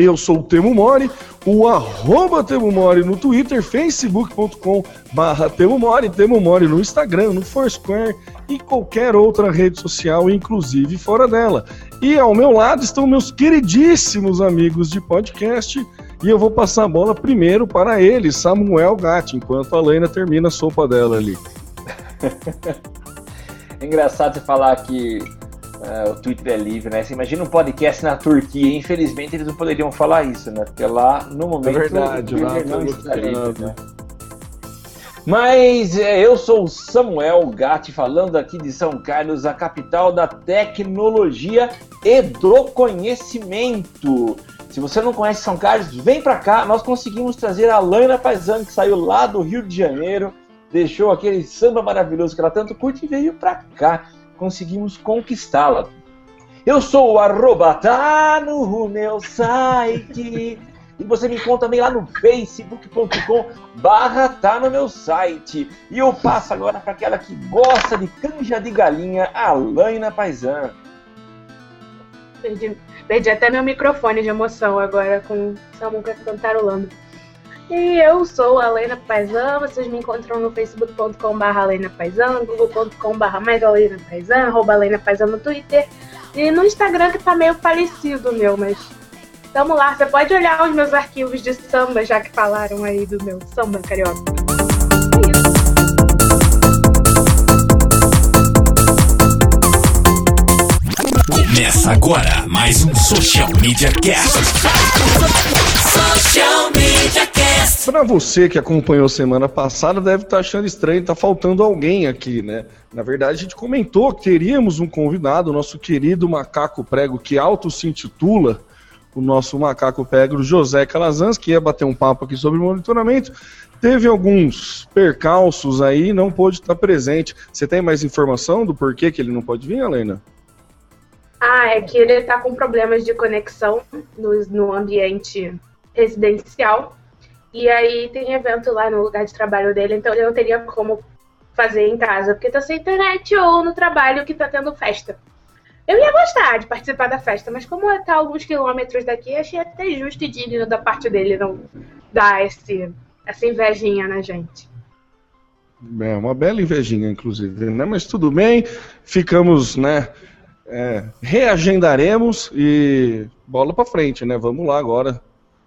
Eu 0.00 0.16
sou 0.16 0.38
o 0.38 0.42
Temo 0.42 0.74
Mori, 0.74 1.10
o 1.44 1.68
arroba 1.68 2.42
Temo 2.42 2.72
Mori 2.72 3.04
no 3.04 3.16
Twitter, 3.16 3.62
facebook.com 3.62 4.82
barra 5.12 5.48
Temo 5.50 5.78
Mori, 5.78 6.08
Temo 6.08 6.40
Mori 6.40 6.66
no 6.66 6.80
Instagram, 6.80 7.34
no 7.34 7.42
Foursquare 7.42 8.16
e 8.48 8.58
qualquer 8.58 9.14
outra 9.14 9.50
rede 9.50 9.78
social, 9.80 10.30
inclusive 10.30 10.96
fora 10.96 11.28
dela. 11.28 11.64
E 12.00 12.18
ao 12.18 12.34
meu 12.34 12.50
lado 12.50 12.82
estão 12.82 13.06
meus 13.06 13.30
queridíssimos 13.30 14.40
amigos 14.40 14.88
de 14.88 15.00
podcast 15.00 15.86
e 16.22 16.28
eu 16.28 16.38
vou 16.38 16.50
passar 16.50 16.84
a 16.84 16.88
bola 16.88 17.14
primeiro 17.14 17.66
para 17.66 18.00
ele, 18.00 18.32
Samuel 18.32 18.96
Gatti, 18.96 19.36
enquanto 19.36 19.74
a 19.74 19.80
Lena 19.80 20.08
termina 20.08 20.48
a 20.48 20.50
sopa 20.50 20.86
dela 20.86 21.16
ali. 21.16 21.36
é 23.80 23.86
engraçado 23.86 24.34
você 24.34 24.40
falar 24.40 24.76
que 24.76 25.18
Uh, 25.80 26.10
o 26.10 26.14
Twitter 26.16 26.52
é 26.52 26.56
livre, 26.58 26.90
né? 26.90 27.02
Você 27.02 27.14
imagina 27.14 27.42
um 27.42 27.46
podcast 27.46 28.04
na 28.04 28.14
Turquia, 28.14 28.76
infelizmente 28.76 29.34
eles 29.34 29.46
não 29.46 29.54
poderiam 29.54 29.90
falar 29.90 30.24
isso, 30.24 30.50
né? 30.50 30.62
Porque 30.62 30.84
lá, 30.84 31.24
no 31.24 31.48
momento, 31.48 31.68
é 31.68 31.80
verdade, 31.80 32.34
o 32.34 32.38
Twitter 32.38 32.68
não 32.68 32.84
está 32.84 33.14
livre, 33.14 33.64
né? 33.64 33.74
Mas 35.24 35.98
é, 35.98 36.18
eu 36.20 36.36
sou 36.36 36.64
o 36.64 36.68
Samuel 36.68 37.46
Gatti, 37.48 37.92
falando 37.92 38.36
aqui 38.36 38.58
de 38.58 38.70
São 38.70 38.98
Carlos, 38.98 39.46
a 39.46 39.54
capital 39.54 40.12
da 40.12 40.26
tecnologia 40.26 41.70
e 42.04 42.20
do 42.20 42.64
conhecimento. 42.64 44.36
Se 44.70 44.80
você 44.80 45.00
não 45.00 45.14
conhece 45.14 45.42
São 45.42 45.56
Carlos, 45.56 45.94
vem 45.96 46.20
para 46.20 46.36
cá. 46.36 46.66
Nós 46.66 46.82
conseguimos 46.82 47.36
trazer 47.36 47.70
a 47.70 47.78
Laina 47.78 48.18
Paisano, 48.18 48.66
que 48.66 48.72
saiu 48.72 48.96
lá 48.96 49.26
do 49.26 49.40
Rio 49.40 49.62
de 49.62 49.76
Janeiro, 49.76 50.32
deixou 50.70 51.10
aquele 51.10 51.42
samba 51.42 51.82
maravilhoso 51.82 52.34
que 52.34 52.40
ela 52.40 52.50
tanto 52.50 52.74
curte 52.74 53.06
e 53.06 53.08
veio 53.08 53.32
para 53.32 53.56
cá 53.76 54.10
conseguimos 54.40 54.96
conquistá-la. 54.96 55.90
Eu 56.64 56.80
sou 56.80 57.12
o 57.12 57.18
arroba, 57.18 57.74
tá 57.74 58.40
no 58.40 58.88
meu 58.88 59.20
site. 59.20 60.58
E 60.98 61.04
você 61.04 61.28
me 61.28 61.36
encontra 61.36 61.66
também 61.66 61.80
lá 61.80 61.90
no 61.90 62.06
facebook.com 62.06 63.46
barra 63.76 64.30
tá 64.30 64.58
no 64.58 64.70
meu 64.70 64.88
site. 64.88 65.70
E 65.90 65.98
eu 65.98 66.12
passo 66.12 66.54
agora 66.54 66.80
para 66.80 66.92
aquela 66.92 67.18
que 67.18 67.34
gosta 67.48 67.98
de 67.98 68.06
canja 68.06 68.58
de 68.58 68.70
galinha, 68.70 69.30
a 69.34 69.52
Laina 69.52 70.10
Paisan. 70.10 70.70
Perdi, 72.40 72.76
perdi 73.06 73.30
até 73.30 73.50
meu 73.50 73.62
microfone 73.62 74.22
de 74.22 74.28
emoção 74.28 74.78
agora 74.78 75.20
com 75.20 75.54
Samuca 75.78 76.14
cantarolando. 76.14 76.88
E 77.70 78.02
eu 78.02 78.24
sou 78.24 78.58
a 78.58 78.68
Lena 78.68 78.96
Paisan, 78.96 79.60
vocês 79.60 79.86
me 79.86 79.98
encontram 79.98 80.40
no 80.40 80.50
facebook.com.br 80.50 81.66
Lena 81.68 81.88
Paisan, 81.88 82.44
google.com.br 82.44 83.40
mais 83.40 83.62
Lena 83.62 83.96
Paisan, 84.10 84.48
arroba 84.48 84.74
Lena 84.74 84.98
Paisan 84.98 85.26
no 85.26 85.38
Twitter 85.38 85.86
e 86.34 86.50
no 86.50 86.64
Instagram 86.64 87.12
que 87.12 87.18
tá 87.20 87.36
meio 87.36 87.54
parecido 87.54 88.32
meu, 88.32 88.56
mas 88.56 88.76
tamo 89.52 89.74
lá. 89.74 89.94
Você 89.94 90.04
pode 90.06 90.34
olhar 90.34 90.68
os 90.68 90.74
meus 90.74 90.92
arquivos 90.92 91.42
de 91.42 91.54
samba, 91.54 92.04
já 92.04 92.20
que 92.20 92.30
falaram 92.30 92.82
aí 92.82 93.06
do 93.06 93.22
meu 93.22 93.38
samba 93.54 93.78
carioca. 93.78 94.18
Começa 101.32 101.92
agora 101.92 102.44
mais 102.48 102.82
um 102.82 102.92
Social 102.96 103.48
Media 103.60 103.92
Cast. 104.02 104.40
Social 105.88 106.70
Media 106.74 107.26
Cast. 107.26 107.49
Para 107.84 108.02
você 108.02 108.48
que 108.48 108.58
acompanhou 108.58 109.08
semana 109.08 109.48
passada, 109.48 110.00
deve 110.00 110.24
estar 110.24 110.38
achando 110.38 110.66
estranho, 110.66 111.04
tá 111.04 111.14
faltando 111.14 111.62
alguém 111.62 112.06
aqui, 112.06 112.42
né? 112.42 112.66
Na 112.92 113.02
verdade, 113.02 113.32
a 113.32 113.42
gente 113.42 113.56
comentou 113.56 114.12
que 114.12 114.24
teríamos 114.24 114.80
um 114.80 114.86
convidado, 114.86 115.50
o 115.50 115.52
nosso 115.52 115.78
querido 115.78 116.28
macaco 116.28 116.84
prego, 116.84 117.18
que 117.18 117.38
auto 117.38 117.70
se 117.70 117.88
intitula 117.88 118.60
o 119.14 119.20
nosso 119.20 119.58
macaco 119.58 120.04
prego, 120.04 120.42
José 120.42 120.84
Calazans, 120.84 121.38
que 121.38 121.52
ia 121.52 121.60
bater 121.60 121.84
um 121.84 121.94
papo 121.94 122.26
aqui 122.26 122.36
sobre 122.36 122.58
monitoramento. 122.58 123.32
Teve 123.80 124.06
alguns 124.06 124.86
percalços 124.92 125.80
aí, 125.80 126.12
não 126.12 126.30
pôde 126.30 126.60
estar 126.60 126.74
presente. 126.74 127.34
Você 127.52 127.66
tem 127.66 127.80
mais 127.80 128.04
informação 128.04 128.66
do 128.66 128.74
porquê 128.74 129.10
que 129.10 129.22
ele 129.22 129.32
não 129.32 129.42
pode 129.42 129.66
vir, 129.66 129.78
Helena? 129.78 130.22
Ah, 131.40 131.68
é 131.68 131.80
que 131.80 131.96
ele 131.96 132.12
está 132.12 132.38
com 132.38 132.54
problemas 132.54 133.04
de 133.04 133.14
conexão 133.14 133.80
no, 134.18 134.44
no 134.46 134.72
ambiente 134.72 135.58
residencial. 135.94 136.99
E 137.52 137.68
aí 137.68 138.08
tem 138.12 138.32
evento 138.32 138.72
lá 138.72 138.90
no 138.90 139.02
lugar 139.02 139.24
de 139.24 139.34
trabalho 139.34 139.74
dele, 139.74 139.96
então 139.96 140.12
ele 140.12 140.24
não 140.24 140.32
teria 140.32 140.60
como 140.60 141.02
fazer 141.54 141.86
em 141.88 141.98
casa, 141.98 142.34
porque 142.34 142.50
tá 142.50 142.60
sem 142.60 142.78
internet 142.78 143.34
ou 143.36 143.64
no 143.64 143.74
trabalho 143.74 144.24
que 144.24 144.34
tá 144.34 144.48
tendo 144.48 144.74
festa. 144.74 145.18
Eu 145.86 145.98
ia 145.98 146.12
gostar 146.12 146.58
de 146.58 146.66
participar 146.66 147.08
da 147.08 147.18
festa, 147.18 147.50
mas 147.50 147.66
como 147.66 147.86
tá 148.04 148.14
alguns 148.14 148.44
quilômetros 148.44 149.04
daqui, 149.04 149.34
achei 149.34 149.58
até 149.58 149.90
justo 149.90 150.22
e 150.22 150.28
digno 150.28 150.64
da 150.64 150.78
parte 150.78 151.10
dele 151.10 151.36
não 151.36 151.58
dar 152.12 152.44
esse, 152.44 152.92
essa 153.26 153.46
invejinha 153.46 154.06
na 154.06 154.20
gente. 154.20 154.70
É, 156.00 156.16
uma 156.16 156.34
bela 156.34 156.62
invejinha, 156.62 157.10
inclusive, 157.10 157.64
né? 157.66 157.84
Mas 157.84 158.04
tudo 158.04 158.30
bem, 158.30 158.64
ficamos, 159.02 159.76
né? 159.76 160.08
É, 160.66 161.04
reagendaremos 161.20 162.52
e 162.54 163.26
bola 163.46 163.74
para 163.74 163.84
frente, 163.84 164.24
né? 164.24 164.38
Vamos 164.38 164.64
lá 164.64 164.78
agora. 164.78 165.20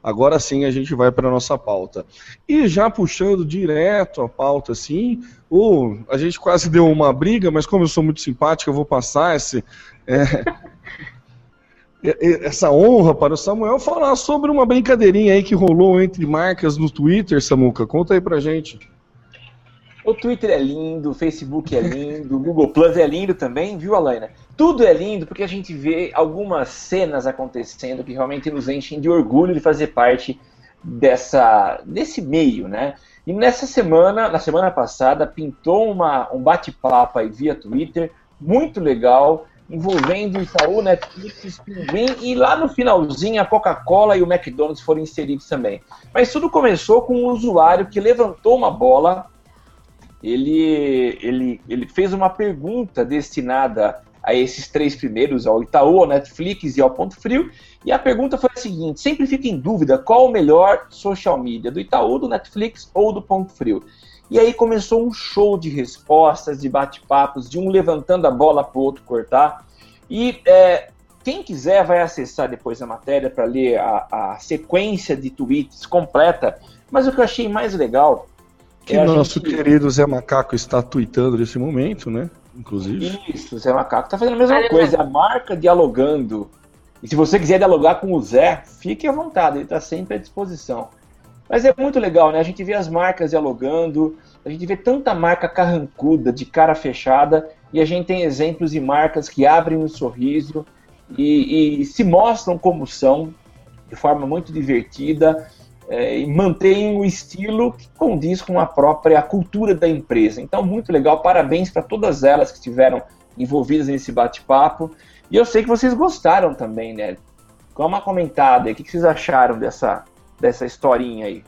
Agora 0.04 0.38
sim 0.38 0.66
a 0.66 0.72
gente 0.72 0.94
vai 0.94 1.12
para 1.12 1.32
nossa 1.32 1.58
pauta. 1.58 2.06
E 2.48 2.68
já 2.68 2.90
puxando 2.90 3.46
direto 3.46 4.22
a 4.22 4.28
pauta, 4.28 4.74
assim, 4.74 5.22
o, 5.50 5.98
a 6.10 6.18
gente 6.18 6.38
quase 6.38 6.70
deu 6.70 6.88
uma 6.88 7.14
briga, 7.14 7.50
mas 7.50 7.66
como 7.66 7.86
eu 7.86 7.88
sou 7.88 8.04
muito 8.04 8.20
simpático, 8.20 8.70
eu 8.70 8.74
vou 8.76 8.86
passar 8.86 9.36
esse, 9.38 9.64
é, 10.06 10.44
essa 12.46 12.70
honra 12.70 13.16
para 13.16 13.34
o 13.34 13.38
Samuel 13.38 13.80
falar 13.80 14.16
sobre 14.18 14.52
uma 14.52 14.66
brincadeirinha 14.66 15.34
aí 15.34 15.42
que 15.42 15.56
rolou 15.56 16.02
entre 16.02 16.26
marcas 16.26 16.76
no 16.76 16.90
Twitter, 16.90 17.42
Samuca. 17.42 17.88
Conta 17.88 18.14
aí 18.14 18.20
pra 18.20 18.42
gente. 18.42 18.80
O 20.04 20.14
Twitter 20.14 20.50
é 20.50 20.58
lindo, 20.58 21.12
o 21.12 21.14
Facebook 21.14 21.74
é 21.74 21.80
lindo, 21.80 22.36
o 22.36 22.40
Google 22.40 22.68
Plus 22.68 22.98
é 22.98 23.08
lindo 23.08 23.34
também, 23.34 23.78
viu, 23.78 23.96
Alaina? 23.96 24.32
Tudo 24.56 24.86
é 24.86 24.94
lindo 24.94 25.26
porque 25.26 25.44
a 25.44 25.48
gente 25.48 25.74
vê 25.74 26.12
algumas 26.14 26.70
cenas 26.70 27.26
acontecendo 27.26 28.04
que 28.04 28.14
realmente 28.14 28.52
nos 28.52 28.70
enchem 28.70 29.00
de 29.00 29.10
orgulho 29.10 29.54
de 29.54 29.60
fazer 29.60 29.88
parte 29.88 30.40
dessa, 30.84 31.82
desse 31.86 32.22
meio, 32.22 32.68
né? 32.68 32.96
E 33.26 33.32
nessa 33.32 33.66
semana, 33.66 34.30
na 34.30 34.38
semana 34.38 34.70
passada, 34.70 35.26
pintou 35.26 35.90
uma, 35.90 36.32
um 36.34 36.42
bate-papo 36.42 37.20
aí 37.20 37.30
via 37.30 37.56
Twitter, 37.56 38.12
muito 38.40 38.82
legal, 38.82 39.48
envolvendo 39.70 40.42
Itaú, 40.42 40.82
Netflix, 40.82 41.60
Pinguim, 41.60 42.18
e 42.22 42.36
lá 42.36 42.56
no 42.56 42.68
finalzinho 42.68 43.42
a 43.42 43.46
Coca-Cola 43.46 44.18
e 44.18 44.22
o 44.22 44.32
McDonald's 44.32 44.82
foram 44.82 45.02
inseridos 45.02 45.48
também. 45.48 45.82
Mas 46.14 46.32
tudo 46.32 46.50
começou 46.50 47.02
com 47.02 47.16
um 47.16 47.28
usuário 47.28 47.88
que 47.88 48.00
levantou 48.00 48.58
uma 48.58 48.70
bola, 48.70 49.28
ele, 50.22 51.18
ele, 51.22 51.62
ele 51.68 51.88
fez 51.88 52.14
uma 52.14 52.30
pergunta 52.30 53.04
destinada 53.06 54.02
a 54.24 54.34
esses 54.34 54.68
três 54.68 54.96
primeiros, 54.96 55.46
ao 55.46 55.62
Itaú, 55.62 56.00
ao 56.00 56.08
Netflix 56.08 56.78
e 56.78 56.82
ao 56.82 56.92
Ponto 56.92 57.16
Frio, 57.16 57.52
e 57.86 57.92
a 57.92 58.00
pergunta 58.00 58.38
foi 58.38 58.50
a 58.56 58.60
seguinte, 58.60 59.02
sempre 59.02 59.28
fica 59.28 59.48
em 59.48 59.60
dúvida 59.60 59.98
qual 59.98 60.28
o 60.28 60.32
melhor 60.32 60.88
social 60.90 61.38
media, 61.38 61.70
do 61.70 61.80
Itaú, 61.80 62.18
do 62.18 62.30
Netflix 62.30 62.90
ou 62.94 63.12
do 63.12 63.22
Ponto 63.22 63.52
Frio. 63.52 63.84
E 64.32 64.40
aí 64.40 64.54
começou 64.54 65.06
um 65.06 65.14
show 65.14 65.58
de 65.58 65.70
respostas, 65.70 66.62
de 66.62 66.70
bate-papos, 66.70 67.50
de 67.50 67.60
um 67.60 67.70
levantando 67.70 68.26
a 68.26 68.32
bola 68.32 68.64
para 68.64 68.80
o 68.80 68.84
outro 68.84 69.04
cortar. 69.04 69.66
E 70.10 70.40
é, 70.46 70.90
quem 71.24 71.44
quiser 71.44 71.86
vai 71.86 72.02
acessar 72.02 72.50
depois 72.50 72.82
a 72.82 72.88
matéria 72.88 73.30
para 73.30 73.46
ler 73.46 73.78
a, 73.78 74.08
a, 74.12 74.40
sequência 74.40 75.16
de 75.16 75.30
tweets 75.30 75.86
completa. 75.86 76.58
Mas 76.90 77.06
o 77.06 77.12
que 77.12 77.20
eu 77.20 77.24
achei 77.24 77.48
mais 77.48 77.74
legal. 77.74 78.28
Que 78.86 78.96
é 78.96 79.06
nosso 79.06 79.40
gente... 79.40 79.56
querido 79.56 79.90
Zé 79.90 80.06
Macaco 80.06 80.56
está 80.56 80.82
tweetando 80.82 81.38
nesse 81.38 81.60
momento, 81.60 82.10
né? 82.10 82.30
Inclusive. 82.56 83.20
Isso, 83.34 83.56
o 83.56 83.60
Zé 83.60 83.74
Macaco 83.74 84.08
está 84.08 84.18
fazendo 84.18 84.36
a 84.36 84.38
mesma 84.38 84.70
coisa. 84.70 85.02
A 85.02 85.04
marca 85.04 85.56
dialogando. 85.56 86.50
E 87.02 87.08
se 87.08 87.16
você 87.16 87.40
quiser 87.40 87.58
dialogar 87.58 87.96
com 87.96 88.14
o 88.14 88.22
Zé, 88.22 88.64
fique 88.66 89.08
à 89.08 89.12
vontade, 89.12 89.58
ele 89.58 89.64
está 89.64 89.80
sempre 89.82 90.16
à 90.16 90.18
disposição. 90.18 90.90
Mas 91.50 91.66
é 91.66 91.74
muito 91.78 92.00
legal, 92.00 92.32
né? 92.32 92.40
A 92.40 92.44
gente 92.44 92.64
vê 92.64 92.74
as 92.74 92.88
marcas 92.88 93.32
dialogando, 93.32 94.18
a 94.46 94.50
gente 94.50 94.66
vê 94.66 94.78
tanta 94.78 95.14
marca 95.14 95.50
carrancuda, 95.50 96.32
de 96.32 96.46
cara 96.46 96.74
fechada, 96.74 97.50
e 97.74 97.82
a 97.82 97.86
gente 97.86 98.06
tem 98.06 98.24
exemplos 98.24 98.72
de 98.72 98.80
marcas 98.80 99.28
que 99.28 99.46
abrem 99.46 99.78
um 99.78 99.88
sorriso 99.88 100.66
e, 101.18 101.82
e 101.82 101.86
se 101.86 102.04
mostram 102.04 102.58
como 102.58 102.88
são, 102.88 103.34
de 103.90 103.96
forma 103.96 104.26
muito 104.26 104.54
divertida, 104.54 105.48
é, 105.90 106.20
e 106.20 106.28
mantêm 106.28 106.98
o 106.98 107.06
estilo 107.06 107.74
que 107.74 107.88
condiz 107.98 108.42
com 108.42 108.60
a 108.60 108.66
própria 108.66 109.22
cultura 109.22 109.76
da 109.76 109.88
empresa. 109.88 110.42
Então, 110.42 110.64
muito 110.64 110.92
legal, 110.92 111.22
parabéns 111.22 111.70
para 111.70 111.82
todas 111.82 112.24
elas 112.24 112.52
que 112.52 112.58
estiveram 112.58 113.02
envolvidas 113.38 113.88
nesse 113.88 114.12
bate-papo. 114.12 114.92
E 115.30 115.36
eu 115.36 115.46
sei 115.46 115.64
que 115.64 115.70
vocês 115.70 115.94
gostaram 115.94 116.54
também, 116.54 116.94
né? 116.94 117.18
Dá 117.78 117.86
uma 117.86 118.02
comentada 118.02 118.70
aí, 118.70 118.74
o 118.74 118.76
que 118.76 118.90
vocês 118.90 119.04
acharam 119.04 119.58
dessa, 119.58 120.06
dessa 120.40 120.66
historinha 120.66 121.26
aí. 121.26 121.44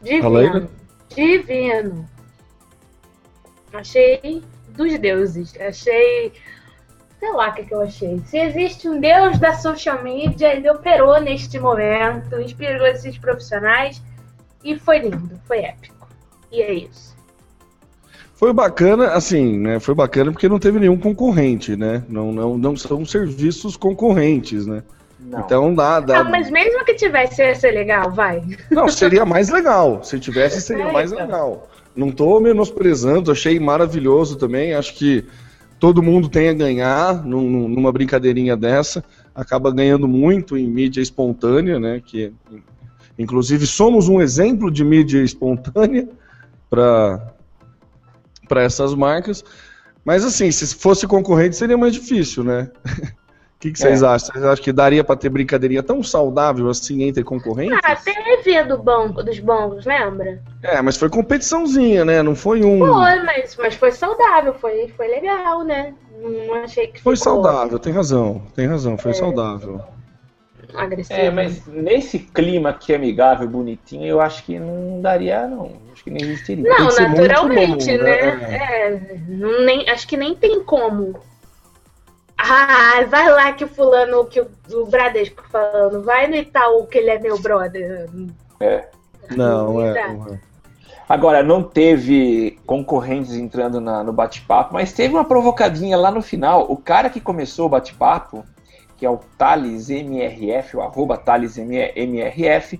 Divino. 0.00 0.68
Divino. 1.08 2.08
Achei 3.72 4.42
dos 4.68 4.98
deuses. 4.98 5.54
Achei. 5.60 6.32
Sei 7.18 7.32
lá 7.32 7.48
o 7.48 7.54
que, 7.54 7.64
que 7.64 7.74
eu 7.74 7.82
achei. 7.82 8.20
Se 8.26 8.38
existe 8.38 8.88
um 8.88 9.00
deus 9.00 9.38
da 9.38 9.52
social 9.52 10.02
media, 10.02 10.54
ele 10.54 10.70
operou 10.70 11.20
neste 11.20 11.58
momento, 11.58 12.40
inspirou 12.40 12.86
esses 12.86 13.18
profissionais 13.18 14.00
e 14.62 14.78
foi 14.78 15.00
lindo, 15.00 15.38
foi 15.46 15.58
épico. 15.58 16.06
E 16.52 16.62
é 16.62 16.72
isso. 16.72 17.16
Foi 18.34 18.52
bacana, 18.52 19.08
assim, 19.08 19.58
né? 19.58 19.80
Foi 19.80 19.96
bacana 19.96 20.30
porque 20.30 20.48
não 20.48 20.60
teve 20.60 20.78
nenhum 20.78 20.96
concorrente, 20.96 21.74
né? 21.74 22.04
Não, 22.08 22.32
não, 22.32 22.56
não 22.56 22.76
são 22.76 23.04
serviços 23.04 23.76
concorrentes, 23.76 24.64
né? 24.64 24.84
Não. 25.18 25.40
Então 25.40 25.74
dá, 25.74 25.98
dá. 25.98 26.22
Não, 26.22 26.30
mas 26.30 26.48
mesmo 26.48 26.84
que 26.84 26.94
tivesse, 26.94 27.42
ia 27.42 27.54
ser 27.56 27.72
legal, 27.72 28.12
vai. 28.12 28.40
Não, 28.70 28.88
seria 28.88 29.26
mais 29.26 29.48
legal. 29.48 30.04
Se 30.04 30.20
tivesse, 30.20 30.62
seria 30.62 30.84
é, 30.84 30.92
mais 30.92 31.10
então. 31.10 31.26
legal. 31.26 31.68
Não 31.96 32.12
tô 32.12 32.38
menosprezando, 32.38 33.32
achei 33.32 33.58
maravilhoso 33.58 34.36
também. 34.36 34.72
Acho 34.72 34.94
que 34.94 35.26
todo 35.78 36.02
mundo 36.02 36.28
tem 36.28 36.48
a 36.48 36.54
ganhar 36.54 37.24
num, 37.24 37.68
numa 37.68 37.92
brincadeirinha 37.92 38.56
dessa. 38.56 39.04
Acaba 39.34 39.70
ganhando 39.72 40.08
muito 40.08 40.56
em 40.56 40.66
mídia 40.66 41.00
espontânea, 41.00 41.78
né? 41.78 42.00
Que, 42.04 42.32
inclusive, 43.18 43.66
somos 43.66 44.08
um 44.08 44.20
exemplo 44.20 44.70
de 44.70 44.84
mídia 44.84 45.22
espontânea 45.22 46.08
para 46.68 47.32
essas 48.56 48.94
marcas. 48.94 49.44
Mas 50.04 50.24
assim, 50.24 50.50
se 50.50 50.74
fosse 50.74 51.06
concorrente 51.06 51.56
seria 51.56 51.76
mais 51.76 51.92
difícil, 51.92 52.42
né? 52.42 52.70
O 53.58 53.60
que, 53.60 53.72
que, 53.72 53.78
vocês 53.80 54.04
é. 54.04 54.06
acham? 54.06 54.28
Vocês 54.28 54.44
acham 54.44 54.64
que 54.64 54.72
daria 54.72 55.02
para 55.02 55.16
ter 55.16 55.28
brincadeirinha 55.28 55.82
tão 55.82 56.00
saudável 56.00 56.70
assim 56.70 57.02
entre 57.02 57.24
concorrentes? 57.24 57.76
Ah, 57.82 57.96
teve 57.96 58.62
do 58.62 58.78
banco, 58.78 59.20
dos 59.20 59.40
bancos, 59.40 59.84
lembra? 59.84 60.40
É, 60.62 60.80
mas 60.80 60.96
foi 60.96 61.08
competiçãozinha, 61.10 62.04
né? 62.04 62.22
Não 62.22 62.36
foi 62.36 62.62
um. 62.62 62.78
Foi, 62.78 63.22
mas, 63.24 63.56
mas 63.56 63.74
foi 63.74 63.90
saudável, 63.90 64.54
foi, 64.54 64.86
foi 64.96 65.08
legal, 65.08 65.64
né? 65.64 65.92
Não 66.22 66.54
achei 66.54 66.86
que. 66.86 67.02
Foi 67.02 67.16
ficou... 67.16 67.34
saudável, 67.34 67.80
tem 67.80 67.92
razão, 67.92 68.42
tem 68.54 68.68
razão, 68.68 68.96
foi 68.96 69.10
é. 69.10 69.14
saudável. 69.14 69.80
Agressivo. 70.72 71.18
É, 71.18 71.28
mas 71.28 71.66
nesse 71.66 72.20
clima 72.20 72.72
que 72.72 72.92
é 72.92 72.96
amigável, 72.96 73.48
bonitinho, 73.48 74.06
eu 74.06 74.20
acho 74.20 74.44
que 74.44 74.56
não 74.56 75.00
daria, 75.00 75.48
não. 75.48 75.72
Acho 75.92 76.04
que 76.04 76.10
nem 76.10 76.22
existiria. 76.22 76.62
Não, 76.62 76.86
naturalmente, 76.86 77.90
bom, 77.90 78.04
né? 78.04 78.36
né? 78.36 78.56
É, 78.56 79.64
nem, 79.64 79.90
acho 79.90 80.06
que 80.06 80.16
nem 80.16 80.36
tem 80.36 80.62
como 80.62 81.18
ah, 82.38 83.04
vai 83.08 83.28
lá 83.28 83.52
que 83.52 83.64
o 83.64 83.68
fulano, 83.68 84.24
que 84.26 84.40
o, 84.40 84.48
o 84.72 84.86
Bradesco 84.86 85.42
falando, 85.50 86.02
vai 86.04 86.28
no 86.28 86.36
Itaú 86.36 86.86
que 86.86 86.98
ele 86.98 87.10
é 87.10 87.18
meu 87.18 87.38
brother. 87.38 88.08
É. 88.60 88.88
Não, 89.34 89.80
é, 89.80 90.12
não 90.12 90.34
é. 90.34 90.40
Agora, 91.08 91.42
não 91.42 91.62
teve 91.62 92.58
concorrentes 92.66 93.34
entrando 93.34 93.80
na, 93.80 94.04
no 94.04 94.12
bate-papo, 94.12 94.74
mas 94.74 94.92
teve 94.92 95.14
uma 95.14 95.24
provocadinha 95.24 95.96
lá 95.96 96.10
no 96.10 96.22
final. 96.22 96.70
O 96.70 96.76
cara 96.76 97.08
que 97.08 97.20
começou 97.20 97.66
o 97.66 97.68
bate-papo, 97.68 98.44
que 98.96 99.06
é 99.06 99.10
o 99.10 99.18
Thales 99.38 99.88
MRF, 99.88 100.76
o 100.76 100.82
arroba 100.82 101.16
Thales 101.16 101.56
MRF, 101.56 102.78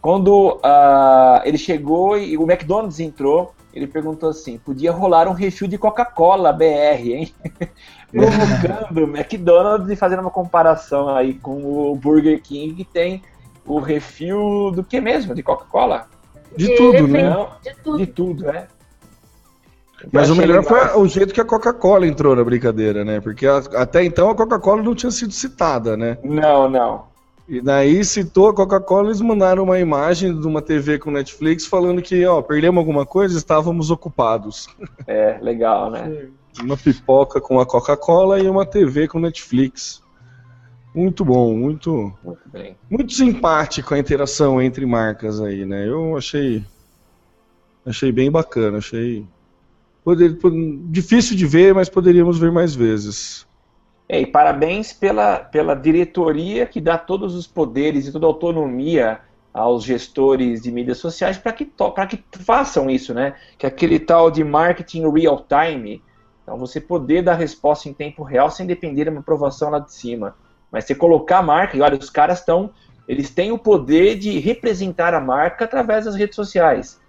quando 0.00 0.52
uh, 0.56 1.40
ele 1.44 1.58
chegou 1.58 2.16
e 2.16 2.36
o 2.38 2.42
McDonald's 2.42 3.00
entrou, 3.00 3.52
ele 3.74 3.88
perguntou 3.88 4.28
assim: 4.28 4.56
podia 4.56 4.92
rolar 4.92 5.26
um 5.26 5.32
refil 5.32 5.66
de 5.66 5.76
Coca-Cola 5.76 6.52
BR, 6.52 6.64
hein? 7.02 7.34
Provocando 8.12 8.98
o 8.98 9.16
McDonald's 9.16 9.90
e 9.90 9.96
fazendo 9.96 10.20
uma 10.20 10.30
comparação 10.30 11.08
aí 11.08 11.34
com 11.34 11.90
o 11.90 11.96
Burger 11.96 12.40
King, 12.40 12.76
que 12.76 12.84
tem 12.84 13.22
o 13.66 13.80
refil 13.80 14.70
do 14.70 14.84
que 14.84 15.00
mesmo? 15.00 15.34
De 15.34 15.42
Coca-Cola? 15.42 16.06
De 16.56 16.76
tudo, 16.76 17.08
né? 17.08 17.28
Não, 17.28 17.50
de 17.60 17.74
tudo, 17.82 17.98
de 17.98 18.06
tudo 18.06 18.48
é. 18.48 18.68
Mas 20.12 20.30
o 20.30 20.36
melhor 20.36 20.62
foi 20.62 20.96
o 20.96 21.08
jeito 21.08 21.34
que 21.34 21.40
a 21.40 21.44
Coca-Cola 21.44 22.06
entrou 22.06 22.36
na 22.36 22.44
brincadeira, 22.44 23.04
né? 23.04 23.20
Porque 23.20 23.46
até 23.46 24.04
então 24.04 24.30
a 24.30 24.34
Coca-Cola 24.34 24.82
não 24.82 24.94
tinha 24.94 25.10
sido 25.10 25.32
citada, 25.32 25.96
né? 25.96 26.18
Não, 26.22 26.68
não. 26.68 27.06
E 27.46 27.60
daí 27.60 28.02
citou 28.04 28.48
a 28.48 28.54
Coca-Cola, 28.54 29.08
eles 29.08 29.20
mandaram 29.20 29.64
uma 29.64 29.78
imagem 29.78 30.38
de 30.38 30.46
uma 30.46 30.62
TV 30.62 30.98
com 30.98 31.10
Netflix 31.10 31.66
falando 31.66 32.00
que, 32.00 32.24
ó, 32.24 32.40
perdemos 32.40 32.78
alguma 32.78 33.04
coisa, 33.04 33.36
estávamos 33.36 33.90
ocupados. 33.90 34.66
É, 35.06 35.38
legal, 35.42 35.90
né? 35.90 36.28
Uma 36.60 36.76
pipoca 36.76 37.40
com 37.40 37.60
a 37.60 37.66
Coca-Cola 37.66 38.40
e 38.40 38.48
uma 38.48 38.64
TV 38.64 39.06
com 39.06 39.20
Netflix. 39.20 40.02
Muito 40.94 41.24
bom, 41.24 41.54
muito, 41.54 42.14
muito, 42.22 42.48
bem. 42.48 42.76
muito 42.88 43.12
simpático 43.12 43.92
a 43.92 43.98
interação 43.98 44.62
entre 44.62 44.86
marcas 44.86 45.40
aí, 45.40 45.66
né? 45.66 45.86
Eu 45.86 46.16
achei 46.16 46.64
achei 47.84 48.10
bem 48.10 48.30
bacana, 48.30 48.78
achei 48.78 49.26
poder, 50.02 50.38
difícil 50.88 51.36
de 51.36 51.46
ver, 51.46 51.74
mas 51.74 51.88
poderíamos 51.88 52.38
ver 52.38 52.52
mais 52.52 52.74
vezes. 52.74 53.46
É, 54.08 54.20
e 54.20 54.26
parabéns 54.26 54.92
pela, 54.92 55.38
pela 55.38 55.74
diretoria 55.74 56.66
que 56.66 56.80
dá 56.80 56.98
todos 56.98 57.34
os 57.34 57.46
poderes 57.46 58.06
e 58.06 58.12
toda 58.12 58.26
a 58.26 58.28
autonomia 58.28 59.20
aos 59.52 59.84
gestores 59.84 60.62
de 60.62 60.70
mídias 60.70 60.98
sociais 60.98 61.38
para 61.38 61.52
que, 61.52 61.64
que 61.64 62.38
façam 62.42 62.90
isso, 62.90 63.14
né? 63.14 63.34
Que 63.56 63.64
é 63.64 63.68
aquele 63.68 63.98
tal 63.98 64.30
de 64.30 64.42
marketing 64.42 65.08
real 65.10 65.46
time. 65.48 66.02
Então, 66.42 66.58
você 66.58 66.80
poder 66.80 67.22
dar 67.22 67.34
resposta 67.34 67.88
em 67.88 67.94
tempo 67.94 68.22
real 68.22 68.50
sem 68.50 68.66
depender 68.66 69.04
de 69.04 69.10
uma 69.10 69.20
aprovação 69.20 69.70
lá 69.70 69.78
de 69.78 69.92
cima. 69.94 70.36
Mas 70.70 70.84
você 70.84 70.94
colocar 70.94 71.38
a 71.38 71.42
marca, 71.42 71.76
e 71.76 71.80
olha, 71.80 71.96
os 71.96 72.10
caras 72.10 72.40
estão. 72.40 72.70
Eles 73.06 73.30
têm 73.30 73.52
o 73.52 73.58
poder 73.58 74.18
de 74.18 74.38
representar 74.38 75.14
a 75.14 75.20
marca 75.20 75.64
através 75.64 76.04
das 76.04 76.14
redes 76.14 76.34
sociais. 76.34 77.00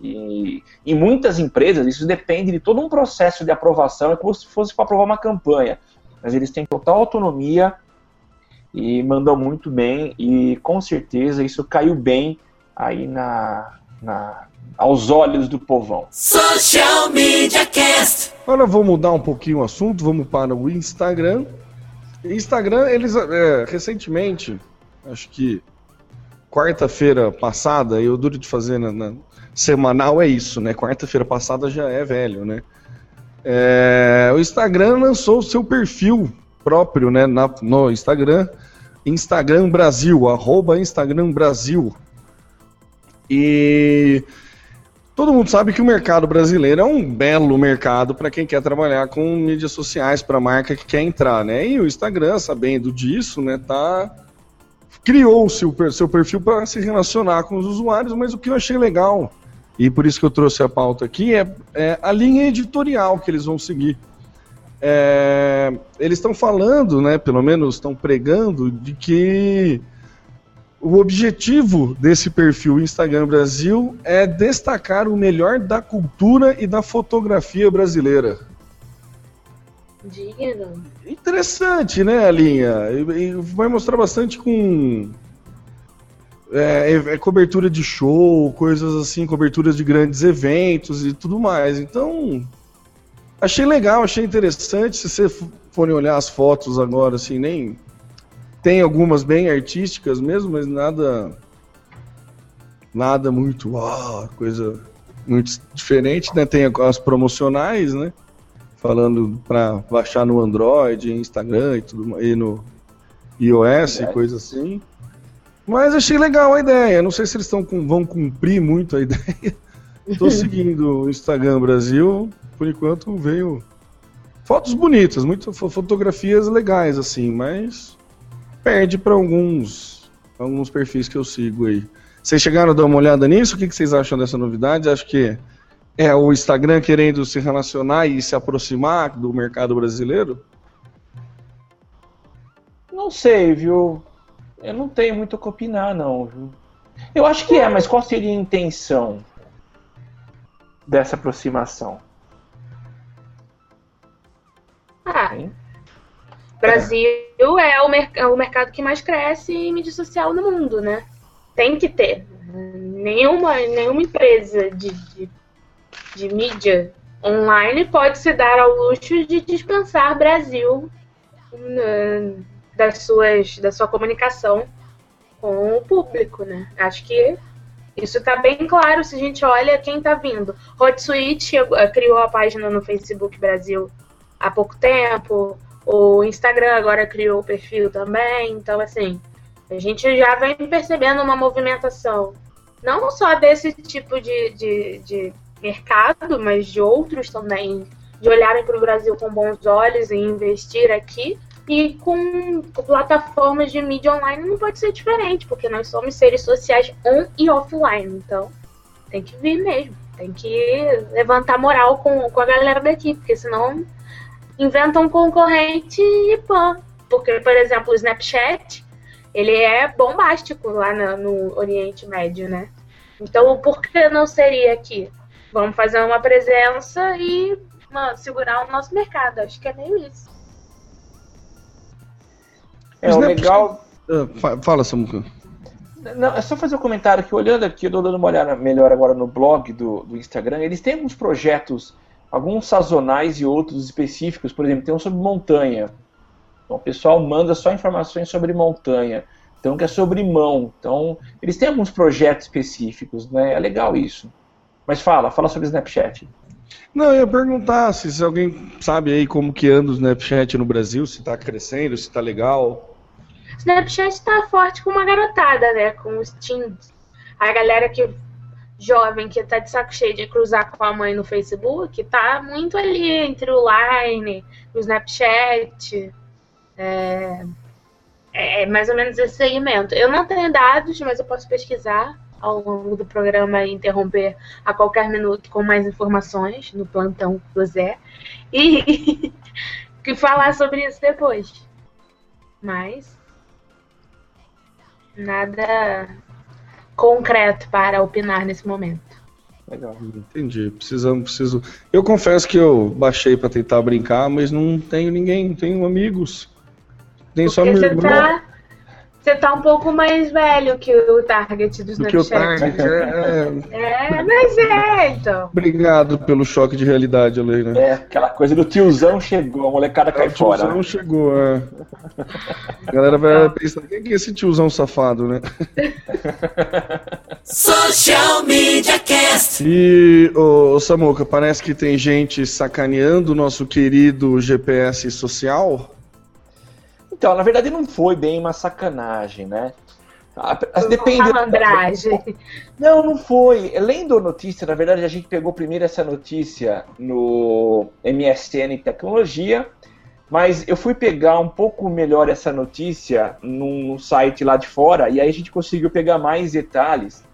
E 0.00 0.62
em 0.86 0.94
muitas 0.94 1.38
empresas, 1.38 1.86
isso 1.86 2.06
depende 2.06 2.52
de 2.52 2.60
todo 2.60 2.80
um 2.80 2.88
processo 2.88 3.44
de 3.44 3.50
aprovação, 3.50 4.12
é 4.12 4.16
como 4.16 4.32
se 4.32 4.46
fosse 4.46 4.74
para 4.74 4.84
aprovar 4.84 5.04
uma 5.04 5.18
campanha. 5.18 5.78
Mas 6.22 6.34
eles 6.34 6.50
têm 6.50 6.66
total 6.66 6.96
autonomia 6.96 7.74
e 8.72 9.02
mandam 9.02 9.36
muito 9.36 9.70
bem, 9.70 10.14
e 10.18 10.56
com 10.62 10.80
certeza 10.80 11.42
isso 11.42 11.64
caiu 11.64 11.94
bem 11.94 12.38
aí 12.76 13.06
na, 13.06 13.78
na 14.02 14.46
aos 14.76 15.10
olhos 15.10 15.48
do 15.48 15.58
povão. 15.58 16.06
Social 16.10 17.10
Media 17.10 17.66
Cast. 17.66 18.32
Agora 18.42 18.66
vou 18.66 18.84
mudar 18.84 19.12
um 19.12 19.20
pouquinho 19.20 19.58
o 19.58 19.64
assunto, 19.64 20.04
vamos 20.04 20.26
para 20.28 20.54
o 20.54 20.70
Instagram. 20.70 21.44
Instagram, 22.24 22.88
eles 22.88 23.16
é, 23.16 23.64
recentemente, 23.66 24.58
acho 25.10 25.28
que 25.30 25.62
quarta-feira 26.50 27.32
passada, 27.32 28.00
eu 28.00 28.16
duro 28.16 28.38
de 28.38 28.46
fazer 28.46 28.78
na, 28.78 28.92
na 28.92 29.12
semanal 29.54 30.22
é 30.22 30.26
isso, 30.26 30.60
né? 30.60 30.72
Quarta-feira 30.72 31.24
passada 31.24 31.68
já 31.68 31.88
é 31.88 32.04
velho, 32.04 32.44
né? 32.44 32.62
É, 33.50 34.30
o 34.34 34.38
Instagram 34.38 34.98
lançou 34.98 35.38
o 35.38 35.42
seu 35.42 35.64
perfil 35.64 36.30
próprio, 36.62 37.10
né? 37.10 37.26
Na, 37.26 37.48
no 37.62 37.90
Instagram, 37.90 38.46
Instagram 39.06 39.70
Brasil, 39.70 40.28
arroba 40.28 40.78
Instagram 40.78 41.32
Brasil. 41.32 41.96
E 43.30 44.22
todo 45.16 45.32
mundo 45.32 45.48
sabe 45.48 45.72
que 45.72 45.80
o 45.80 45.84
mercado 45.84 46.26
brasileiro 46.26 46.82
é 46.82 46.84
um 46.84 47.02
belo 47.02 47.56
mercado 47.56 48.14
para 48.14 48.30
quem 48.30 48.46
quer 48.46 48.60
trabalhar 48.60 49.08
com 49.08 49.36
mídias 49.36 49.72
sociais 49.72 50.20
para 50.20 50.38
marca 50.38 50.76
que 50.76 50.84
quer 50.84 51.00
entrar, 51.00 51.42
né? 51.42 51.66
E 51.66 51.80
o 51.80 51.86
Instagram, 51.86 52.38
sabendo 52.38 52.92
disso, 52.92 53.40
né, 53.40 53.56
tá 53.56 54.14
criou 55.02 55.46
o 55.46 55.48
seu, 55.48 55.74
seu 55.90 56.06
perfil 56.06 56.42
para 56.42 56.66
se 56.66 56.80
relacionar 56.80 57.44
com 57.44 57.56
os 57.56 57.64
usuários, 57.64 58.12
mas 58.12 58.34
o 58.34 58.38
que 58.38 58.50
eu 58.50 58.54
achei 58.54 58.76
legal 58.76 59.32
e 59.78 59.88
por 59.88 60.06
isso 60.06 60.18
que 60.18 60.26
eu 60.26 60.30
trouxe 60.30 60.62
a 60.62 60.68
pauta 60.68 61.04
aqui, 61.04 61.34
é, 61.34 61.46
é 61.72 61.98
a 62.02 62.10
linha 62.10 62.48
editorial 62.48 63.18
que 63.18 63.30
eles 63.30 63.44
vão 63.44 63.58
seguir. 63.58 63.96
É, 64.80 65.72
eles 65.98 66.18
estão 66.18 66.34
falando, 66.34 67.00
né, 67.00 67.16
pelo 67.16 67.42
menos 67.42 67.76
estão 67.76 67.94
pregando, 67.94 68.70
de 68.70 68.92
que 68.92 69.80
o 70.80 70.96
objetivo 70.98 71.96
desse 71.98 72.30
perfil 72.30 72.80
Instagram 72.80 73.26
Brasil 73.26 73.96
é 74.02 74.26
destacar 74.26 75.08
o 75.08 75.16
melhor 75.16 75.58
da 75.58 75.80
cultura 75.80 76.56
e 76.58 76.66
da 76.66 76.82
fotografia 76.82 77.70
brasileira. 77.70 78.38
Digno. 80.04 80.82
Interessante, 81.06 82.02
né, 82.04 82.26
a 82.26 82.30
linha? 82.30 82.90
E, 82.90 83.22
e 83.22 83.34
vai 83.34 83.68
mostrar 83.68 83.96
bastante 83.96 84.38
com 84.38 85.10
é, 86.50 86.92
é, 86.92 87.14
é, 87.14 87.18
cobertura 87.18 87.68
de 87.68 87.82
show, 87.82 88.52
coisas 88.54 88.94
assim, 88.94 89.26
coberturas 89.26 89.76
de 89.76 89.84
grandes 89.84 90.22
eventos 90.22 91.04
e 91.04 91.12
tudo 91.12 91.38
mais. 91.38 91.78
Então, 91.78 92.46
achei 93.40 93.66
legal, 93.66 94.02
achei 94.02 94.24
interessante. 94.24 94.96
Se 94.96 95.08
você 95.08 95.28
forem 95.70 95.94
olhar 95.94 96.16
as 96.16 96.28
fotos 96.28 96.78
agora, 96.78 97.16
assim, 97.16 97.38
nem. 97.38 97.78
Tem 98.62 98.80
algumas 98.80 99.22
bem 99.22 99.48
artísticas 99.48 100.20
mesmo, 100.20 100.52
mas 100.52 100.66
nada. 100.66 101.36
Nada 102.94 103.30
muito. 103.30 103.70
Uau, 103.70 104.28
coisa 104.36 104.80
muito 105.26 105.60
diferente, 105.74 106.34
né? 106.34 106.46
Tem 106.46 106.62
as 106.64 106.98
promocionais, 106.98 107.92
né? 107.92 108.12
Falando 108.76 109.40
para 109.46 109.84
baixar 109.90 110.24
no 110.24 110.40
Android, 110.40 111.12
Instagram 111.12 111.76
e 111.76 111.82
tudo 111.82 112.22
e 112.22 112.34
no 112.34 112.64
iOS, 113.38 114.00
coisa 114.12 114.36
assim. 114.36 114.80
Mas 115.68 115.94
achei 115.94 116.16
legal 116.16 116.54
a 116.54 116.60
ideia. 116.60 117.02
Não 117.02 117.10
sei 117.10 117.26
se 117.26 117.36
eles 117.36 117.50
com, 117.50 117.86
vão 117.86 118.04
cumprir 118.06 118.58
muito 118.58 118.96
a 118.96 119.02
ideia. 119.02 119.54
Estou 120.06 120.30
seguindo 120.32 121.02
o 121.02 121.10
Instagram 121.10 121.60
Brasil. 121.60 122.30
Por 122.56 122.66
enquanto 122.66 123.14
veio 123.16 123.62
fotos 124.44 124.72
bonitas, 124.72 125.26
muitas 125.26 125.56
fotografias 125.58 126.48
legais 126.48 126.98
assim, 126.98 127.30
mas 127.30 127.96
perde 128.64 128.96
para 128.96 129.12
alguns 129.12 130.10
alguns 130.38 130.70
perfis 130.70 131.06
que 131.06 131.16
eu 131.16 131.24
sigo 131.24 131.66
aí. 131.66 131.84
Vocês 132.22 132.40
chegaram 132.40 132.72
a 132.72 132.74
dar 132.74 132.84
uma 132.84 132.96
olhada 132.96 133.28
nisso? 133.28 133.54
O 133.54 133.58
que 133.58 133.70
vocês 133.70 133.92
acham 133.92 134.16
dessa 134.16 134.38
novidade? 134.38 134.88
Acho 134.88 135.06
que 135.06 135.36
é 135.96 136.14
o 136.14 136.32
Instagram 136.32 136.80
querendo 136.80 137.24
se 137.26 137.38
relacionar 137.40 138.06
e 138.06 138.22
se 138.22 138.34
aproximar 138.34 139.18
do 139.18 139.32
mercado 139.32 139.74
brasileiro? 139.74 140.42
Não 142.92 143.10
sei, 143.10 143.54
viu? 143.54 144.02
Eu 144.62 144.74
não 144.74 144.88
tenho 144.88 145.14
muito 145.14 145.34
o 145.34 145.38
que 145.38 145.48
opinar, 145.48 145.94
não, 145.94 146.26
viu? 146.26 146.50
Eu 147.14 147.24
acho 147.24 147.46
que 147.46 147.56
é, 147.56 147.68
mas 147.68 147.86
qual 147.86 148.02
seria 148.02 148.30
a 148.30 148.34
intenção 148.34 149.24
dessa 150.86 151.16
aproximação? 151.16 152.00
Ah, 155.04 155.36
hein? 155.36 155.52
Brasil 156.60 157.58
é, 157.58 157.76
é 157.76 157.82
o, 157.82 157.88
mer 157.88 158.10
é 158.14 158.26
o 158.26 158.36
mercado 158.36 158.72
que 158.72 158.82
mais 158.82 159.00
cresce 159.00 159.54
em 159.54 159.72
mídia 159.72 159.92
social 159.92 160.34
no 160.34 160.50
mundo, 160.50 160.80
né? 160.80 161.04
Tem 161.54 161.78
que 161.78 161.88
ter. 161.88 162.26
Nenhuma, 162.52 163.54
nenhuma 163.54 164.02
empresa 164.02 164.70
de, 164.70 164.90
de, 164.90 165.30
de 166.16 166.34
mídia 166.34 166.92
online 167.22 167.84
pode 167.84 168.18
se 168.18 168.32
dar 168.32 168.58
ao 168.58 168.74
luxo 168.74 169.24
de 169.24 169.40
dispensar 169.40 170.18
Brasil 170.18 170.90
das 172.78 172.98
suas, 172.98 173.58
da 173.58 173.72
sua 173.72 173.88
comunicação 173.88 174.66
com 175.40 175.76
o 175.76 175.82
público, 175.82 176.44
né? 176.44 176.70
Acho 176.78 177.04
que 177.04 177.36
isso 177.96 178.18
está 178.18 178.36
bem 178.36 178.68
claro 178.68 179.02
se 179.02 179.16
a 179.16 179.18
gente 179.18 179.44
olha 179.44 179.76
quem 179.78 179.98
está 179.98 180.14
vindo. 180.14 180.54
Hotsuite 180.78 181.56
eh, 181.56 181.88
criou 181.88 182.18
a 182.18 182.28
página 182.28 182.70
no 182.70 182.80
Facebook 182.80 183.36
Brasil 183.38 183.90
há 184.38 184.48
pouco 184.50 184.76
tempo, 184.76 185.58
o 185.84 186.22
Instagram 186.22 186.76
agora 186.76 187.06
criou 187.06 187.40
o 187.40 187.44
perfil 187.44 187.90
também, 187.90 188.52
então 188.52 188.80
assim, 188.80 189.20
a 189.68 189.78
gente 189.80 190.16
já 190.16 190.36
vem 190.36 190.54
percebendo 190.54 191.20
uma 191.20 191.34
movimentação 191.34 192.34
não 192.80 193.10
só 193.10 193.34
desse 193.34 193.72
tipo 193.72 194.20
de, 194.20 194.50
de, 194.50 194.98
de 194.98 195.32
mercado, 195.60 196.38
mas 196.38 196.68
de 196.68 196.80
outros 196.80 197.28
também, 197.28 197.84
de 198.20 198.28
olharem 198.28 198.64
para 198.64 198.76
o 198.76 198.80
Brasil 198.80 199.16
com 199.16 199.28
bons 199.28 199.66
olhos 199.66 200.12
e 200.12 200.16
investir 200.16 200.90
aqui. 200.92 201.36
E 201.68 201.94
com 201.94 202.62
plataformas 202.62 203.70
de 203.70 203.82
mídia 203.82 204.14
online 204.14 204.48
não 204.48 204.56
pode 204.56 204.78
ser 204.78 204.90
diferente, 204.90 205.46
porque 205.46 205.68
nós 205.68 205.88
somos 205.88 206.14
seres 206.14 206.42
sociais 206.42 206.94
on 207.04 207.26
e 207.36 207.50
offline. 207.50 208.16
Então, 208.16 208.50
tem 209.10 209.22
que 209.22 209.36
vir 209.36 209.62
mesmo. 209.62 209.94
Tem 210.16 210.32
que 210.32 211.06
levantar 211.12 211.58
moral 211.58 211.98
com, 211.98 212.30
com 212.30 212.40
a 212.40 212.46
galera 212.46 212.80
daqui, 212.80 213.14
porque 213.14 213.36
senão 213.36 213.84
inventam 214.58 215.02
um 215.02 215.08
concorrente 215.08 216.00
e 216.00 216.38
pã. 216.38 216.78
Porque, 217.08 217.38
por 217.40 217.52
exemplo, 217.52 217.92
o 217.92 217.96
Snapchat, 217.96 218.84
ele 219.34 219.54
é 219.54 219.88
bombástico 219.88 220.70
lá 220.70 220.92
no, 220.94 221.16
no 221.16 221.58
Oriente 221.58 222.06
Médio, 222.06 222.48
né? 222.48 222.70
Então, 223.20 223.58
por 223.58 223.80
que 223.80 224.08
não 224.08 224.26
seria 224.26 224.72
aqui? 224.72 225.10
Vamos 225.52 225.76
fazer 225.76 226.02
uma 226.02 226.20
presença 226.20 227.16
e 227.16 227.58
mano, 227.90 228.16
segurar 228.16 228.66
o 228.66 228.72
nosso 228.72 228.94
mercado. 228.94 229.40
Acho 229.40 229.60
que 229.60 229.68
é 229.68 229.72
meio 229.72 229.98
isso. 229.98 230.37
É, 233.00 233.12
o 233.12 233.18
legal. 233.18 233.84
Ah, 234.10 234.58
fala, 234.62 234.84
Samuca. 234.84 235.24
Não, 236.16 236.34
é 236.34 236.40
só 236.40 236.56
fazer 236.56 236.76
um 236.76 236.80
comentário 236.80 237.24
que 237.24 237.34
olhando 237.34 237.64
aqui, 237.64 237.86
eu 237.86 237.90
tô 237.90 238.00
dando 238.00 238.16
uma 238.16 238.28
olhada 238.28 238.54
melhor 238.56 238.92
agora 238.92 239.14
no 239.14 239.26
blog 239.26 239.72
do, 239.72 240.04
do 240.04 240.16
Instagram, 240.16 240.58
eles 240.58 240.80
têm 240.80 240.94
alguns 240.94 241.14
projetos, 241.14 241.96
alguns 242.30 242.66
sazonais 242.66 243.40
e 243.40 243.44
outros 243.44 243.84
específicos, 243.84 244.52
por 244.52 244.64
exemplo, 244.64 244.84
tem 244.84 244.94
um 244.94 244.98
sobre 244.98 245.18
montanha. 245.18 245.90
Então 246.64 246.76
o 246.76 246.80
pessoal 246.80 247.20
manda 247.20 247.54
só 247.54 247.72
informações 247.72 248.28
sobre 248.28 248.52
montanha. 248.52 249.24
Então 249.58 249.76
que 249.76 249.84
é 249.84 249.88
sobre 249.88 250.22
mão. 250.22 250.72
Então, 250.78 251.18
eles 251.42 251.56
têm 251.56 251.68
alguns 251.68 251.90
projetos 251.90 252.46
específicos, 252.46 253.28
né? 253.30 253.54
É 253.54 253.58
legal 253.58 253.96
isso. 253.96 254.32
Mas 254.86 255.00
fala, 255.00 255.30
fala 255.30 255.48
sobre 255.48 255.66
Snapchat. 255.66 256.28
Não, 256.94 257.06
eu 257.06 257.20
ia 257.20 257.26
perguntar 257.26 257.92
se, 257.92 258.12
se 258.12 258.22
alguém 258.24 258.72
sabe 258.80 259.12
aí 259.12 259.26
como 259.26 259.52
que 259.52 259.70
anda 259.70 259.90
o 259.90 259.94
Snapchat 259.94 260.56
no 260.58 260.64
Brasil, 260.64 261.06
se 261.06 261.20
está 261.20 261.36
crescendo, 261.36 261.96
se 261.96 262.04
está 262.08 262.20
legal. 262.20 262.96
Snapchat 263.58 264.08
está 264.14 264.46
forte 264.48 264.82
com 264.82 264.90
uma 264.90 265.04
garotada, 265.04 265.72
né? 265.74 265.90
Com 265.92 266.18
os 266.18 266.30
teens. 266.30 266.92
A 267.38 267.52
galera 267.52 267.88
que 267.88 268.08
jovem 268.78 269.28
que 269.28 269.42
tá 269.42 269.58
de 269.58 269.70
saco 269.70 269.92
cheio 269.94 270.14
de 270.14 270.26
cruzar 270.28 270.70
com 270.70 270.84
a 270.84 270.92
mãe 270.92 271.14
no 271.14 271.24
Facebook, 271.24 272.02
tá 272.04 272.40
muito 272.42 272.76
ali 272.76 273.10
entre 273.10 273.50
o 273.50 273.64
Line, 273.68 274.44
o 274.74 274.78
Snapchat. 274.78 276.12
É, 276.76 277.44
É 278.32 278.66
mais 278.66 278.88
ou 278.88 278.94
menos 278.94 279.18
esse 279.18 279.34
segmento. 279.36 279.94
Eu 279.94 280.10
não 280.10 280.24
tenho 280.26 280.52
dados, 280.52 281.00
mas 281.00 281.18
eu 281.18 281.24
posso 281.24 281.48
pesquisar 281.48 282.18
ao 282.40 282.62
longo 282.62 282.96
do 282.96 283.04
programa 283.04 283.64
e 283.64 283.72
interromper 283.72 284.36
a 284.64 284.72
qualquer 284.72 285.08
minuto 285.08 285.50
com 285.50 285.62
mais 285.62 285.86
informações 285.86 286.72
no 286.72 286.86
plantão 286.86 287.40
do 287.54 287.66
Zé. 287.66 287.98
E 288.52 289.32
que 290.04 290.14
falar 290.14 290.54
sobre 290.54 290.86
isso 290.86 291.00
depois. 291.00 291.66
Mas 292.62 293.16
nada 295.16 296.08
concreto 296.96 297.68
para 297.70 298.02
opinar 298.02 298.44
nesse 298.44 298.66
momento. 298.66 299.18
Legal. 299.70 299.96
Entendi. 300.00 300.70
Precisamos, 300.70 301.24
preciso. 301.24 301.62
Eu 301.92 302.02
confesso 302.02 302.48
que 302.48 302.56
eu 302.56 302.88
baixei 302.88 303.36
para 303.36 303.50
tentar 303.50 303.82
brincar, 303.82 304.28
mas 304.30 304.50
não 304.50 304.80
tenho 304.80 305.12
ninguém, 305.12 305.48
não 305.48 305.54
tenho 305.54 305.84
amigos. 305.84 306.48
Tem 307.34 307.48
só 307.48 307.64
meu. 307.64 308.00
Tá 308.00 308.47
você 309.28 309.36
tá 309.36 309.52
um 309.52 309.60
pouco 309.60 309.92
mais 309.92 310.32
velho 310.32 310.78
que 310.78 310.94
o 310.94 311.22
target 311.22 311.84
do 311.84 311.92
Snapchat. 311.92 312.10
Que 312.10 312.16
o 312.16 312.24
target, 312.24 312.80
é, 312.80 313.52
é... 313.70 314.16
é, 314.18 314.22
mas 314.22 314.58
é, 314.58 315.08
então. 315.08 315.50
Obrigado 315.52 316.18
pelo 316.18 316.44
choque 316.44 316.76
de 316.76 316.84
realidade, 316.84 317.38
Helena. 317.38 317.78
É, 317.78 317.92
aquela 317.92 318.30
coisa 318.30 318.54
do 318.54 318.64
tiozão 318.64 319.20
chegou, 319.20 319.68
a 319.68 319.70
molecada 319.70 320.10
cai 320.10 320.30
fora. 320.30 320.62
O 320.62 320.64
tiozão 320.64 320.82
chegou, 320.82 321.36
é. 321.36 321.62
A 322.86 322.92
galera 322.92 323.18
vai 323.18 323.50
pensar, 323.50 323.82
quem 323.82 323.98
é 323.98 324.14
esse 324.14 324.32
tiozão 324.32 324.70
safado, 324.70 325.28
né? 325.28 325.42
Social 327.44 328.44
Media 328.44 328.98
Cast. 328.98 329.62
E, 329.66 330.30
ô, 330.34 330.74
ô 330.74 330.80
Samuca, 330.80 331.24
parece 331.24 331.62
que 331.62 331.74
tem 331.74 331.98
gente 331.98 332.46
sacaneando 332.46 333.32
o 333.32 333.34
nosso 333.34 333.66
querido 333.66 334.40
GPS 334.40 335.10
social. 335.10 335.97
Então, 337.18 337.34
na 337.34 337.42
verdade 337.42 337.68
não 337.68 337.84
foi 337.84 338.14
bem 338.14 338.38
uma 338.38 338.52
sacanagem, 338.52 339.44
né? 339.44 339.72
Depende. 340.88 341.18
Malandragem. 341.18 342.36
Não, 342.78 343.02
não 343.02 343.18
foi. 343.18 343.76
Lendo 343.76 344.16
a 344.16 344.20
notícia, 344.20 344.64
na 344.64 344.74
verdade, 344.76 345.02
a 345.02 345.08
gente 345.08 345.26
pegou 345.26 345.52
primeiro 345.52 345.84
essa 345.84 346.04
notícia 346.04 346.84
no 346.96 347.88
MSN 348.04 348.80
Tecnologia, 348.84 349.66
mas 350.30 350.66
eu 350.68 350.76
fui 350.76 350.94
pegar 350.94 351.40
um 351.40 351.48
pouco 351.48 351.88
melhor 351.90 352.28
essa 352.28 352.52
notícia 352.52 353.36
num 353.42 353.98
site 353.98 354.44
lá 354.44 354.56
de 354.56 354.68
fora, 354.68 355.08
e 355.08 355.20
aí 355.20 355.28
a 355.28 355.32
gente 355.32 355.50
conseguiu 355.50 355.90
pegar 355.90 356.18
mais 356.18 356.52
detalhes. 356.52 357.24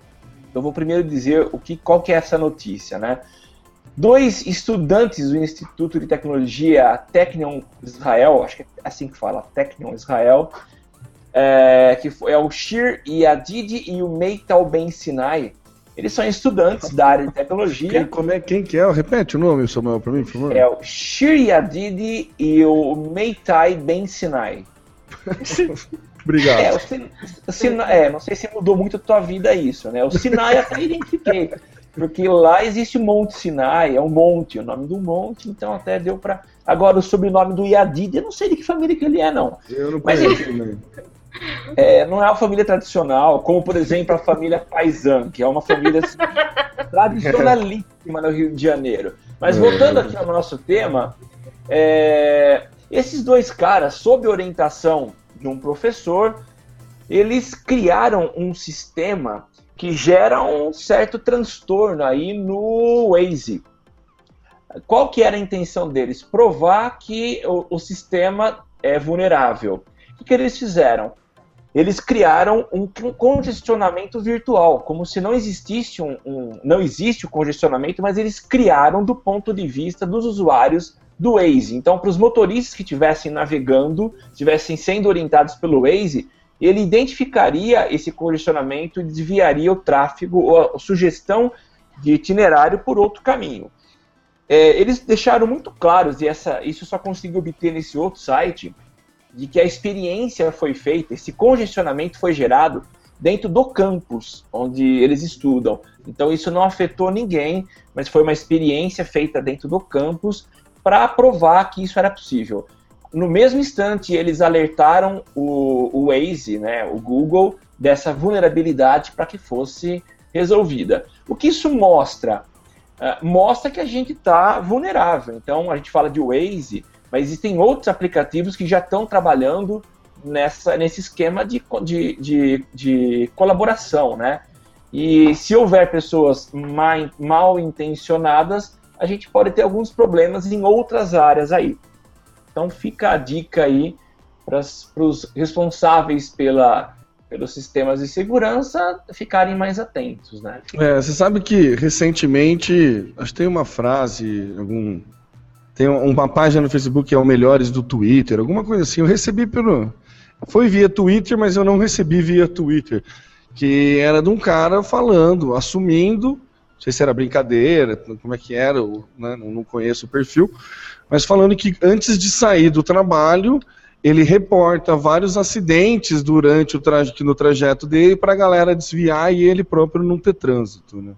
Então, 0.48 0.62
vou 0.62 0.72
primeiro 0.72 1.04
dizer 1.04 1.46
o 1.52 1.58
que, 1.58 1.76
qual 1.76 2.00
que 2.00 2.10
é 2.10 2.16
essa 2.16 2.38
notícia, 2.38 2.98
né? 2.98 3.20
Dois 3.96 4.44
estudantes 4.44 5.30
do 5.30 5.36
Instituto 5.36 6.00
de 6.00 6.06
Tecnologia 6.06 6.98
Technion 7.12 7.60
Israel, 7.82 8.42
acho 8.42 8.56
que 8.56 8.62
é 8.62 8.66
assim 8.82 9.06
que 9.06 9.16
fala, 9.16 9.42
Technion 9.54 9.94
Israel, 9.94 10.50
é, 11.32 11.96
que 12.00 12.10
foi, 12.10 12.32
é 12.32 12.38
o 12.38 12.50
Shir 12.50 13.02
Yadid 13.06 13.84
e 13.88 14.02
o 14.02 14.08
Meital 14.08 14.64
Ben 14.64 14.90
Sinai. 14.90 15.52
Eles 15.96 16.12
são 16.12 16.26
estudantes 16.26 16.90
da 16.90 17.06
área 17.06 17.26
de 17.26 17.32
tecnologia. 17.32 17.88
Quem, 17.88 18.06
como 18.06 18.32
é, 18.32 18.40
quem 18.40 18.64
que 18.64 18.76
é? 18.76 18.90
Repete 18.90 19.36
o 19.36 19.38
nome, 19.38 19.68
Samuel, 19.68 20.00
para 20.00 20.12
mim, 20.12 20.24
por 20.24 20.32
favor. 20.32 20.56
É 20.56 20.66
o 20.66 20.82
Shir 20.82 21.40
Yadid 21.40 22.32
e 22.36 22.64
o 22.64 22.96
Meitai 22.96 23.76
Ben 23.76 24.06
Sinai. 24.08 24.64
Obrigado. 26.24 26.60
É, 26.60 26.72
o, 26.72 26.76
o, 26.76 27.82
é, 27.82 28.10
não 28.10 28.18
sei 28.18 28.34
se 28.34 28.48
mudou 28.52 28.76
muito 28.76 28.96
a 28.96 28.98
tua 28.98 29.20
vida 29.20 29.54
isso, 29.54 29.90
né? 29.92 30.02
O 30.02 30.10
Sinai 30.10 30.58
até 30.58 30.82
identifiquei. 30.82 31.52
Porque 31.94 32.26
lá 32.28 32.64
existe 32.64 32.98
o 32.98 33.00
Monte 33.00 33.34
Sinai, 33.34 33.96
é 33.96 34.00
um 34.00 34.08
monte, 34.08 34.58
o 34.58 34.62
nome 34.64 34.86
do 34.86 34.98
monte, 34.98 35.48
então 35.48 35.72
até 35.72 35.98
deu 35.98 36.18
para. 36.18 36.42
Agora, 36.66 36.98
o 36.98 37.02
sobrenome 37.02 37.54
do 37.54 37.64
Yadid, 37.64 38.16
eu 38.16 38.22
não 38.22 38.32
sei 38.32 38.48
de 38.48 38.56
que 38.56 38.62
família 38.64 38.96
que 38.96 39.04
ele 39.04 39.20
é, 39.20 39.30
não. 39.30 39.58
Eu 39.68 39.92
não 39.92 40.00
conheço 40.00 40.52
Mas, 40.52 40.78
é, 41.76 42.06
não 42.06 42.22
é 42.22 42.26
uma 42.26 42.36
família 42.36 42.64
tradicional, 42.64 43.40
como 43.40 43.62
por 43.62 43.76
exemplo 43.76 44.14
a 44.14 44.18
família 44.18 44.58
Paisan, 44.58 45.30
que 45.30 45.42
é 45.42 45.46
uma 45.46 45.60
família 45.60 46.00
assim, 46.02 46.16
tradicionalíssima 46.90 48.20
no 48.20 48.30
Rio 48.30 48.54
de 48.54 48.62
Janeiro. 48.62 49.14
Mas 49.40 49.56
voltando 49.56 50.00
aqui 50.00 50.16
ao 50.16 50.26
nosso 50.26 50.58
tema, 50.58 51.16
é, 51.68 52.66
esses 52.90 53.22
dois 53.24 53.50
caras, 53.50 53.94
sob 53.94 54.26
orientação 54.26 55.12
de 55.40 55.49
um 55.49 55.58
professor, 55.58 56.45
eles 57.10 57.54
criaram 57.54 58.30
um 58.36 58.54
sistema 58.54 59.47
que 59.76 59.93
gera 59.93 60.43
um 60.43 60.73
certo 60.73 61.19
transtorno 61.19 62.04
aí 62.04 62.32
no 62.37 63.10
Waze. 63.10 63.63
Qual 64.87 65.10
que 65.10 65.23
era 65.23 65.37
a 65.37 65.41
intenção 65.41 65.89
deles? 65.89 66.23
Provar 66.23 66.99
que 66.99 67.43
o, 67.45 67.67
o 67.71 67.78
sistema 67.78 68.65
é 68.82 68.99
vulnerável. 68.99 69.84
O 70.13 70.19
que, 70.19 70.25
que 70.25 70.34
eles 70.34 70.58
fizeram? 70.58 71.13
Eles 71.75 71.99
criaram 71.99 72.69
um 72.73 72.87
congestionamento 72.87 74.21
virtual, 74.21 74.80
como 74.80 75.04
se 75.04 75.21
não 75.21 75.34
existisse 75.34 76.00
um, 76.00 76.17
um, 76.25 76.60
não 76.63 76.80
existe 76.80 77.26
o 77.26 77.28
congestionamento, 77.28 78.00
mas 78.00 78.17
eles 78.17 78.39
criaram 78.39 79.04
do 79.04 79.15
ponto 79.15 79.52
de 79.52 79.67
vista 79.67 80.06
dos 80.06 80.25
usuários 80.25 80.97
do 81.19 81.34
Waze. 81.34 81.75
Então, 81.75 81.99
para 81.99 82.10
os 82.10 82.17
motoristas 82.17 82.75
que 82.75 82.82
estivessem 82.82 83.32
navegando, 83.32 84.15
estivessem 84.30 84.76
sendo 84.76 85.08
orientados 85.08 85.56
pelo 85.56 85.80
Waze, 85.80 86.28
ele 86.64 86.80
identificaria 86.80 87.92
esse 87.92 88.10
congestionamento 88.10 88.98
e 88.98 89.04
desviaria 89.04 89.70
o 89.70 89.76
tráfego 89.76 90.40
ou 90.40 90.76
a 90.76 90.78
sugestão 90.78 91.52
de 92.00 92.14
itinerário 92.14 92.78
por 92.78 92.98
outro 92.98 93.22
caminho. 93.22 93.70
É, 94.48 94.80
eles 94.80 94.98
deixaram 95.00 95.46
muito 95.46 95.70
claros, 95.70 96.22
e 96.22 96.26
essa, 96.26 96.64
isso 96.64 96.86
só 96.86 96.98
consegui 96.98 97.36
obter 97.36 97.70
nesse 97.70 97.98
outro 97.98 98.18
site, 98.18 98.74
de 99.32 99.46
que 99.46 99.60
a 99.60 99.64
experiência 99.64 100.50
foi 100.50 100.72
feita, 100.72 101.12
esse 101.12 101.32
congestionamento 101.32 102.18
foi 102.18 102.32
gerado 102.32 102.82
dentro 103.20 103.48
do 103.48 103.66
campus 103.66 104.46
onde 104.50 104.84
eles 104.84 105.22
estudam. 105.22 105.80
Então 106.06 106.32
isso 106.32 106.50
não 106.50 106.62
afetou 106.62 107.10
ninguém, 107.10 107.66
mas 107.94 108.08
foi 108.08 108.22
uma 108.22 108.32
experiência 108.32 109.04
feita 109.04 109.42
dentro 109.42 109.68
do 109.68 109.80
campus 109.80 110.48
para 110.82 111.06
provar 111.08 111.64
que 111.70 111.82
isso 111.82 111.98
era 111.98 112.10
possível 112.10 112.66
no 113.14 113.28
mesmo 113.28 113.60
instante, 113.60 114.12
eles 114.14 114.40
alertaram 114.40 115.22
o, 115.34 115.90
o 115.92 116.06
Waze, 116.06 116.58
né, 116.58 116.84
o 116.84 116.98
Google, 116.98 117.56
dessa 117.78 118.12
vulnerabilidade 118.12 119.12
para 119.12 119.24
que 119.24 119.38
fosse 119.38 120.02
resolvida. 120.32 121.06
O 121.28 121.34
que 121.34 121.48
isso 121.48 121.70
mostra? 121.70 122.44
Uh, 122.98 123.24
mostra 123.24 123.70
que 123.70 123.80
a 123.80 123.84
gente 123.84 124.12
está 124.12 124.60
vulnerável. 124.60 125.36
Então, 125.36 125.70
a 125.70 125.76
gente 125.76 125.90
fala 125.90 126.10
de 126.10 126.20
Waze, 126.20 126.84
mas 127.10 127.24
existem 127.24 127.58
outros 127.58 127.88
aplicativos 127.88 128.56
que 128.56 128.66
já 128.66 128.78
estão 128.78 129.06
trabalhando 129.06 129.82
nessa, 130.24 130.76
nesse 130.76 131.00
esquema 131.00 131.44
de, 131.44 131.62
de, 131.82 132.16
de, 132.16 132.64
de 132.74 133.30
colaboração, 133.36 134.16
né? 134.16 134.40
E 134.92 135.34
se 135.34 135.54
houver 135.56 135.90
pessoas 135.90 136.50
mal, 136.52 137.10
mal 137.18 137.58
intencionadas, 137.58 138.78
a 138.98 139.06
gente 139.06 139.28
pode 139.28 139.50
ter 139.50 139.62
alguns 139.62 139.90
problemas 139.90 140.50
em 140.50 140.62
outras 140.62 141.14
áreas 141.14 141.52
aí. 141.52 141.76
Então 142.54 142.71
fica 142.71 143.10
a 143.10 143.17
dica 143.17 143.64
aí 143.64 143.97
para 144.47 144.60
os 144.60 145.32
responsáveis 145.34 146.28
pela, 146.28 146.97
pelos 147.28 147.52
sistemas 147.52 147.99
de 147.99 148.06
segurança 148.06 149.00
ficarem 149.12 149.56
mais 149.56 149.80
atentos, 149.80 150.40
né? 150.40 150.60
É, 150.75 150.95
você 150.95 151.10
sabe 151.10 151.40
que 151.40 151.75
recentemente, 151.75 153.12
acho 153.17 153.32
que 153.32 153.38
tem 153.38 153.49
uma 153.49 153.64
frase, 153.64 154.54
algum 154.56 155.00
tem 155.75 155.88
uma 155.88 156.28
página 156.28 156.62
no 156.62 156.71
Facebook 156.71 157.08
que 157.08 157.14
é 157.17 157.19
o 157.19 157.25
melhores 157.25 157.73
do 157.73 157.82
Twitter, 157.82 158.38
alguma 158.38 158.62
coisa 158.62 158.84
assim. 158.84 159.00
Eu 159.00 159.06
recebi 159.06 159.45
pelo 159.45 159.93
foi 160.47 160.69
via 160.69 160.88
Twitter, 160.88 161.36
mas 161.36 161.56
eu 161.56 161.64
não 161.64 161.76
recebi 161.76 162.23
via 162.23 162.47
Twitter, 162.47 163.02
que 163.52 163.99
era 163.99 164.23
de 164.23 164.28
um 164.28 164.36
cara 164.36 164.80
falando, 164.84 165.56
assumindo, 165.56 166.38
não 166.75 166.80
sei 166.80 166.93
se 166.93 167.02
era 167.02 167.15
brincadeira, 167.15 167.97
como 167.97 168.34
é 168.34 168.39
que 168.39 168.54
era, 168.54 168.80
né, 169.19 169.37
não 169.37 169.65
conheço 169.65 170.06
o 170.06 170.08
perfil, 170.08 170.50
mas 171.08 171.25
falando 171.25 171.56
que 171.56 171.76
antes 171.82 172.19
de 172.19 172.30
sair 172.30 172.71
do 172.71 172.82
trabalho, 172.82 173.60
ele 174.02 174.23
reporta 174.23 174.95
vários 174.95 175.39
acidentes 175.39 176.23
durante 176.23 176.76
o 176.76 176.80
traje, 176.80 177.15
no 177.21 177.34
trajeto 177.34 177.87
dele 177.87 178.17
para 178.17 178.32
a 178.34 178.37
galera 178.37 178.75
desviar 178.75 179.32
e 179.32 179.43
ele 179.43 179.65
próprio 179.65 180.04
não 180.04 180.19
ter 180.19 180.34
trânsito, 180.34 181.00
né? 181.00 181.15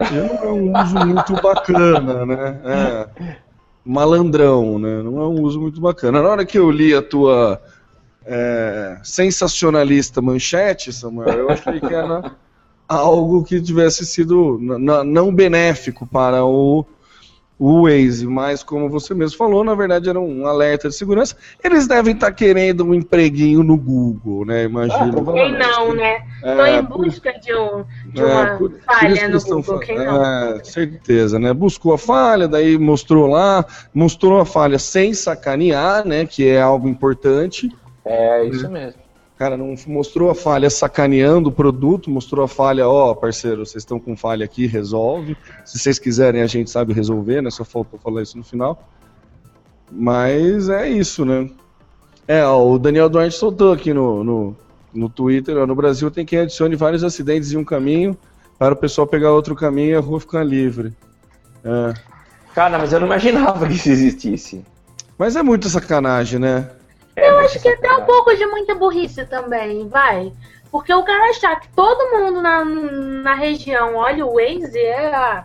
Não 0.00 0.26
é 0.26 0.52
um 0.52 0.80
uso 0.80 1.06
muito 1.06 1.32
bacana, 1.42 2.24
né? 2.24 2.60
É, 2.64 3.34
malandrão, 3.84 4.78
né? 4.78 5.02
Não 5.02 5.20
é 5.20 5.26
um 5.26 5.42
uso 5.42 5.60
muito 5.60 5.80
bacana. 5.80 6.22
Na 6.22 6.28
hora 6.28 6.46
que 6.46 6.58
eu 6.58 6.70
li 6.70 6.94
a 6.94 7.02
tua 7.02 7.60
é, 8.24 8.98
sensacionalista 9.02 10.22
manchete, 10.22 10.92
Samuel, 10.92 11.38
eu 11.38 11.50
achei 11.50 11.80
que 11.80 11.92
era 11.92 12.32
algo 12.88 13.44
que 13.44 13.60
tivesse 13.60 14.06
sido 14.06 14.58
não 14.58 15.32
benéfico 15.32 16.06
para 16.06 16.44
o 16.44 16.86
o 17.58 17.82
Waze, 17.82 18.24
mas 18.24 18.62
como 18.62 18.88
você 18.88 19.12
mesmo 19.12 19.36
falou, 19.36 19.64
na 19.64 19.74
verdade 19.74 20.08
era 20.08 20.20
um 20.20 20.46
alerta 20.46 20.88
de 20.88 20.94
segurança. 20.94 21.36
Eles 21.62 21.88
devem 21.88 22.14
estar 22.14 22.30
querendo 22.30 22.84
um 22.84 22.94
empreguinho 22.94 23.64
no 23.64 23.76
Google, 23.76 24.46
né? 24.46 24.64
Imagino. 24.64 25.28
Ah, 25.28 25.32
quem 25.32 25.58
não, 25.58 25.92
né? 25.92 26.22
Estou 26.36 26.66
é, 26.66 26.78
em 26.78 26.82
busca 26.84 27.32
por, 27.32 27.40
de, 27.40 27.54
um, 27.54 27.84
de 28.12 28.22
é, 28.22 28.24
uma 28.24 28.46
por, 28.56 28.72
falha 28.86 29.28
no 29.28 29.40
Google, 29.40 29.78
quem 29.80 29.98
não? 29.98 30.24
É, 30.24 30.62
certeza, 30.62 31.38
né? 31.38 31.52
Buscou 31.52 31.92
a 31.92 31.98
falha, 31.98 32.46
daí 32.46 32.78
mostrou 32.78 33.26
lá, 33.26 33.66
mostrou 33.92 34.38
a 34.38 34.46
falha 34.46 34.78
sem 34.78 35.12
sacanear, 35.12 36.06
né? 36.06 36.26
Que 36.26 36.46
é 36.46 36.62
algo 36.62 36.88
importante. 36.88 37.68
É 38.04 38.44
isso 38.44 38.70
mesmo. 38.70 39.07
Cara, 39.38 39.56
não 39.56 39.72
mostrou 39.86 40.30
a 40.30 40.34
falha 40.34 40.68
sacaneando 40.68 41.48
o 41.48 41.52
produto, 41.52 42.10
mostrou 42.10 42.44
a 42.44 42.48
falha, 42.48 42.88
ó, 42.88 43.14
parceiro, 43.14 43.64
vocês 43.64 43.82
estão 43.82 44.00
com 44.00 44.16
falha 44.16 44.44
aqui, 44.44 44.66
resolve. 44.66 45.36
Se 45.64 45.78
vocês 45.78 45.96
quiserem, 45.96 46.42
a 46.42 46.46
gente 46.48 46.68
sabe 46.68 46.92
resolver, 46.92 47.40
né? 47.40 47.48
Só 47.48 47.64
faltou 47.64 48.00
falar 48.00 48.22
isso 48.22 48.36
no 48.36 48.42
final. 48.42 48.82
Mas 49.92 50.68
é 50.68 50.88
isso, 50.88 51.24
né? 51.24 51.48
É, 52.26 52.44
ó, 52.44 52.68
o 52.68 52.80
Daniel 52.80 53.08
Duarte 53.08 53.36
soltou 53.36 53.72
aqui 53.72 53.94
no, 53.94 54.24
no, 54.24 54.56
no 54.92 55.08
Twitter, 55.08 55.56
ó, 55.56 55.66
no 55.68 55.74
Brasil 55.76 56.10
tem 56.10 56.26
quem 56.26 56.40
adicione 56.40 56.74
vários 56.74 57.04
acidentes 57.04 57.52
em 57.52 57.58
um 57.58 57.64
caminho 57.64 58.18
para 58.58 58.74
o 58.74 58.76
pessoal 58.76 59.06
pegar 59.06 59.30
outro 59.30 59.54
caminho 59.54 59.90
e 59.90 59.94
a 59.94 60.00
rua 60.00 60.18
ficar 60.18 60.42
livre. 60.42 60.92
É. 61.62 61.94
Cara, 62.56 62.76
mas 62.76 62.92
eu 62.92 62.98
não 62.98 63.06
imaginava 63.06 63.68
que 63.68 63.74
isso 63.74 63.88
existisse. 63.88 64.64
Mas 65.16 65.36
é 65.36 65.44
muito 65.44 65.68
sacanagem, 65.68 66.40
né? 66.40 66.70
É 67.18 67.30
Eu 67.30 67.38
acho 67.40 67.60
que 67.60 67.68
até 67.68 67.92
um 67.94 68.04
pouco 68.04 68.34
de 68.34 68.46
muita 68.46 68.74
burrice 68.74 69.24
também, 69.26 69.88
vai. 69.88 70.32
Porque 70.70 70.92
o 70.92 71.02
cara 71.02 71.30
achar 71.30 71.58
que 71.60 71.68
todo 71.70 72.10
mundo 72.18 72.42
na, 72.42 72.64
na 72.64 73.34
região 73.34 73.96
olha 73.96 74.24
o 74.26 74.34
Waze 74.34 74.78
é. 74.78 75.14
ah. 75.14 75.44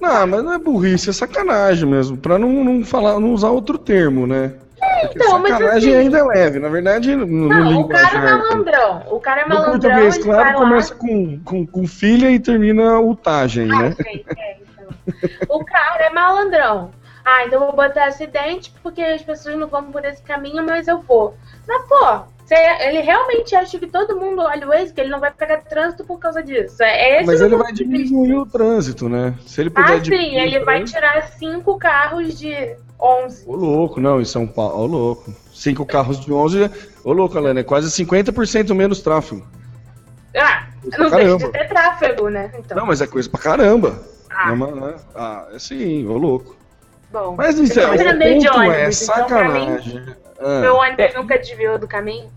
Não, 0.00 0.26
mas 0.26 0.42
não 0.44 0.52
é 0.52 0.58
burrice, 0.58 1.10
é 1.10 1.12
sacanagem 1.12 1.88
mesmo. 1.88 2.16
Pra 2.16 2.38
não, 2.38 2.48
não 2.48 2.84
falar, 2.84 3.18
não 3.20 3.32
usar 3.32 3.50
outro 3.50 3.78
termo, 3.78 4.26
né? 4.26 4.52
Porque 5.00 5.18
então, 5.18 5.38
mas 5.38 5.52
sacanagem 5.52 5.90
assim- 5.94 6.02
ainda 6.02 6.18
é 6.18 6.22
leve. 6.24 6.58
Na 6.58 6.68
verdade, 6.68 7.14
no, 7.14 7.24
no 7.26 7.48
Não, 7.48 7.80
o 7.80 7.88
cara 7.88 8.18
é 8.18 8.20
malandrão. 8.36 9.02
O 9.10 9.20
cara 9.20 9.40
é 9.40 9.44
No 9.44 9.48
malandrão. 9.54 9.80
português, 9.80 10.14
ele 10.16 10.24
claro, 10.24 10.42
vai 10.44 10.52
lá- 10.52 10.58
começa 10.60 10.94
com, 10.94 11.40
com, 11.44 11.66
com 11.66 11.86
filha 11.86 12.30
e 12.30 12.38
termina 12.40 12.98
utagem, 13.00 13.70
Ah, 13.72 13.78
né? 13.82 13.96
gente, 13.96 14.26
é, 14.36 14.56
então. 14.60 15.56
O 15.56 15.64
cara 15.64 16.04
é 16.06 16.10
malandrão. 16.10 16.90
Ah, 17.24 17.46
então 17.46 17.58
vou 17.60 17.72
botar 17.74 18.04
acidente 18.06 18.72
porque 18.82 19.00
as 19.00 19.22
pessoas 19.22 19.56
não 19.56 19.66
vão 19.66 19.84
por 19.90 20.04
esse 20.04 20.22
caminho, 20.22 20.64
mas 20.64 20.86
eu 20.88 21.00
vou. 21.00 21.34
Mas, 21.66 21.82
pô, 21.88 22.20
você- 22.44 22.54
ele 22.80 23.00
realmente 23.00 23.56
acha 23.56 23.78
que 23.78 23.86
todo 23.86 24.16
mundo 24.20 24.42
olha 24.42 24.66
o 24.66 24.70
Waze, 24.70 24.92
que 24.92 25.00
ele 25.00 25.08
não 25.10 25.20
vai 25.20 25.30
pegar 25.30 25.62
trânsito 25.62 26.04
por 26.04 26.18
causa 26.18 26.42
disso. 26.42 26.82
É 26.82 27.16
esse 27.18 27.26
Mas 27.26 27.40
ele 27.40 27.56
vai 27.56 27.72
de 27.72 27.82
diminuir 27.84 28.34
o 28.34 28.44
trânsito, 28.46 29.08
né? 29.08 29.34
Se 29.46 29.60
ele 29.62 29.70
puder 29.70 30.00
Ah, 30.00 30.04
sim, 30.04 30.36
ele 30.36 30.58
vai 30.60 30.76
trânsito- 30.78 30.98
tirar 31.00 31.28
cinco 31.38 31.78
carros 31.78 32.38
de 32.38 32.76
11. 33.00 33.44
Ô 33.48 33.56
louco, 33.56 34.00
não, 34.00 34.20
em 34.20 34.24
São 34.26 34.46
Paulo, 34.46 34.76
ô 34.82 34.86
louco. 34.86 35.32
Cinco 35.52 35.86
carros 35.86 36.20
de 36.20 36.30
11, 36.32 36.70
ô 37.02 37.12
louco, 37.12 37.38
Alana, 37.38 37.60
é 37.60 37.64
quase 37.64 37.90
50% 37.90 38.74
menos 38.74 39.00
tráfego. 39.00 39.46
Ah, 40.36 40.66
Coisa 40.82 40.98
não 40.98 41.10
deixa 41.10 41.36
de 41.38 41.48
ter 41.52 41.68
tráfego, 41.68 42.28
né? 42.28 42.52
Então, 42.58 42.76
Não, 42.76 42.86
mas 42.86 43.00
é 43.00 43.06
coisa 43.06 43.30
pra 43.30 43.40
caramba. 43.40 44.02
Ah. 44.28 44.50
É 44.50 44.52
uma, 44.52 44.66
né? 44.72 44.94
Ah, 45.14 45.46
é 45.54 45.58
sim, 45.58 46.06
ô 46.06 46.18
louco. 46.18 46.56
Bom. 47.14 47.34
Mas 47.36 47.58
isso 47.58 47.78
é, 47.80 47.86
o 47.86 48.10
andei 48.10 48.38
de 48.38 48.48
ônibus, 48.48 49.08
é 49.08 49.12
então 49.14 49.26
pra 49.26 49.44
mim- 49.48 49.60
sacanagem. 49.78 50.02
Ah. 50.40 50.60
Meu 50.60 50.74
ônibus 50.76 51.04
É. 51.06 51.16
nunca 51.16 51.38
desviou 51.38 51.78
do 51.78 51.86
caminho. 51.88 52.28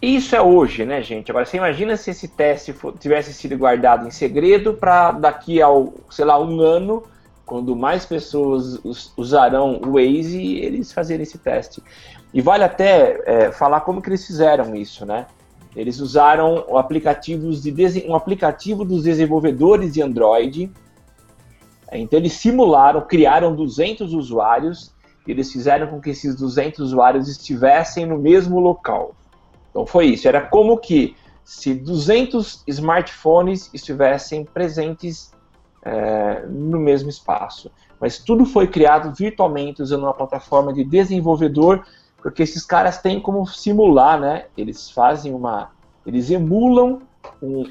Isso 0.00 0.36
é 0.36 0.42
hoje, 0.42 0.84
né, 0.84 1.02
gente? 1.02 1.30
Agora, 1.30 1.46
você 1.46 1.56
imagina 1.56 1.96
se 1.96 2.10
esse 2.10 2.28
teste 2.28 2.74
tivesse 3.00 3.32
sido 3.32 3.56
guardado 3.56 4.06
em 4.06 4.10
segredo 4.10 4.74
para 4.74 5.10
daqui 5.12 5.60
ao, 5.60 5.94
sei 6.10 6.24
lá, 6.26 6.38
um 6.38 6.60
ano, 6.60 7.02
quando 7.46 7.74
mais 7.74 8.04
pessoas 8.04 8.78
us- 8.84 9.12
usarão 9.16 9.80
o 9.82 9.92
Waze, 9.94 10.58
eles 10.58 10.92
fazerem 10.92 11.22
esse 11.22 11.38
teste. 11.38 11.82
E 12.32 12.42
vale 12.42 12.62
até 12.62 13.22
é, 13.24 13.50
falar 13.52 13.80
como 13.80 14.02
que 14.02 14.10
eles 14.10 14.26
fizeram 14.26 14.76
isso, 14.76 15.06
né? 15.06 15.26
Eles 15.74 15.98
usaram 15.98 16.64
o 16.68 16.76
aplicativos 16.76 17.62
de 17.62 18.04
um 18.06 18.14
aplicativo 18.14 18.84
dos 18.84 19.02
desenvolvedores 19.02 19.92
de 19.94 20.02
Android. 20.02 20.70
Então 21.92 22.18
eles 22.18 22.32
simularam, 22.32 23.00
criaram 23.02 23.54
200 23.54 24.12
usuários 24.12 24.94
e 25.26 25.30
eles 25.30 25.52
fizeram 25.52 25.86
com 25.88 26.00
que 26.00 26.10
esses 26.10 26.34
200 26.36 26.80
usuários 26.80 27.28
estivessem 27.28 28.06
no 28.06 28.18
mesmo 28.18 28.58
local. 28.58 29.14
Então 29.70 29.86
foi 29.86 30.06
isso. 30.06 30.26
Era 30.26 30.40
como 30.40 30.78
que 30.78 31.16
se 31.44 31.74
200 31.74 32.64
smartphones 32.66 33.70
estivessem 33.72 34.44
presentes 34.44 35.32
é, 35.82 36.44
no 36.48 36.80
mesmo 36.80 37.08
espaço. 37.08 37.70
Mas 38.00 38.18
tudo 38.18 38.44
foi 38.44 38.66
criado 38.66 39.14
virtualmente 39.14 39.80
usando 39.80 40.02
uma 40.02 40.12
plataforma 40.12 40.72
de 40.72 40.82
desenvolvedor, 40.82 41.86
porque 42.18 42.42
esses 42.42 42.66
caras 42.66 42.98
têm 43.00 43.20
como 43.20 43.46
simular, 43.46 44.20
né? 44.20 44.46
Eles 44.56 44.90
fazem 44.90 45.32
uma, 45.32 45.70
eles 46.04 46.30
emulam 46.30 47.02
um, 47.42 47.64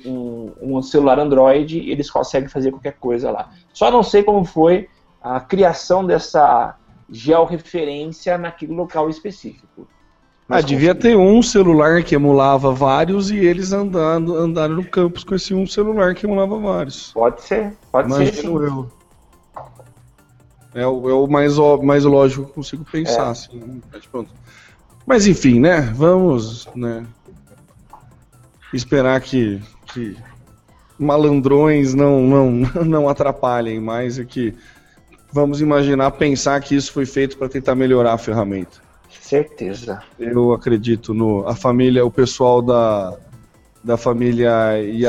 um- 0.61 0.77
um 0.77 0.81
celular 0.81 1.19
Android, 1.19 1.77
eles 1.89 2.09
conseguem 2.09 2.49
fazer 2.49 2.71
qualquer 2.71 2.93
coisa 2.99 3.31
lá. 3.31 3.49
Só 3.73 3.89
não 3.91 4.03
sei 4.03 4.23
como 4.23 4.43
foi 4.45 4.87
a 5.21 5.39
criação 5.39 6.05
dessa 6.05 6.75
georreferência 7.09 8.37
naquele 8.37 8.73
local 8.73 9.09
específico. 9.09 9.87
Ah, 10.47 10.47
Mas 10.47 10.65
devia 10.65 10.93
conseguiram. 10.93 11.19
ter 11.19 11.23
um 11.37 11.41
celular 11.41 12.03
que 12.03 12.13
emulava 12.15 12.71
vários 12.71 13.31
e 13.31 13.37
eles 13.37 13.71
andando, 13.73 14.35
andaram 14.35 14.75
no 14.75 14.85
campus 14.85 15.23
com 15.23 15.33
esse 15.35 15.53
um 15.55 15.65
celular 15.65 16.13
que 16.13 16.25
emulava 16.25 16.57
vários. 16.59 17.11
Pode 17.13 17.41
ser, 17.41 17.73
pode 17.91 18.13
ser. 18.13 18.21
Imagino 18.23 18.63
eu. 18.63 18.91
É 20.73 20.85
o, 20.85 21.09
é 21.09 21.13
o 21.13 21.25
mais, 21.27 21.55
mais 21.81 22.03
lógico 22.03 22.43
que 22.45 22.49
eu 22.51 22.55
consigo 22.55 22.85
pensar, 22.91 23.27
É. 23.27 23.29
assim. 23.29 23.81
Mas, 23.91 24.05
pronto. 24.05 24.29
Mas 25.05 25.25
enfim, 25.25 25.59
né? 25.59 25.81
Vamos, 25.95 26.67
né? 26.75 27.05
Esperar 28.75 29.19
que, 29.21 29.61
que 29.93 30.15
malandrões 30.99 31.93
não, 31.93 32.21
não, 32.21 32.51
não 32.85 33.09
atrapalhem 33.09 33.79
mais 33.79 34.17
e 34.17 34.25
que 34.25 34.53
vamos 35.31 35.61
imaginar, 35.61 36.11
pensar 36.11 36.59
que 36.61 36.75
isso 36.75 36.91
foi 36.91 37.05
feito 37.05 37.37
para 37.37 37.49
tentar 37.49 37.75
melhorar 37.75 38.13
a 38.13 38.17
ferramenta. 38.17 38.83
Certeza. 39.21 40.01
Eu 40.19 40.53
acredito 40.53 41.13
no 41.13 41.47
a 41.47 41.55
família, 41.55 42.05
o 42.05 42.11
pessoal 42.11 42.61
da 42.61 43.17
da 43.83 43.97
família 43.97 44.51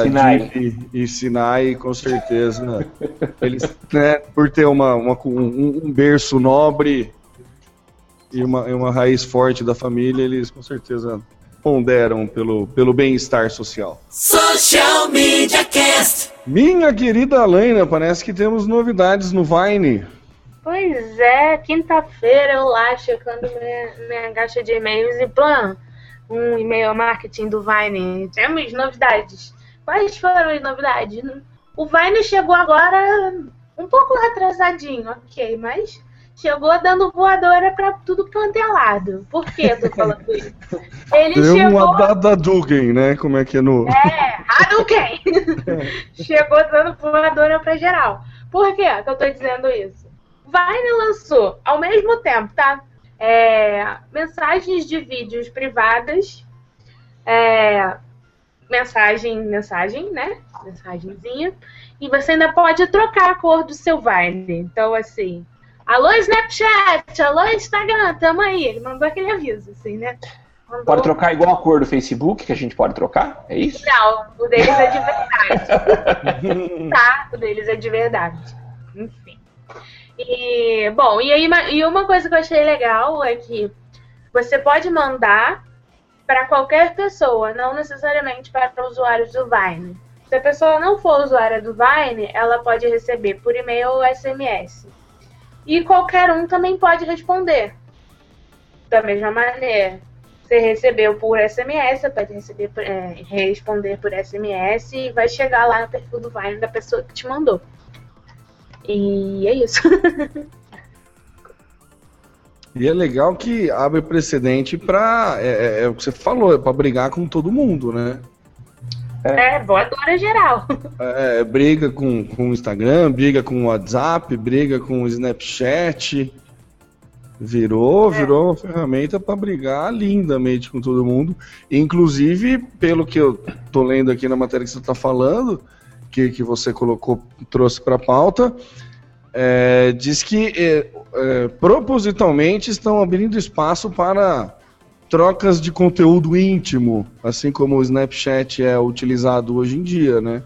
Sinai. 0.03 0.37
Yadid 0.39 0.89
e 0.93 1.09
Sinai, 1.09 1.75
com 1.77 1.95
certeza. 1.95 2.87
Eles, 3.41 3.75
né, 3.91 4.19
por 4.35 4.51
ter 4.51 4.67
uma, 4.67 4.95
uma- 4.95 5.19
um, 5.25 5.81
um 5.87 5.91
berço 5.91 6.39
nobre 6.39 7.11
e 8.31 8.45
uma, 8.45 8.69
e 8.69 8.75
uma 8.75 8.93
raiz 8.93 9.25
forte 9.25 9.65
da 9.65 9.75
família, 9.75 10.23
eles 10.23 10.51
com 10.51 10.63
certeza 10.63 11.23
ponderam 11.67 12.29
pelo, 12.29 12.69
pelo 12.69 12.93
bem-estar 12.93 13.51
social. 13.51 14.01
Social 14.09 15.09
Media 15.09 15.65
Cast. 15.65 16.33
Minha 16.47 16.95
querida 16.95 17.41
Alaina, 17.41 17.85
parece 17.85 18.25
que 18.25 18.33
temos 18.33 18.69
novidades 18.69 19.33
no 19.33 19.43
Vine. 19.43 20.07
Pois 20.63 21.19
é, 21.19 21.59
quinta-feira 21.59 22.53
eu 22.53 22.67
lá 22.67 22.97
checando 22.97 23.49
minha, 23.49 24.09
minha 24.09 24.33
caixa 24.33 24.63
de 24.63 24.75
e-mails 24.75 25.17
e 25.17 25.27
plan, 25.27 25.77
um 26.31 26.57
e-mail 26.57 26.95
marketing 26.95 27.49
do 27.49 27.61
Vine. 27.61 28.31
Temos 28.33 28.73
novidades. 28.73 29.53
Quais 29.85 30.17
foram 30.17 30.51
as 30.51 30.63
novidades? 30.63 31.21
O 31.77 31.85
Vine 31.87 32.23
chegou 32.23 32.55
agora 32.55 33.35
um 33.77 33.89
pouco 33.89 34.17
atrasadinho, 34.17 35.11
ok, 35.11 35.57
mas 35.57 36.01
chegou 36.37 36.71
dando 36.83 37.11
voadora 37.11 37.73
pra 37.73 37.93
tudo 37.93 38.31
quanto 38.31 38.57
é 38.57 38.67
lado. 38.67 39.27
Por 39.31 39.45
que 39.47 39.67
eu 39.67 39.81
tô 39.81 39.91
falando 39.91 40.23
isso? 40.33 40.55
Ele 41.13 41.35
Deu 41.35 41.57
chegou. 41.57 41.85
uma 41.85 41.97
dada 41.97 42.37
Dugan, 42.37 42.93
né? 42.93 43.17
Como 43.17 43.37
é 43.37 43.45
que 43.45 43.57
é 43.57 43.63
no. 43.63 43.89
É, 43.89 44.45
Hadouken! 44.47 45.23
Chegou 46.15 46.59
dando 46.71 46.95
voadora 46.95 47.59
pra 47.61 47.77
geral. 47.77 48.23
Por 48.51 48.75
que 48.77 48.85
que 49.03 49.11
eu 49.11 49.17
tô 49.17 49.29
dizendo 49.29 49.69
isso? 49.69 50.07
Vine 50.45 50.93
lançou 50.99 51.59
ao 51.65 51.81
mesmo 51.81 52.19
tempo, 52.19 52.53
tá? 52.55 52.81
É, 53.19 53.97
mensagens 54.13 54.87
de 54.87 55.01
vídeos 55.01 55.49
privadas, 55.49 56.45
é, 57.25 57.97
mensagem, 58.71 59.43
mensagem, 59.45 60.13
né? 60.13 60.39
Mensagenzinha. 60.65 61.53
E 62.01 62.09
você 62.09 62.33
ainda 62.33 62.53
pode 62.53 62.87
trocar 62.89 63.31
a 63.31 63.35
cor 63.35 63.65
do 63.65 63.73
seu 63.75 64.01
Vine. 64.01 64.59
Então, 64.59 64.95
assim, 64.95 65.45
alô 65.87 66.13
Snapchat, 66.13 67.23
alô 67.23 67.45
Instagram, 67.47 68.15
tamo 68.15 68.41
aí. 68.41 68.65
Ele 68.65 68.81
mandou 68.81 69.07
aquele 69.07 69.31
aviso, 69.31 69.71
assim, 69.71 69.97
né? 69.97 70.19
Mandou- 70.69 70.85
Pode 70.85 71.03
trocar 71.03 71.33
igual 71.33 71.55
a 71.55 71.57
cor 71.59 71.81
do 71.81 71.87
Facebook, 71.87 72.45
que 72.45 72.53
a 72.53 72.57
gente 72.57 72.75
pode 72.75 72.95
trocar? 72.95 73.45
É 73.49 73.57
isso? 73.57 73.85
Não, 73.87 74.27
o 74.39 74.49
deles 74.49 74.69
é 74.69 74.87
de 74.87 74.99
verdade. 74.99 76.91
tá? 76.91 77.29
O 77.33 77.37
deles 77.37 77.69
é 77.69 77.77
de 77.77 77.89
verdade. 77.89 78.57
Enfim. 78.95 79.39
E, 80.19 80.91
bom, 80.91 81.21
e, 81.21 81.33
aí, 81.33 81.49
e 81.71 81.85
uma 81.85 82.05
coisa 82.07 82.29
que 82.29 82.35
eu 82.35 82.39
achei 82.39 82.65
legal 82.65 83.23
é 83.23 83.37
que 83.37 83.71
você 84.33 84.59
pode 84.59 84.91
mandar 84.91 85.65
para 86.27 86.47
qualquer 86.47 86.95
pessoa, 86.97 87.55
não 87.55 87.75
necessariamente 87.75 88.51
para 88.51 88.73
usuários 88.89 89.33
do 89.33 89.49
Vine. 89.49 89.97
Se 90.29 90.35
a 90.35 90.41
pessoa 90.41 90.81
não 90.81 90.99
for 90.99 91.21
usuária 91.21 91.63
do 91.63 91.73
Vine, 91.75 92.29
ela 92.35 92.59
pode 92.59 92.89
receber 92.89 93.35
por 93.35 93.55
e-mail 93.55 93.91
ou 93.91 94.05
SMS. 94.05 94.89
E 95.67 95.83
qualquer 95.83 96.31
um 96.31 96.47
também 96.47 96.79
pode 96.79 97.05
responder. 97.05 97.75
Da 98.89 99.03
mesma 99.03 99.31
maneira. 99.31 100.01
Você 100.43 100.59
recebeu 100.59 101.17
por 101.17 101.41
SMS, 101.41 102.01
você 102.01 102.11
pode 102.11 102.33
receber 102.33 102.71
é, 102.77 103.25
responder 103.27 103.99
por 103.99 104.13
SMS 104.13 104.93
e 104.93 105.11
vai 105.11 105.29
chegar 105.29 105.67
lá 105.67 105.83
no 105.83 105.89
perfil 105.89 106.21
do 106.21 106.31
Vine 106.31 106.59
da 106.59 106.69
pessoa 106.69 107.03
que 107.03 107.13
te 107.13 107.27
mandou. 107.27 107.61
E 108.85 109.49
é 109.49 109.55
isso. 109.55 109.83
E 112.79 112.87
é 112.87 112.93
legal 112.93 113.35
que 113.35 113.71
abre 113.71 114.03
precedente 114.03 114.77
para 114.77 115.39
é, 115.41 115.47
é, 115.47 115.83
é, 115.85 115.89
o 115.89 115.95
que 115.95 116.05
você 116.05 116.13
falou, 116.13 116.55
é 116.55 116.59
para 116.59 116.75
brigar 116.75 117.09
com 117.09 117.27
todo 117.27 117.51
mundo, 117.51 117.91
né? 117.91 118.21
É, 119.25 119.63
voadora 119.63 120.17
geral. 120.19 120.67
É, 120.99 121.43
briga 121.45 121.91
com, 121.91 122.25
com 122.25 122.51
o 122.51 122.53
Instagram, 122.53 123.11
briga 123.11 123.43
com 123.43 123.63
o 123.63 123.67
WhatsApp, 123.67 124.37
briga 124.37 124.79
com 124.79 125.03
o 125.03 125.07
Snapchat. 125.07 126.33
Virou, 127.39 128.13
É. 128.15 128.19
virou 128.19 128.47
uma 128.47 128.57
ferramenta 128.57 129.21
para 129.21 129.37
brigar 129.37 129.93
lindamente 129.93 130.71
com 130.71 130.81
todo 130.81 131.05
mundo. 131.05 131.37
Inclusive, 131.71 132.59
pelo 132.81 133.05
que 133.05 133.19
eu 133.19 133.39
tô 133.71 133.83
lendo 133.83 134.11
aqui 134.11 134.27
na 134.27 134.37
matéria 134.37 134.65
que 134.65 134.71
você 134.71 134.79
está 134.79 134.95
falando, 134.95 135.61
que, 136.11 136.31
que 136.31 136.43
você 136.43 136.73
colocou, 136.73 137.23
trouxe 137.51 137.81
para 137.81 137.97
a 137.97 137.99
pauta, 137.99 138.55
é, 139.35 139.93
diz 139.93 140.23
que 140.23 140.47
é, 140.57 140.91
é, 141.15 141.49
propositalmente 141.49 142.71
estão 142.71 143.03
abrindo 143.03 143.37
espaço 143.37 143.91
para 143.91 144.57
trocas 145.09 145.61
de 145.61 145.71
conteúdo 145.71 146.37
íntimo, 146.37 147.07
assim 147.23 147.53
como 147.53 147.77
o 147.77 147.83
Snapchat 147.83 148.63
é 148.63 148.79
utilizado 148.79 149.57
hoje 149.57 149.77
em 149.77 149.83
dia, 149.83 150.21
né? 150.21 150.43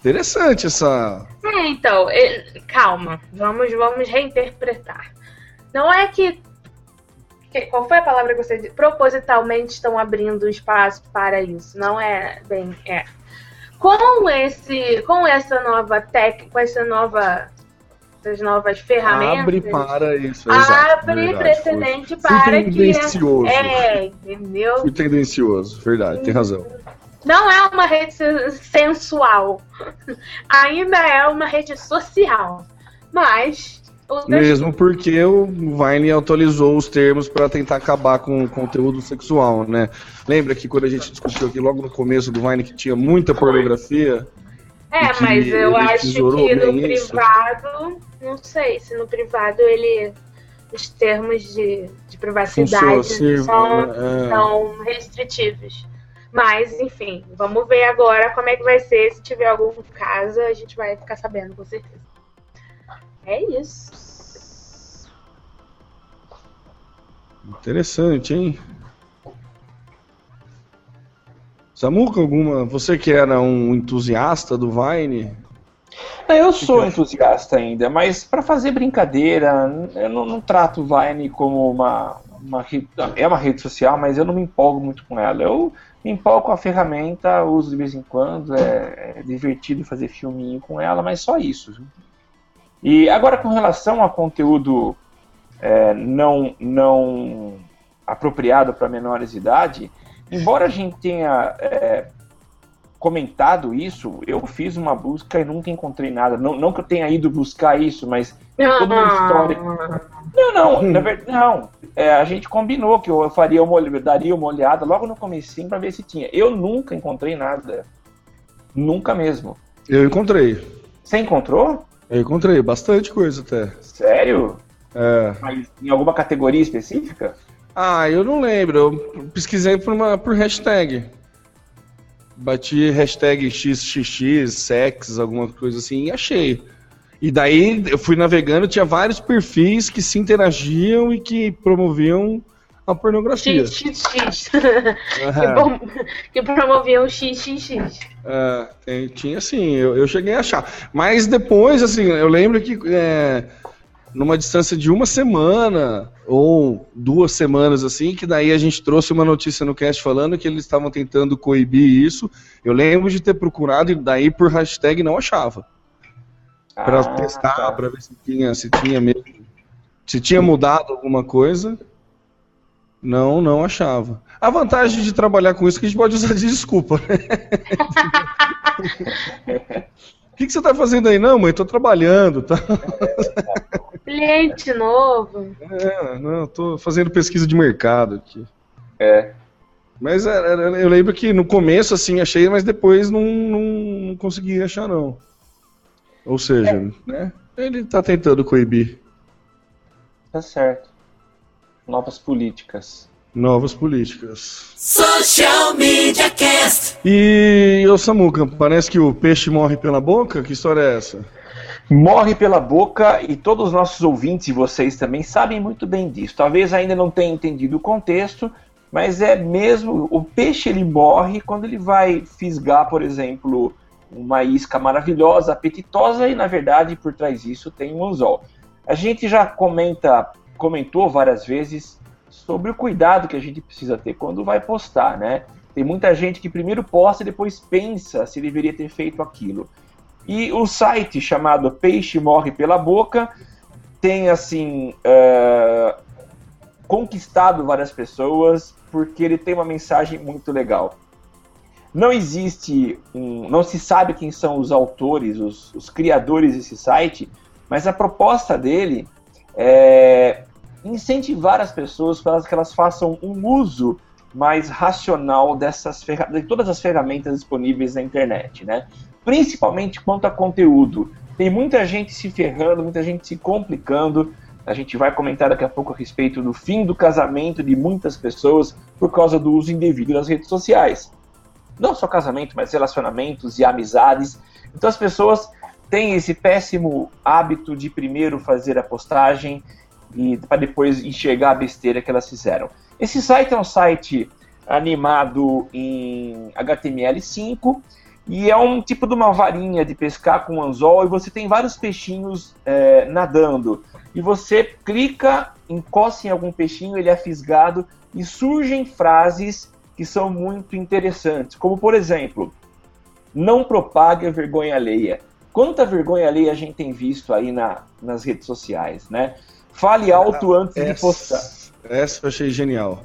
Interessante 0.00 0.66
essa. 0.66 1.26
É, 1.44 1.68
então, 1.68 2.10
é, 2.10 2.44
calma, 2.66 3.20
vamos, 3.32 3.72
vamos 3.72 4.08
reinterpretar. 4.08 5.12
Não 5.72 5.92
é 5.92 6.06
que, 6.08 6.40
Qual 7.70 7.86
foi 7.86 7.98
a 7.98 8.02
palavra 8.02 8.34
que 8.34 8.42
você 8.42 8.56
disse? 8.56 8.70
Propositalmente 8.74 9.74
estão 9.74 9.98
abrindo 9.98 10.48
espaço 10.48 11.02
para 11.12 11.40
isso. 11.40 11.78
Não 11.78 12.00
é 12.00 12.42
bem. 12.46 12.76
É. 12.86 13.04
Com, 13.78 14.28
esse, 14.28 15.02
com 15.02 15.26
essa 15.26 15.62
nova 15.62 16.00
tech, 16.00 16.48
com 16.48 16.58
essa 16.58 16.84
nova. 16.84 17.50
Essas 18.24 18.40
novas 18.40 18.80
ferramentas. 18.80 19.40
Abre 19.40 19.60
para 19.60 20.16
isso. 20.16 20.50
abre 20.50 21.34
precedente 21.36 22.14
Fui 22.14 22.16
para 22.22 22.62
que. 22.64 22.70
tendencioso. 22.70 23.46
É, 23.46 24.06
entendeu? 24.06 24.78
Fui 24.78 24.90
tendencioso, 24.90 25.78
verdade, 25.82 26.22
tem 26.22 26.32
razão. 26.32 26.64
Não 27.22 27.50
é 27.50 27.68
uma 27.68 27.84
rede 27.84 28.14
se- 28.14 28.50
sensual. 28.52 29.60
Ainda 30.48 30.96
é 30.96 31.26
uma 31.28 31.44
rede 31.44 31.78
social. 31.78 32.64
Mas. 33.12 33.82
Mesmo 34.26 34.72
porque 34.72 35.22
o 35.22 35.46
Vine 35.46 36.10
atualizou 36.10 36.76
os 36.78 36.88
termos 36.88 37.28
para 37.28 37.48
tentar 37.48 37.76
acabar 37.76 38.18
com 38.18 38.44
o 38.44 38.48
conteúdo 38.48 39.02
sexual, 39.02 39.64
né? 39.66 39.90
Lembra 40.26 40.54
que 40.54 40.66
quando 40.68 40.84
a 40.84 40.88
gente 40.88 41.10
discutiu 41.10 41.48
aqui 41.48 41.60
logo 41.60 41.82
no 41.82 41.90
começo 41.90 42.30
do 42.32 42.40
Vine 42.40 42.62
que 42.64 42.74
tinha 42.74 42.96
muita 42.96 43.34
pornografia? 43.34 44.26
É, 44.94 45.08
que 45.08 45.22
mas 45.22 45.46
eu 45.48 45.76
acho 45.76 46.12
que 46.12 46.20
no 46.22 46.70
isso. 46.92 47.08
privado, 47.08 47.98
não 48.24 48.36
sei 48.38 48.80
se 48.80 48.96
no 48.96 49.06
privado 49.06 49.60
ele. 49.62 50.12
Os 50.72 50.88
termos 50.88 51.54
de, 51.54 51.88
de 52.08 52.18
privacidade 52.18 53.06
são, 53.44 53.92
é. 53.92 54.28
são 54.28 54.82
restritivos. 54.82 55.86
Mas, 56.32 56.72
enfim, 56.80 57.24
vamos 57.36 57.68
ver 57.68 57.84
agora 57.84 58.34
como 58.34 58.48
é 58.48 58.56
que 58.56 58.64
vai 58.64 58.80
ser. 58.80 59.12
Se 59.12 59.22
tiver 59.22 59.46
algum 59.46 59.72
caso, 59.92 60.40
a 60.40 60.52
gente 60.52 60.74
vai 60.76 60.96
ficar 60.96 61.14
sabendo, 61.14 61.54
com 61.54 61.64
certeza. 61.64 62.00
É 63.24 63.40
isso. 63.60 65.08
Interessante, 67.48 68.34
hein? 68.34 68.58
Samuca, 71.72 72.20
alguma. 72.20 72.64
Você 72.64 72.98
que 72.98 73.12
era 73.12 73.40
um 73.40 73.74
entusiasta 73.74 74.58
do 74.58 74.70
Vine? 74.70 75.36
Não, 76.28 76.34
Eu 76.34 76.52
sou 76.52 76.84
entusiasta 76.84 77.56
ainda, 77.56 77.90
mas 77.90 78.24
para 78.24 78.42
fazer 78.42 78.70
brincadeira, 78.70 79.70
eu 79.94 80.08
não, 80.08 80.24
não 80.24 80.40
trato 80.40 80.80
o 80.80 80.86
Vine 80.86 81.28
como 81.28 81.70
uma, 81.70 82.16
uma 82.40 82.62
rede, 82.62 82.88
é 83.16 83.26
uma 83.26 83.36
rede 83.36 83.60
social, 83.60 83.98
mas 83.98 84.18
eu 84.18 84.24
não 84.24 84.34
me 84.34 84.42
empolgo 84.42 84.80
muito 84.80 85.04
com 85.06 85.18
ela. 85.18 85.42
Eu 85.42 85.72
me 86.04 86.10
empolgo 86.10 86.46
com 86.46 86.52
a 86.52 86.56
ferramenta, 86.56 87.44
uso 87.44 87.70
de 87.70 87.76
vez 87.76 87.94
em 87.94 88.02
quando, 88.02 88.54
é, 88.54 89.14
é 89.16 89.22
divertido 89.22 89.84
fazer 89.84 90.08
filminho 90.08 90.60
com 90.60 90.80
ela, 90.80 91.02
mas 91.02 91.20
só 91.20 91.36
isso. 91.36 91.72
viu? 91.72 91.86
E 92.82 93.08
agora 93.08 93.38
com 93.38 93.48
relação 93.48 94.04
a 94.04 94.10
conteúdo 94.10 94.94
é, 95.60 95.94
não 95.94 96.54
não 96.60 97.54
apropriado 98.06 98.74
para 98.74 98.88
menores 98.88 99.30
de 99.32 99.38
idade, 99.38 99.90
embora 100.30 100.66
a 100.66 100.68
gente 100.68 100.96
tenha 100.98 101.56
é, 101.58 102.08
comentado 103.04 103.74
isso, 103.74 104.20
eu 104.26 104.46
fiz 104.46 104.78
uma 104.78 104.94
busca 104.96 105.38
e 105.38 105.44
nunca 105.44 105.68
encontrei 105.68 106.10
nada. 106.10 106.38
Não, 106.38 106.56
não 106.58 106.72
que 106.72 106.80
eu 106.80 106.84
tenha 106.84 107.06
ido 107.10 107.28
buscar 107.28 107.78
isso, 107.78 108.06
mas 108.06 108.34
Todo 108.56 108.94
um 108.94 109.06
histórico. 109.06 109.62
não, 110.34 110.54
não, 110.54 110.82
na 110.82 111.00
verdade, 111.00 111.30
não. 111.30 111.68
É, 111.94 112.14
a 112.14 112.24
gente 112.24 112.48
combinou 112.48 112.98
que 113.00 113.10
eu 113.10 113.28
faria 113.28 113.62
uma, 113.62 113.74
olh- 113.74 114.00
daria 114.00 114.34
uma 114.34 114.46
olhada 114.46 114.86
logo 114.86 115.06
no 115.06 115.14
comecinho 115.14 115.68
para 115.68 115.76
ver 115.78 115.92
se 115.92 116.02
tinha. 116.02 116.30
Eu 116.32 116.50
nunca 116.50 116.94
encontrei 116.94 117.36
nada. 117.36 117.84
Nunca 118.74 119.14
mesmo. 119.14 119.54
Eu 119.86 120.06
encontrei. 120.06 120.66
Você 121.04 121.18
encontrou? 121.18 121.84
Eu 122.08 122.22
encontrei 122.22 122.62
bastante 122.62 123.12
coisa 123.12 123.42
até. 123.42 123.66
Sério? 123.82 124.56
É. 124.94 125.34
Mas 125.42 125.70
em 125.82 125.90
alguma 125.90 126.14
categoria 126.14 126.62
específica? 126.62 127.34
Ah, 127.76 128.08
eu 128.08 128.24
não 128.24 128.40
lembro. 128.40 128.78
Eu 129.14 129.24
pesquisei 129.34 129.76
por, 129.76 129.92
uma, 129.92 130.16
por 130.16 130.34
hashtag. 130.34 131.04
Bati 132.36 132.90
hashtag 132.90 133.48
XXX, 133.50 134.52
sex, 134.52 135.18
alguma 135.18 135.48
coisa 135.48 135.78
assim, 135.78 136.04
e 136.06 136.10
achei. 136.10 136.62
E 137.22 137.30
daí 137.30 137.82
eu 137.88 137.96
fui 137.96 138.16
navegando, 138.16 138.66
tinha 138.68 138.84
vários 138.84 139.20
perfis 139.20 139.88
que 139.88 140.02
se 140.02 140.18
interagiam 140.18 141.12
e 141.12 141.20
que 141.20 141.52
promoviam 141.52 142.42
a 142.86 142.94
pornografia. 142.94 143.66
XXX. 143.66 144.50
É, 144.54 144.94
que, 145.32 145.46
bom, 145.54 145.80
que 146.32 146.42
promoviam 146.42 147.04
o 147.04 147.08
XXX. 147.08 147.98
é, 148.24 148.68
tem- 148.84 149.08
tinha 149.08 149.40
sim, 149.40 149.74
eu, 149.76 149.96
eu 149.96 150.06
cheguei 150.06 150.34
a 150.34 150.40
achar. 150.40 150.90
Mas 150.92 151.26
depois, 151.26 151.82
assim, 151.82 152.02
eu 152.04 152.28
lembro 152.28 152.60
que 152.60 152.78
é, 152.88 153.44
numa 154.14 154.38
distância 154.38 154.76
de 154.76 154.90
uma 154.90 155.04
semana 155.06 156.10
ou 156.26 156.88
duas 156.94 157.32
semanas, 157.32 157.82
assim, 157.82 158.14
que 158.14 158.26
daí 158.26 158.52
a 158.52 158.58
gente 158.58 158.82
trouxe 158.82 159.12
uma 159.12 159.24
notícia 159.24 159.66
no 159.66 159.74
cast 159.74 160.00
falando 160.02 160.38
que 160.38 160.46
eles 160.46 160.60
estavam 160.64 160.90
tentando 160.90 161.36
coibir 161.36 161.86
isso. 162.04 162.30
Eu 162.64 162.72
lembro 162.72 163.10
de 163.10 163.20
ter 163.20 163.34
procurado 163.34 163.90
e 163.92 163.94
daí 163.94 164.30
por 164.30 164.50
hashtag 164.50 165.02
não 165.02 165.18
achava. 165.18 165.66
Pra 166.74 167.00
Ah, 167.00 167.14
testar, 167.16 167.54
tá. 167.54 167.72
pra 167.72 167.88
ver 167.88 168.00
se 168.02 168.16
tinha, 168.24 168.54
se 168.54 168.70
tinha 168.70 169.00
mesmo. 169.00 169.22
Se 170.06 170.20
tinha 170.20 170.40
mudado 170.42 170.92
alguma 170.92 171.22
coisa. 171.24 171.78
Não, 173.02 173.40
não 173.42 173.62
achava. 173.64 174.22
A 174.40 174.48
vantagem 174.50 175.02
de 175.02 175.12
trabalhar 175.12 175.54
com 175.54 175.68
isso 175.68 175.78
é 175.78 175.80
que 175.80 175.86
a 175.86 175.88
gente 175.88 175.98
pode 175.98 176.14
usar 176.16 176.34
de 176.34 176.46
desculpa. 176.46 176.98
né? 176.98 177.18
O 180.34 180.36
que, 180.36 180.46
que 180.46 180.52
você 180.52 180.60
tá 180.60 180.74
fazendo 180.74 181.08
aí? 181.08 181.16
Não, 181.16 181.38
mãe, 181.38 181.52
tô 181.52 181.64
trabalhando, 181.64 182.42
tá? 182.42 182.56
Cliente 184.04 184.74
novo. 184.74 185.56
É, 185.70 186.18
não, 186.18 186.44
tô 186.44 186.76
fazendo 186.76 187.08
pesquisa 187.08 187.46
de 187.46 187.54
mercado 187.54 188.16
aqui. 188.16 188.44
É. 188.98 189.32
Mas 190.00 190.26
era- 190.26 190.48
era- 190.48 190.80
eu 190.80 190.88
lembro 190.88 191.14
que 191.14 191.32
no 191.32 191.44
começo, 191.44 191.94
assim, 191.94 192.20
achei, 192.20 192.48
mas 192.48 192.64
depois 192.64 193.12
não, 193.12 193.20
não, 193.20 193.60
não 193.60 194.16
consegui 194.16 194.60
achar, 194.60 194.88
não. 194.88 195.16
Ou 196.26 196.36
seja, 196.36 196.90
né? 197.06 197.32
Ele 197.56 197.84
tá 197.84 198.02
tentando 198.02 198.44
coibir 198.44 198.98
Tá 200.32 200.42
certo. 200.42 200.90
Novas 201.86 202.18
políticas. 202.18 203.08
Novas 203.34 203.74
políticas. 203.74 204.72
Social 204.76 205.74
Media 205.74 206.30
Cast. 206.30 206.98
E, 207.04 207.84
ô 207.90 207.98
Samuca, 207.98 208.46
parece 208.46 208.90
que 208.90 208.98
o 208.98 209.12
peixe 209.12 209.50
morre 209.50 209.76
pela 209.76 210.00
boca? 210.00 210.42
Que 210.42 210.52
história 210.52 210.80
é 210.80 210.96
essa? 210.96 211.24
Morre 211.90 212.34
pela 212.34 212.60
boca 212.60 213.20
e 213.22 213.36
todos 213.36 213.68
os 213.68 213.72
nossos 213.72 214.00
ouvintes 214.02 214.48
e 214.48 214.52
vocês 214.52 214.96
também 214.96 215.22
sabem 215.22 215.60
muito 215.60 215.86
bem 215.86 216.08
disso. 216.08 216.34
Talvez 216.36 216.72
ainda 216.72 216.94
não 216.94 217.10
tenham 217.10 217.34
entendido 217.34 217.76
o 217.76 217.80
contexto, 217.80 218.50
mas 218.90 219.20
é 219.20 219.36
mesmo 219.36 220.08
o 220.10 220.22
peixe 220.22 220.68
ele 220.68 220.84
morre 220.84 221.40
quando 221.40 221.64
ele 221.64 221.76
vai 221.76 222.24
fisgar, 222.24 222.88
por 222.88 223.02
exemplo, 223.02 223.74
uma 224.10 224.44
isca 224.44 224.78
maravilhosa, 224.78 225.52
apetitosa 225.52 226.28
e 226.28 226.34
na 226.34 226.46
verdade 226.46 226.96
por 226.96 227.12
trás 227.12 227.42
disso 227.42 227.70
tem 227.70 227.92
um 227.92 228.06
anzol. 228.06 228.42
A 228.86 228.94
gente 228.94 229.28
já 229.28 229.44
comenta, 229.44 230.30
comentou 230.56 231.10
várias 231.10 231.44
vezes 231.44 231.98
sobre 232.46 232.70
o 232.70 232.74
cuidado 232.74 233.28
que 233.28 233.36
a 233.36 233.40
gente 233.40 233.60
precisa 233.60 233.96
ter 233.96 234.14
quando 234.14 234.44
vai 234.44 234.60
postar, 234.60 235.18
né? 235.18 235.44
Tem 235.74 235.82
muita 235.82 236.14
gente 236.14 236.40
que 236.40 236.48
primeiro 236.48 236.84
posta 236.84 237.22
e 237.22 237.26
depois 237.26 237.58
pensa 237.58 238.26
se 238.26 238.40
deveria 238.40 238.72
ter 238.72 238.88
feito 238.88 239.20
aquilo. 239.22 239.68
E 240.26 240.52
o 240.52 240.66
site 240.66 241.20
chamado 241.20 241.70
Peixe 241.70 242.20
Morre 242.20 242.50
pela 242.50 242.78
Boca 242.78 243.28
tem 244.00 244.28
assim 244.28 244.94
é, 245.02 245.96
conquistado 246.86 247.64
várias 247.64 247.90
pessoas 247.90 248.74
porque 248.90 249.24
ele 249.24 249.36
tem 249.36 249.54
uma 249.54 249.64
mensagem 249.64 250.18
muito 250.18 250.52
legal. 250.52 250.94
Não 251.92 252.12
existe 252.12 252.98
um, 253.14 253.48
não 253.48 253.62
se 253.62 253.78
sabe 253.78 254.14
quem 254.14 254.30
são 254.30 254.58
os 254.58 254.70
autores, 254.70 255.38
os, 255.38 255.74
os 255.74 255.90
criadores 255.90 256.54
desse 256.54 256.76
site, 256.76 257.28
mas 257.68 257.86
a 257.86 257.92
proposta 257.92 258.56
dele 258.58 259.06
é 259.56 260.44
incentivar 260.84 261.60
as 261.60 261.72
pessoas 261.72 262.20
para 262.20 262.42
que 262.42 262.52
elas 262.52 262.74
façam 262.74 263.18
um 263.22 263.46
uso 263.48 263.98
mais 264.34 264.68
racional 264.68 265.56
dessas 265.56 266.04
de 266.30 266.42
todas 266.42 266.68
as 266.68 266.80
ferramentas 266.80 267.34
disponíveis 267.34 267.94
na 267.94 268.02
internet, 268.02 268.64
né? 268.64 268.86
Principalmente 269.24 270.00
quanto 270.00 270.26
a 270.26 270.30
conteúdo. 270.30 271.10
Tem 271.38 271.48
muita 271.48 271.86
gente 271.86 272.12
se 272.12 272.30
ferrando, 272.30 272.82
muita 272.82 273.02
gente 273.02 273.26
se 273.26 273.36
complicando. 273.36 274.34
A 274.66 274.74
gente 274.74 274.96
vai 274.96 275.14
comentar 275.14 275.50
daqui 275.50 275.64
a 275.64 275.68
pouco 275.68 275.92
a 275.92 275.96
respeito 275.96 276.42
do 276.42 276.52
fim 276.52 276.84
do 276.84 276.94
casamento 276.94 277.62
de 277.62 277.76
muitas 277.76 278.16
pessoas 278.16 278.76
por 278.98 279.10
causa 279.10 279.38
do 279.38 279.52
uso 279.52 279.72
indevido 279.72 280.12
das 280.12 280.28
redes 280.28 280.48
sociais. 280.48 281.12
Não 281.78 281.94
só 281.94 282.06
casamento, 282.06 282.54
mas 282.56 282.72
relacionamentos 282.72 283.58
e 283.58 283.64
amizades. 283.64 284.38
Então 284.74 284.88
as 284.88 284.96
pessoas 284.96 285.48
têm 285.90 286.14
esse 286.14 286.34
péssimo 286.34 287.10
hábito 287.24 287.76
de 287.76 287.88
primeiro 287.88 288.38
fazer 288.38 288.78
a 288.78 288.82
postagem 288.82 289.62
e 290.14 290.36
para 290.36 290.58
depois 290.58 291.04
enxergar 291.04 291.52
a 291.52 291.54
besteira 291.54 292.00
que 292.00 292.10
elas 292.10 292.28
fizeram. 292.28 292.68
Esse 292.98 293.20
site 293.20 293.52
é 293.52 293.58
um 293.58 293.64
site 293.64 294.30
animado 294.66 295.68
em 295.72 296.50
HTML5 296.54 297.80
e 298.26 298.50
é 298.50 298.56
um 298.56 298.80
tipo 298.80 299.06
de 299.06 299.14
uma 299.14 299.32
varinha 299.32 299.84
de 299.84 299.94
pescar 299.94 300.46
com 300.46 300.62
anzol 300.62 301.04
e 301.04 301.08
você 301.08 301.30
tem 301.30 301.46
vários 301.46 301.76
peixinhos 301.76 302.54
é, 302.64 303.04
nadando. 303.06 303.84
E 304.14 304.20
você 304.20 304.64
clica, 304.84 305.52
encosta 305.68 306.26
em 306.26 306.30
algum 306.30 306.50
peixinho, 306.50 306.96
ele 306.96 307.10
é 307.10 307.16
fisgado 307.16 307.86
e 308.14 308.24
surgem 308.24 308.86
frases 308.86 309.70
que 309.96 310.04
são 310.04 310.30
muito 310.30 310.74
interessantes, 310.74 311.56
como 311.56 311.76
por 311.76 311.94
exemplo, 311.94 312.52
não 313.34 313.62
propague 313.62 314.26
a 314.26 314.30
vergonha 314.30 314.76
alheia. 314.76 315.20
Quanta 315.52 315.84
vergonha 315.84 316.26
alheia 316.26 316.50
a 316.50 316.54
gente 316.54 316.74
tem 316.74 316.92
visto 316.92 317.32
aí 317.32 317.52
na, 317.52 317.82
nas 318.02 318.24
redes 318.24 318.46
sociais, 318.46 319.08
né? 319.10 319.34
Fale 319.74 320.12
alto 320.12 320.54
antes 320.54 320.76
essa, 320.76 320.94
de 320.94 321.00
postar. 321.00 321.40
Essa 321.84 322.24
eu 322.24 322.28
achei 322.28 322.50
genial. 322.50 323.04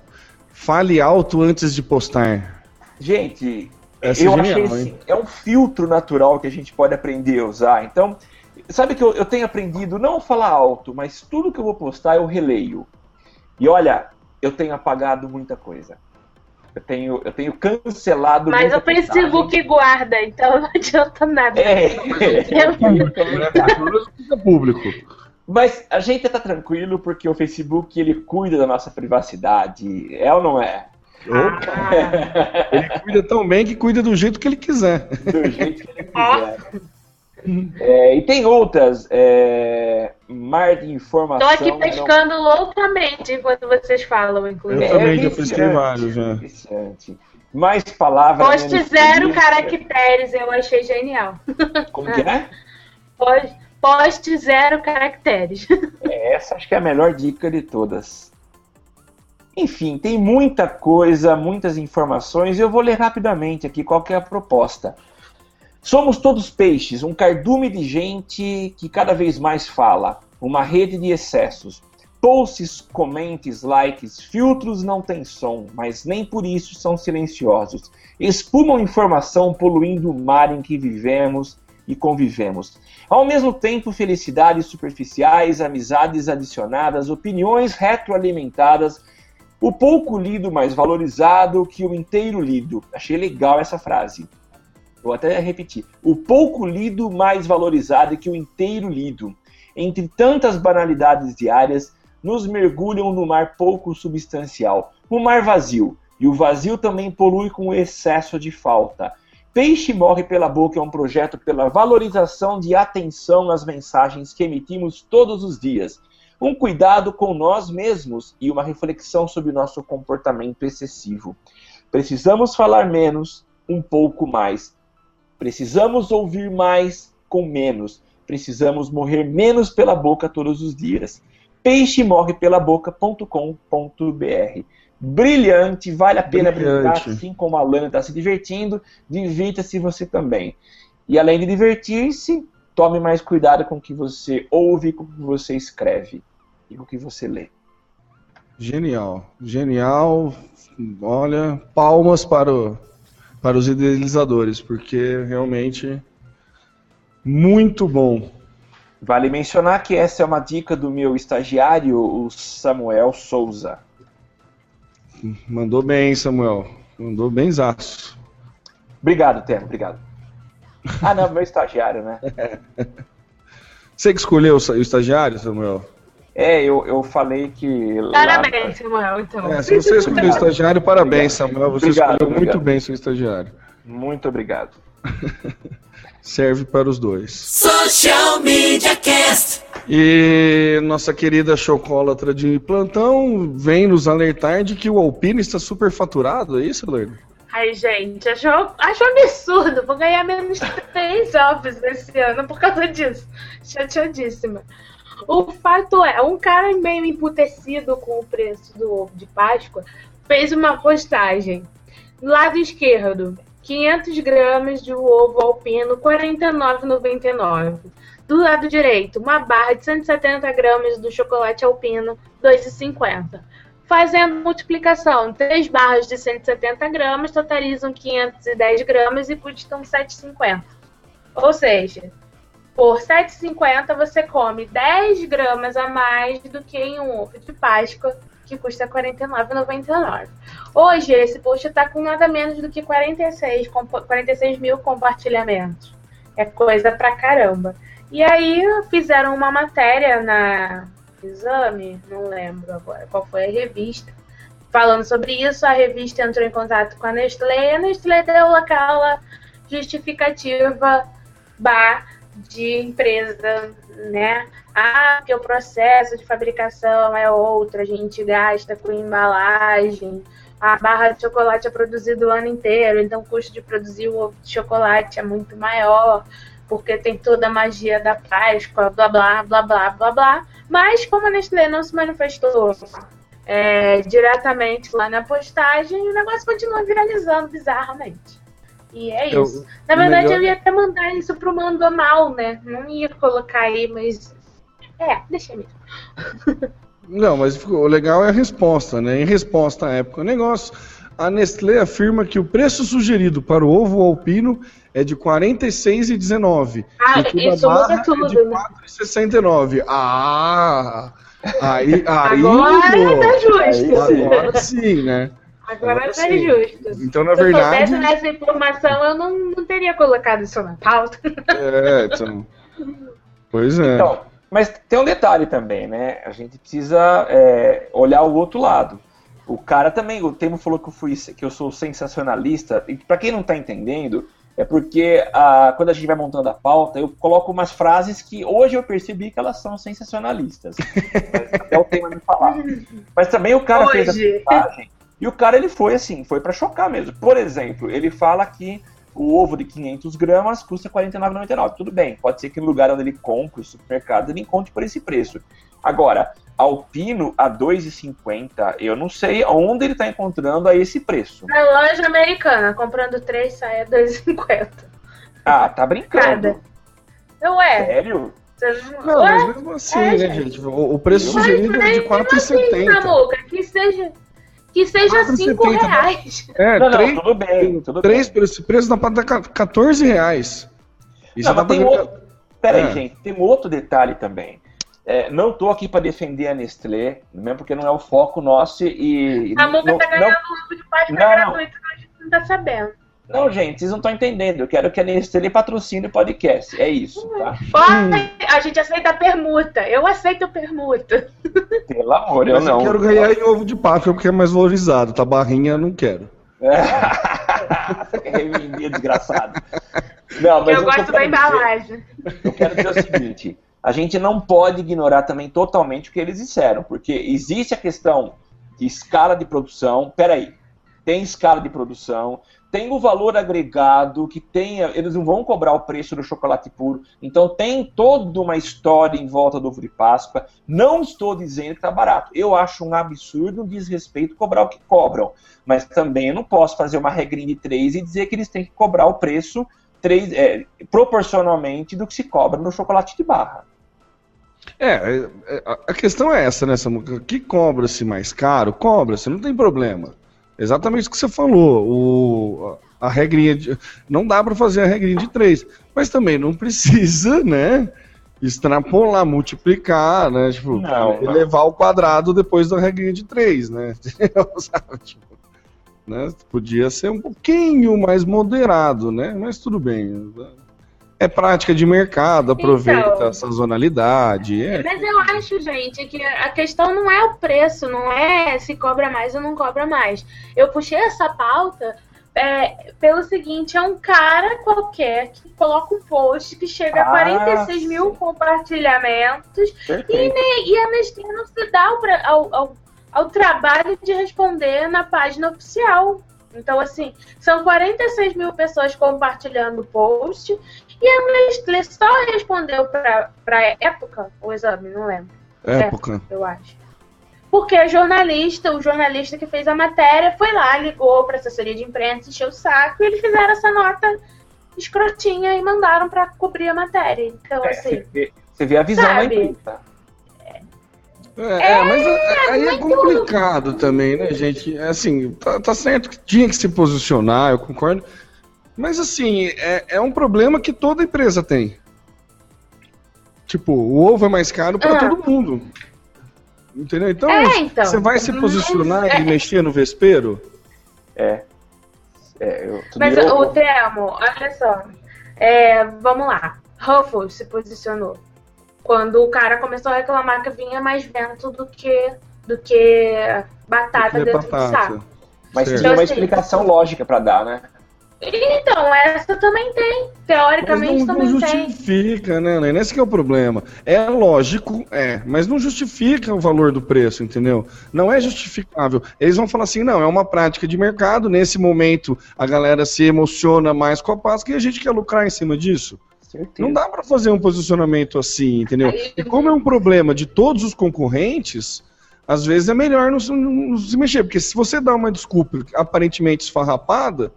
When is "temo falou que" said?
330.31-330.89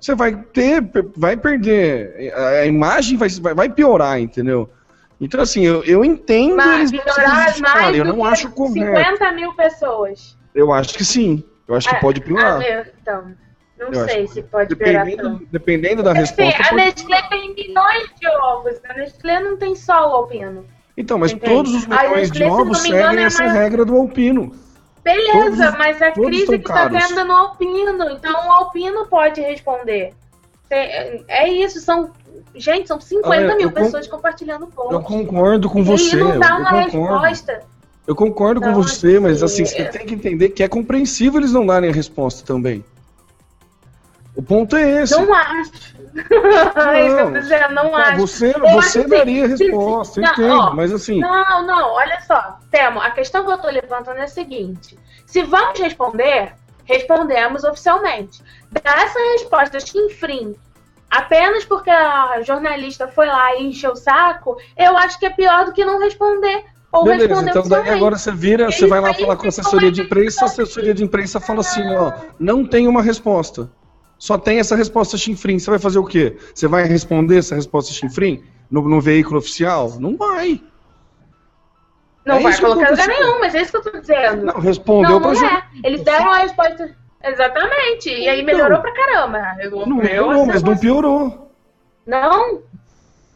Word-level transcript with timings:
você 0.00 0.14
vai 0.14 0.36
ter, 0.36 0.80
vai 1.16 1.36
perder, 1.36 2.32
a 2.32 2.64
imagem 2.66 3.16
vai, 3.18 3.28
vai, 3.52 3.68
piorar, 3.68 4.20
entendeu? 4.20 4.70
Então, 5.20 5.40
assim, 5.40 5.66
eu, 5.66 5.82
eu 5.82 6.04
entendo 6.04 6.54
Mas 6.56 6.92
eles 6.92 7.02
piorar 7.02 7.58
mais 7.60 7.96
eu 7.96 8.04
não 8.04 8.24
acho 8.24 8.48
correto. 8.50 8.74
50 8.96 9.32
mil 9.32 9.52
pessoas. 9.54 10.36
Eu 10.54 10.72
acho 10.72 10.94
que 10.94 11.04
sim, 11.04 11.42
eu 11.66 11.74
acho 11.74 11.88
que 11.88 11.96
Ah, 11.96 12.00
pode 12.00 12.20
Ah, 12.20 12.24
piorar. 12.24 12.58
meu, 12.60 12.84
então, 13.02 13.34
não 13.78 13.88
Eu 13.88 14.08
sei 14.08 14.24
acho 14.24 14.32
se 14.34 14.42
pode. 14.42 14.68
Dependendo, 14.74 15.40
dependendo 15.50 16.02
da 16.02 16.12
resposta. 16.12 16.60
a 16.62 16.64
pode- 16.70 16.76
Nestlé 16.76 17.22
tem 17.28 17.54
milhões 17.54 18.10
de 18.20 18.26
ovos. 18.28 18.74
A 18.88 18.94
Nestlé 18.94 19.40
não 19.40 19.56
tem 19.56 19.74
só 19.74 20.10
o 20.10 20.14
alpino. 20.14 20.64
Então, 20.96 21.18
mas 21.18 21.32
Entende? 21.32 21.52
todos 21.54 21.74
os 21.74 21.84
A 21.90 22.02
milhões 22.04 22.30
de 22.30 22.38
se 22.38 22.44
ovos 22.44 22.82
me 22.82 22.88
engano, 22.88 23.08
seguem 23.08 23.24
é 23.24 23.26
essa 23.26 23.42
mais- 23.42 23.52
regra 23.54 23.84
do 23.84 23.96
alpino. 23.96 24.52
Beleza, 25.04 25.32
Todos- 25.66 25.78
mas 25.78 26.02
a 26.02 26.10
crise 26.10 26.46
que 26.58 26.64
tá 26.64 26.74
caros. 26.88 27.06
tendo 27.06 27.24
no 27.24 27.32
alpino. 27.32 28.10
Então 28.10 28.48
o 28.48 28.52
alpino 28.52 29.06
pode 29.06 29.40
responder. 29.40 30.12
Tem- 30.68 31.24
É 31.28 31.48
isso, 31.48 31.80
são. 31.80 32.10
Gente, 32.54 32.88
são 32.88 33.00
50 33.00 33.28
Olha, 33.44 33.56
mil 33.56 33.70
con- 33.70 33.82
pessoas 33.84 34.08
compartilhando 34.08 34.64
o 34.64 34.66
post. 34.68 34.92
Eu 34.92 35.00
concordo 35.02 35.68
com 35.70 35.80
e 35.80 35.82
você. 35.82 36.16
não 36.16 36.38
dá 36.38 36.48
eu 36.48 36.56
uma 36.56 36.70
concordo. 36.90 37.24
resposta. 37.26 37.60
Eu 38.06 38.14
concordo 38.16 38.60
com 38.60 38.70
Então, 38.70 38.82
você, 38.82 39.20
mas 39.20 39.42
assim, 39.42 39.62
assim, 39.62 39.76
você 39.76 39.82
é- 39.82 39.84
tem 39.88 40.06
que 40.06 40.14
entender 40.14 40.48
que 40.50 40.62
é 40.62 40.68
compreensível 40.68 41.40
eles 41.40 41.52
não 41.52 41.66
darem 41.66 41.90
a 41.90 41.92
resposta 41.92 42.44
também. 42.44 42.84
O 44.36 44.42
ponto 44.42 44.76
é 44.76 45.02
esse. 45.02 45.18
Não 45.18 45.32
acho. 45.34 45.96
é 46.16 47.06
isso 47.06 47.16
que 47.16 47.22
eu 47.22 47.32
tô 47.32 47.38
dizendo, 47.38 47.74
não 47.74 47.96
Ah, 47.96 48.02
acho. 48.08 48.18
você 48.18 48.54
Eu 48.54 48.60
você 48.60 49.00
acho 49.00 49.08
daria 49.08 49.44
a 49.44 49.48
resposta, 49.48 50.20
não, 50.20 50.32
entendo, 50.32 50.58
ó, 50.58 50.74
mas 50.74 50.92
assim, 50.92 51.20
Não, 51.20 51.66
não, 51.66 51.90
olha 51.92 52.20
só. 52.20 52.58
Temo, 52.70 53.00
a 53.00 53.10
questão 53.10 53.44
que 53.44 53.50
eu 53.50 53.58
tô 53.58 53.68
levantando 53.68 54.18
é 54.18 54.24
a 54.24 54.28
seguinte: 54.28 54.98
se 55.26 55.42
vamos 55.42 55.78
responder, 55.78 56.54
respondemos 56.84 57.64
oficialmente. 57.64 58.42
Dar 58.70 59.04
essa 59.04 59.18
resposta 59.32 59.80
chinfrim 59.80 60.54
apenas 61.10 61.64
porque 61.64 61.90
a 61.90 62.40
jornalista 62.42 63.08
foi 63.08 63.26
lá 63.26 63.56
e 63.56 63.66
encheu 63.68 63.92
o 63.92 63.96
saco, 63.96 64.56
eu 64.76 64.96
acho 64.96 65.18
que 65.18 65.26
é 65.26 65.30
pior 65.30 65.64
do 65.64 65.72
que 65.72 65.84
não 65.84 65.98
responder. 65.98 66.64
Ou 66.92 67.04
beleza, 67.04 67.28
responder 67.28 67.50
então 67.50 67.68
daí 67.68 67.90
agora 67.90 68.16
você 68.16 68.32
vira, 68.32 68.70
você 68.70 68.80
Eles 68.80 68.90
vai 68.90 69.00
lá 69.00 69.12
falar 69.12 69.36
com 69.36 69.46
a 69.46 69.48
assessoria 69.48 69.90
de 69.90 70.02
imprensa, 70.02 70.44
a 70.44 70.46
assessoria 70.46 70.94
de 70.94 71.04
imprensa 71.04 71.40
fala 71.40 71.60
assim, 71.60 71.82
ó, 71.94 72.12
não 72.38 72.64
tem 72.66 72.86
uma 72.88 73.02
resposta. 73.02 73.70
Só 74.18 74.38
tem 74.38 74.58
essa 74.58 74.74
resposta 74.76 75.16
chinfrim. 75.18 75.58
Você 75.58 75.68
vai 75.70 75.78
fazer 75.78 75.98
o 75.98 76.04
quê? 76.04 76.36
Você 76.54 76.66
vai 76.66 76.84
responder 76.84 77.38
essa 77.38 77.54
resposta 77.54 77.92
chinfrim 77.92 78.42
no, 78.70 78.88
no 78.88 79.00
veículo 79.00 79.38
oficial? 79.38 79.96
Não 80.00 80.16
vai. 80.16 80.60
Não 82.24 82.36
É 82.36 82.40
vai 82.42 82.58
colocar 82.58 82.90
lugar 82.90 83.06
nenhum, 83.08 83.38
mas 83.40 83.54
é 83.54 83.62
isso 83.62 83.70
que 83.72 83.76
eu 83.76 83.82
tô 83.92 83.98
dizendo. 84.00 84.44
Não, 84.46 84.54
respondeu 84.60 85.10
não, 85.12 85.20
pra 85.20 85.28
não 85.32 85.36
gente. 85.36 85.52
é. 85.52 85.62
Eles 85.84 86.02
deram 86.02 86.32
a 86.32 86.38
resposta. 86.38 86.96
Exatamente. 87.22 88.08
E 88.08 88.28
aí 88.28 88.40
Então. 88.40 88.54
melhorou 88.54 88.80
pra 88.80 88.92
caramba. 88.92 89.56
Eu- 89.60 89.86
Não 89.86 89.96
melhorou, 89.96 90.46
mas 90.46 90.62
não 90.62 90.76
piorou. 90.76 91.52
Não, 92.06 92.54
O 92.56 92.62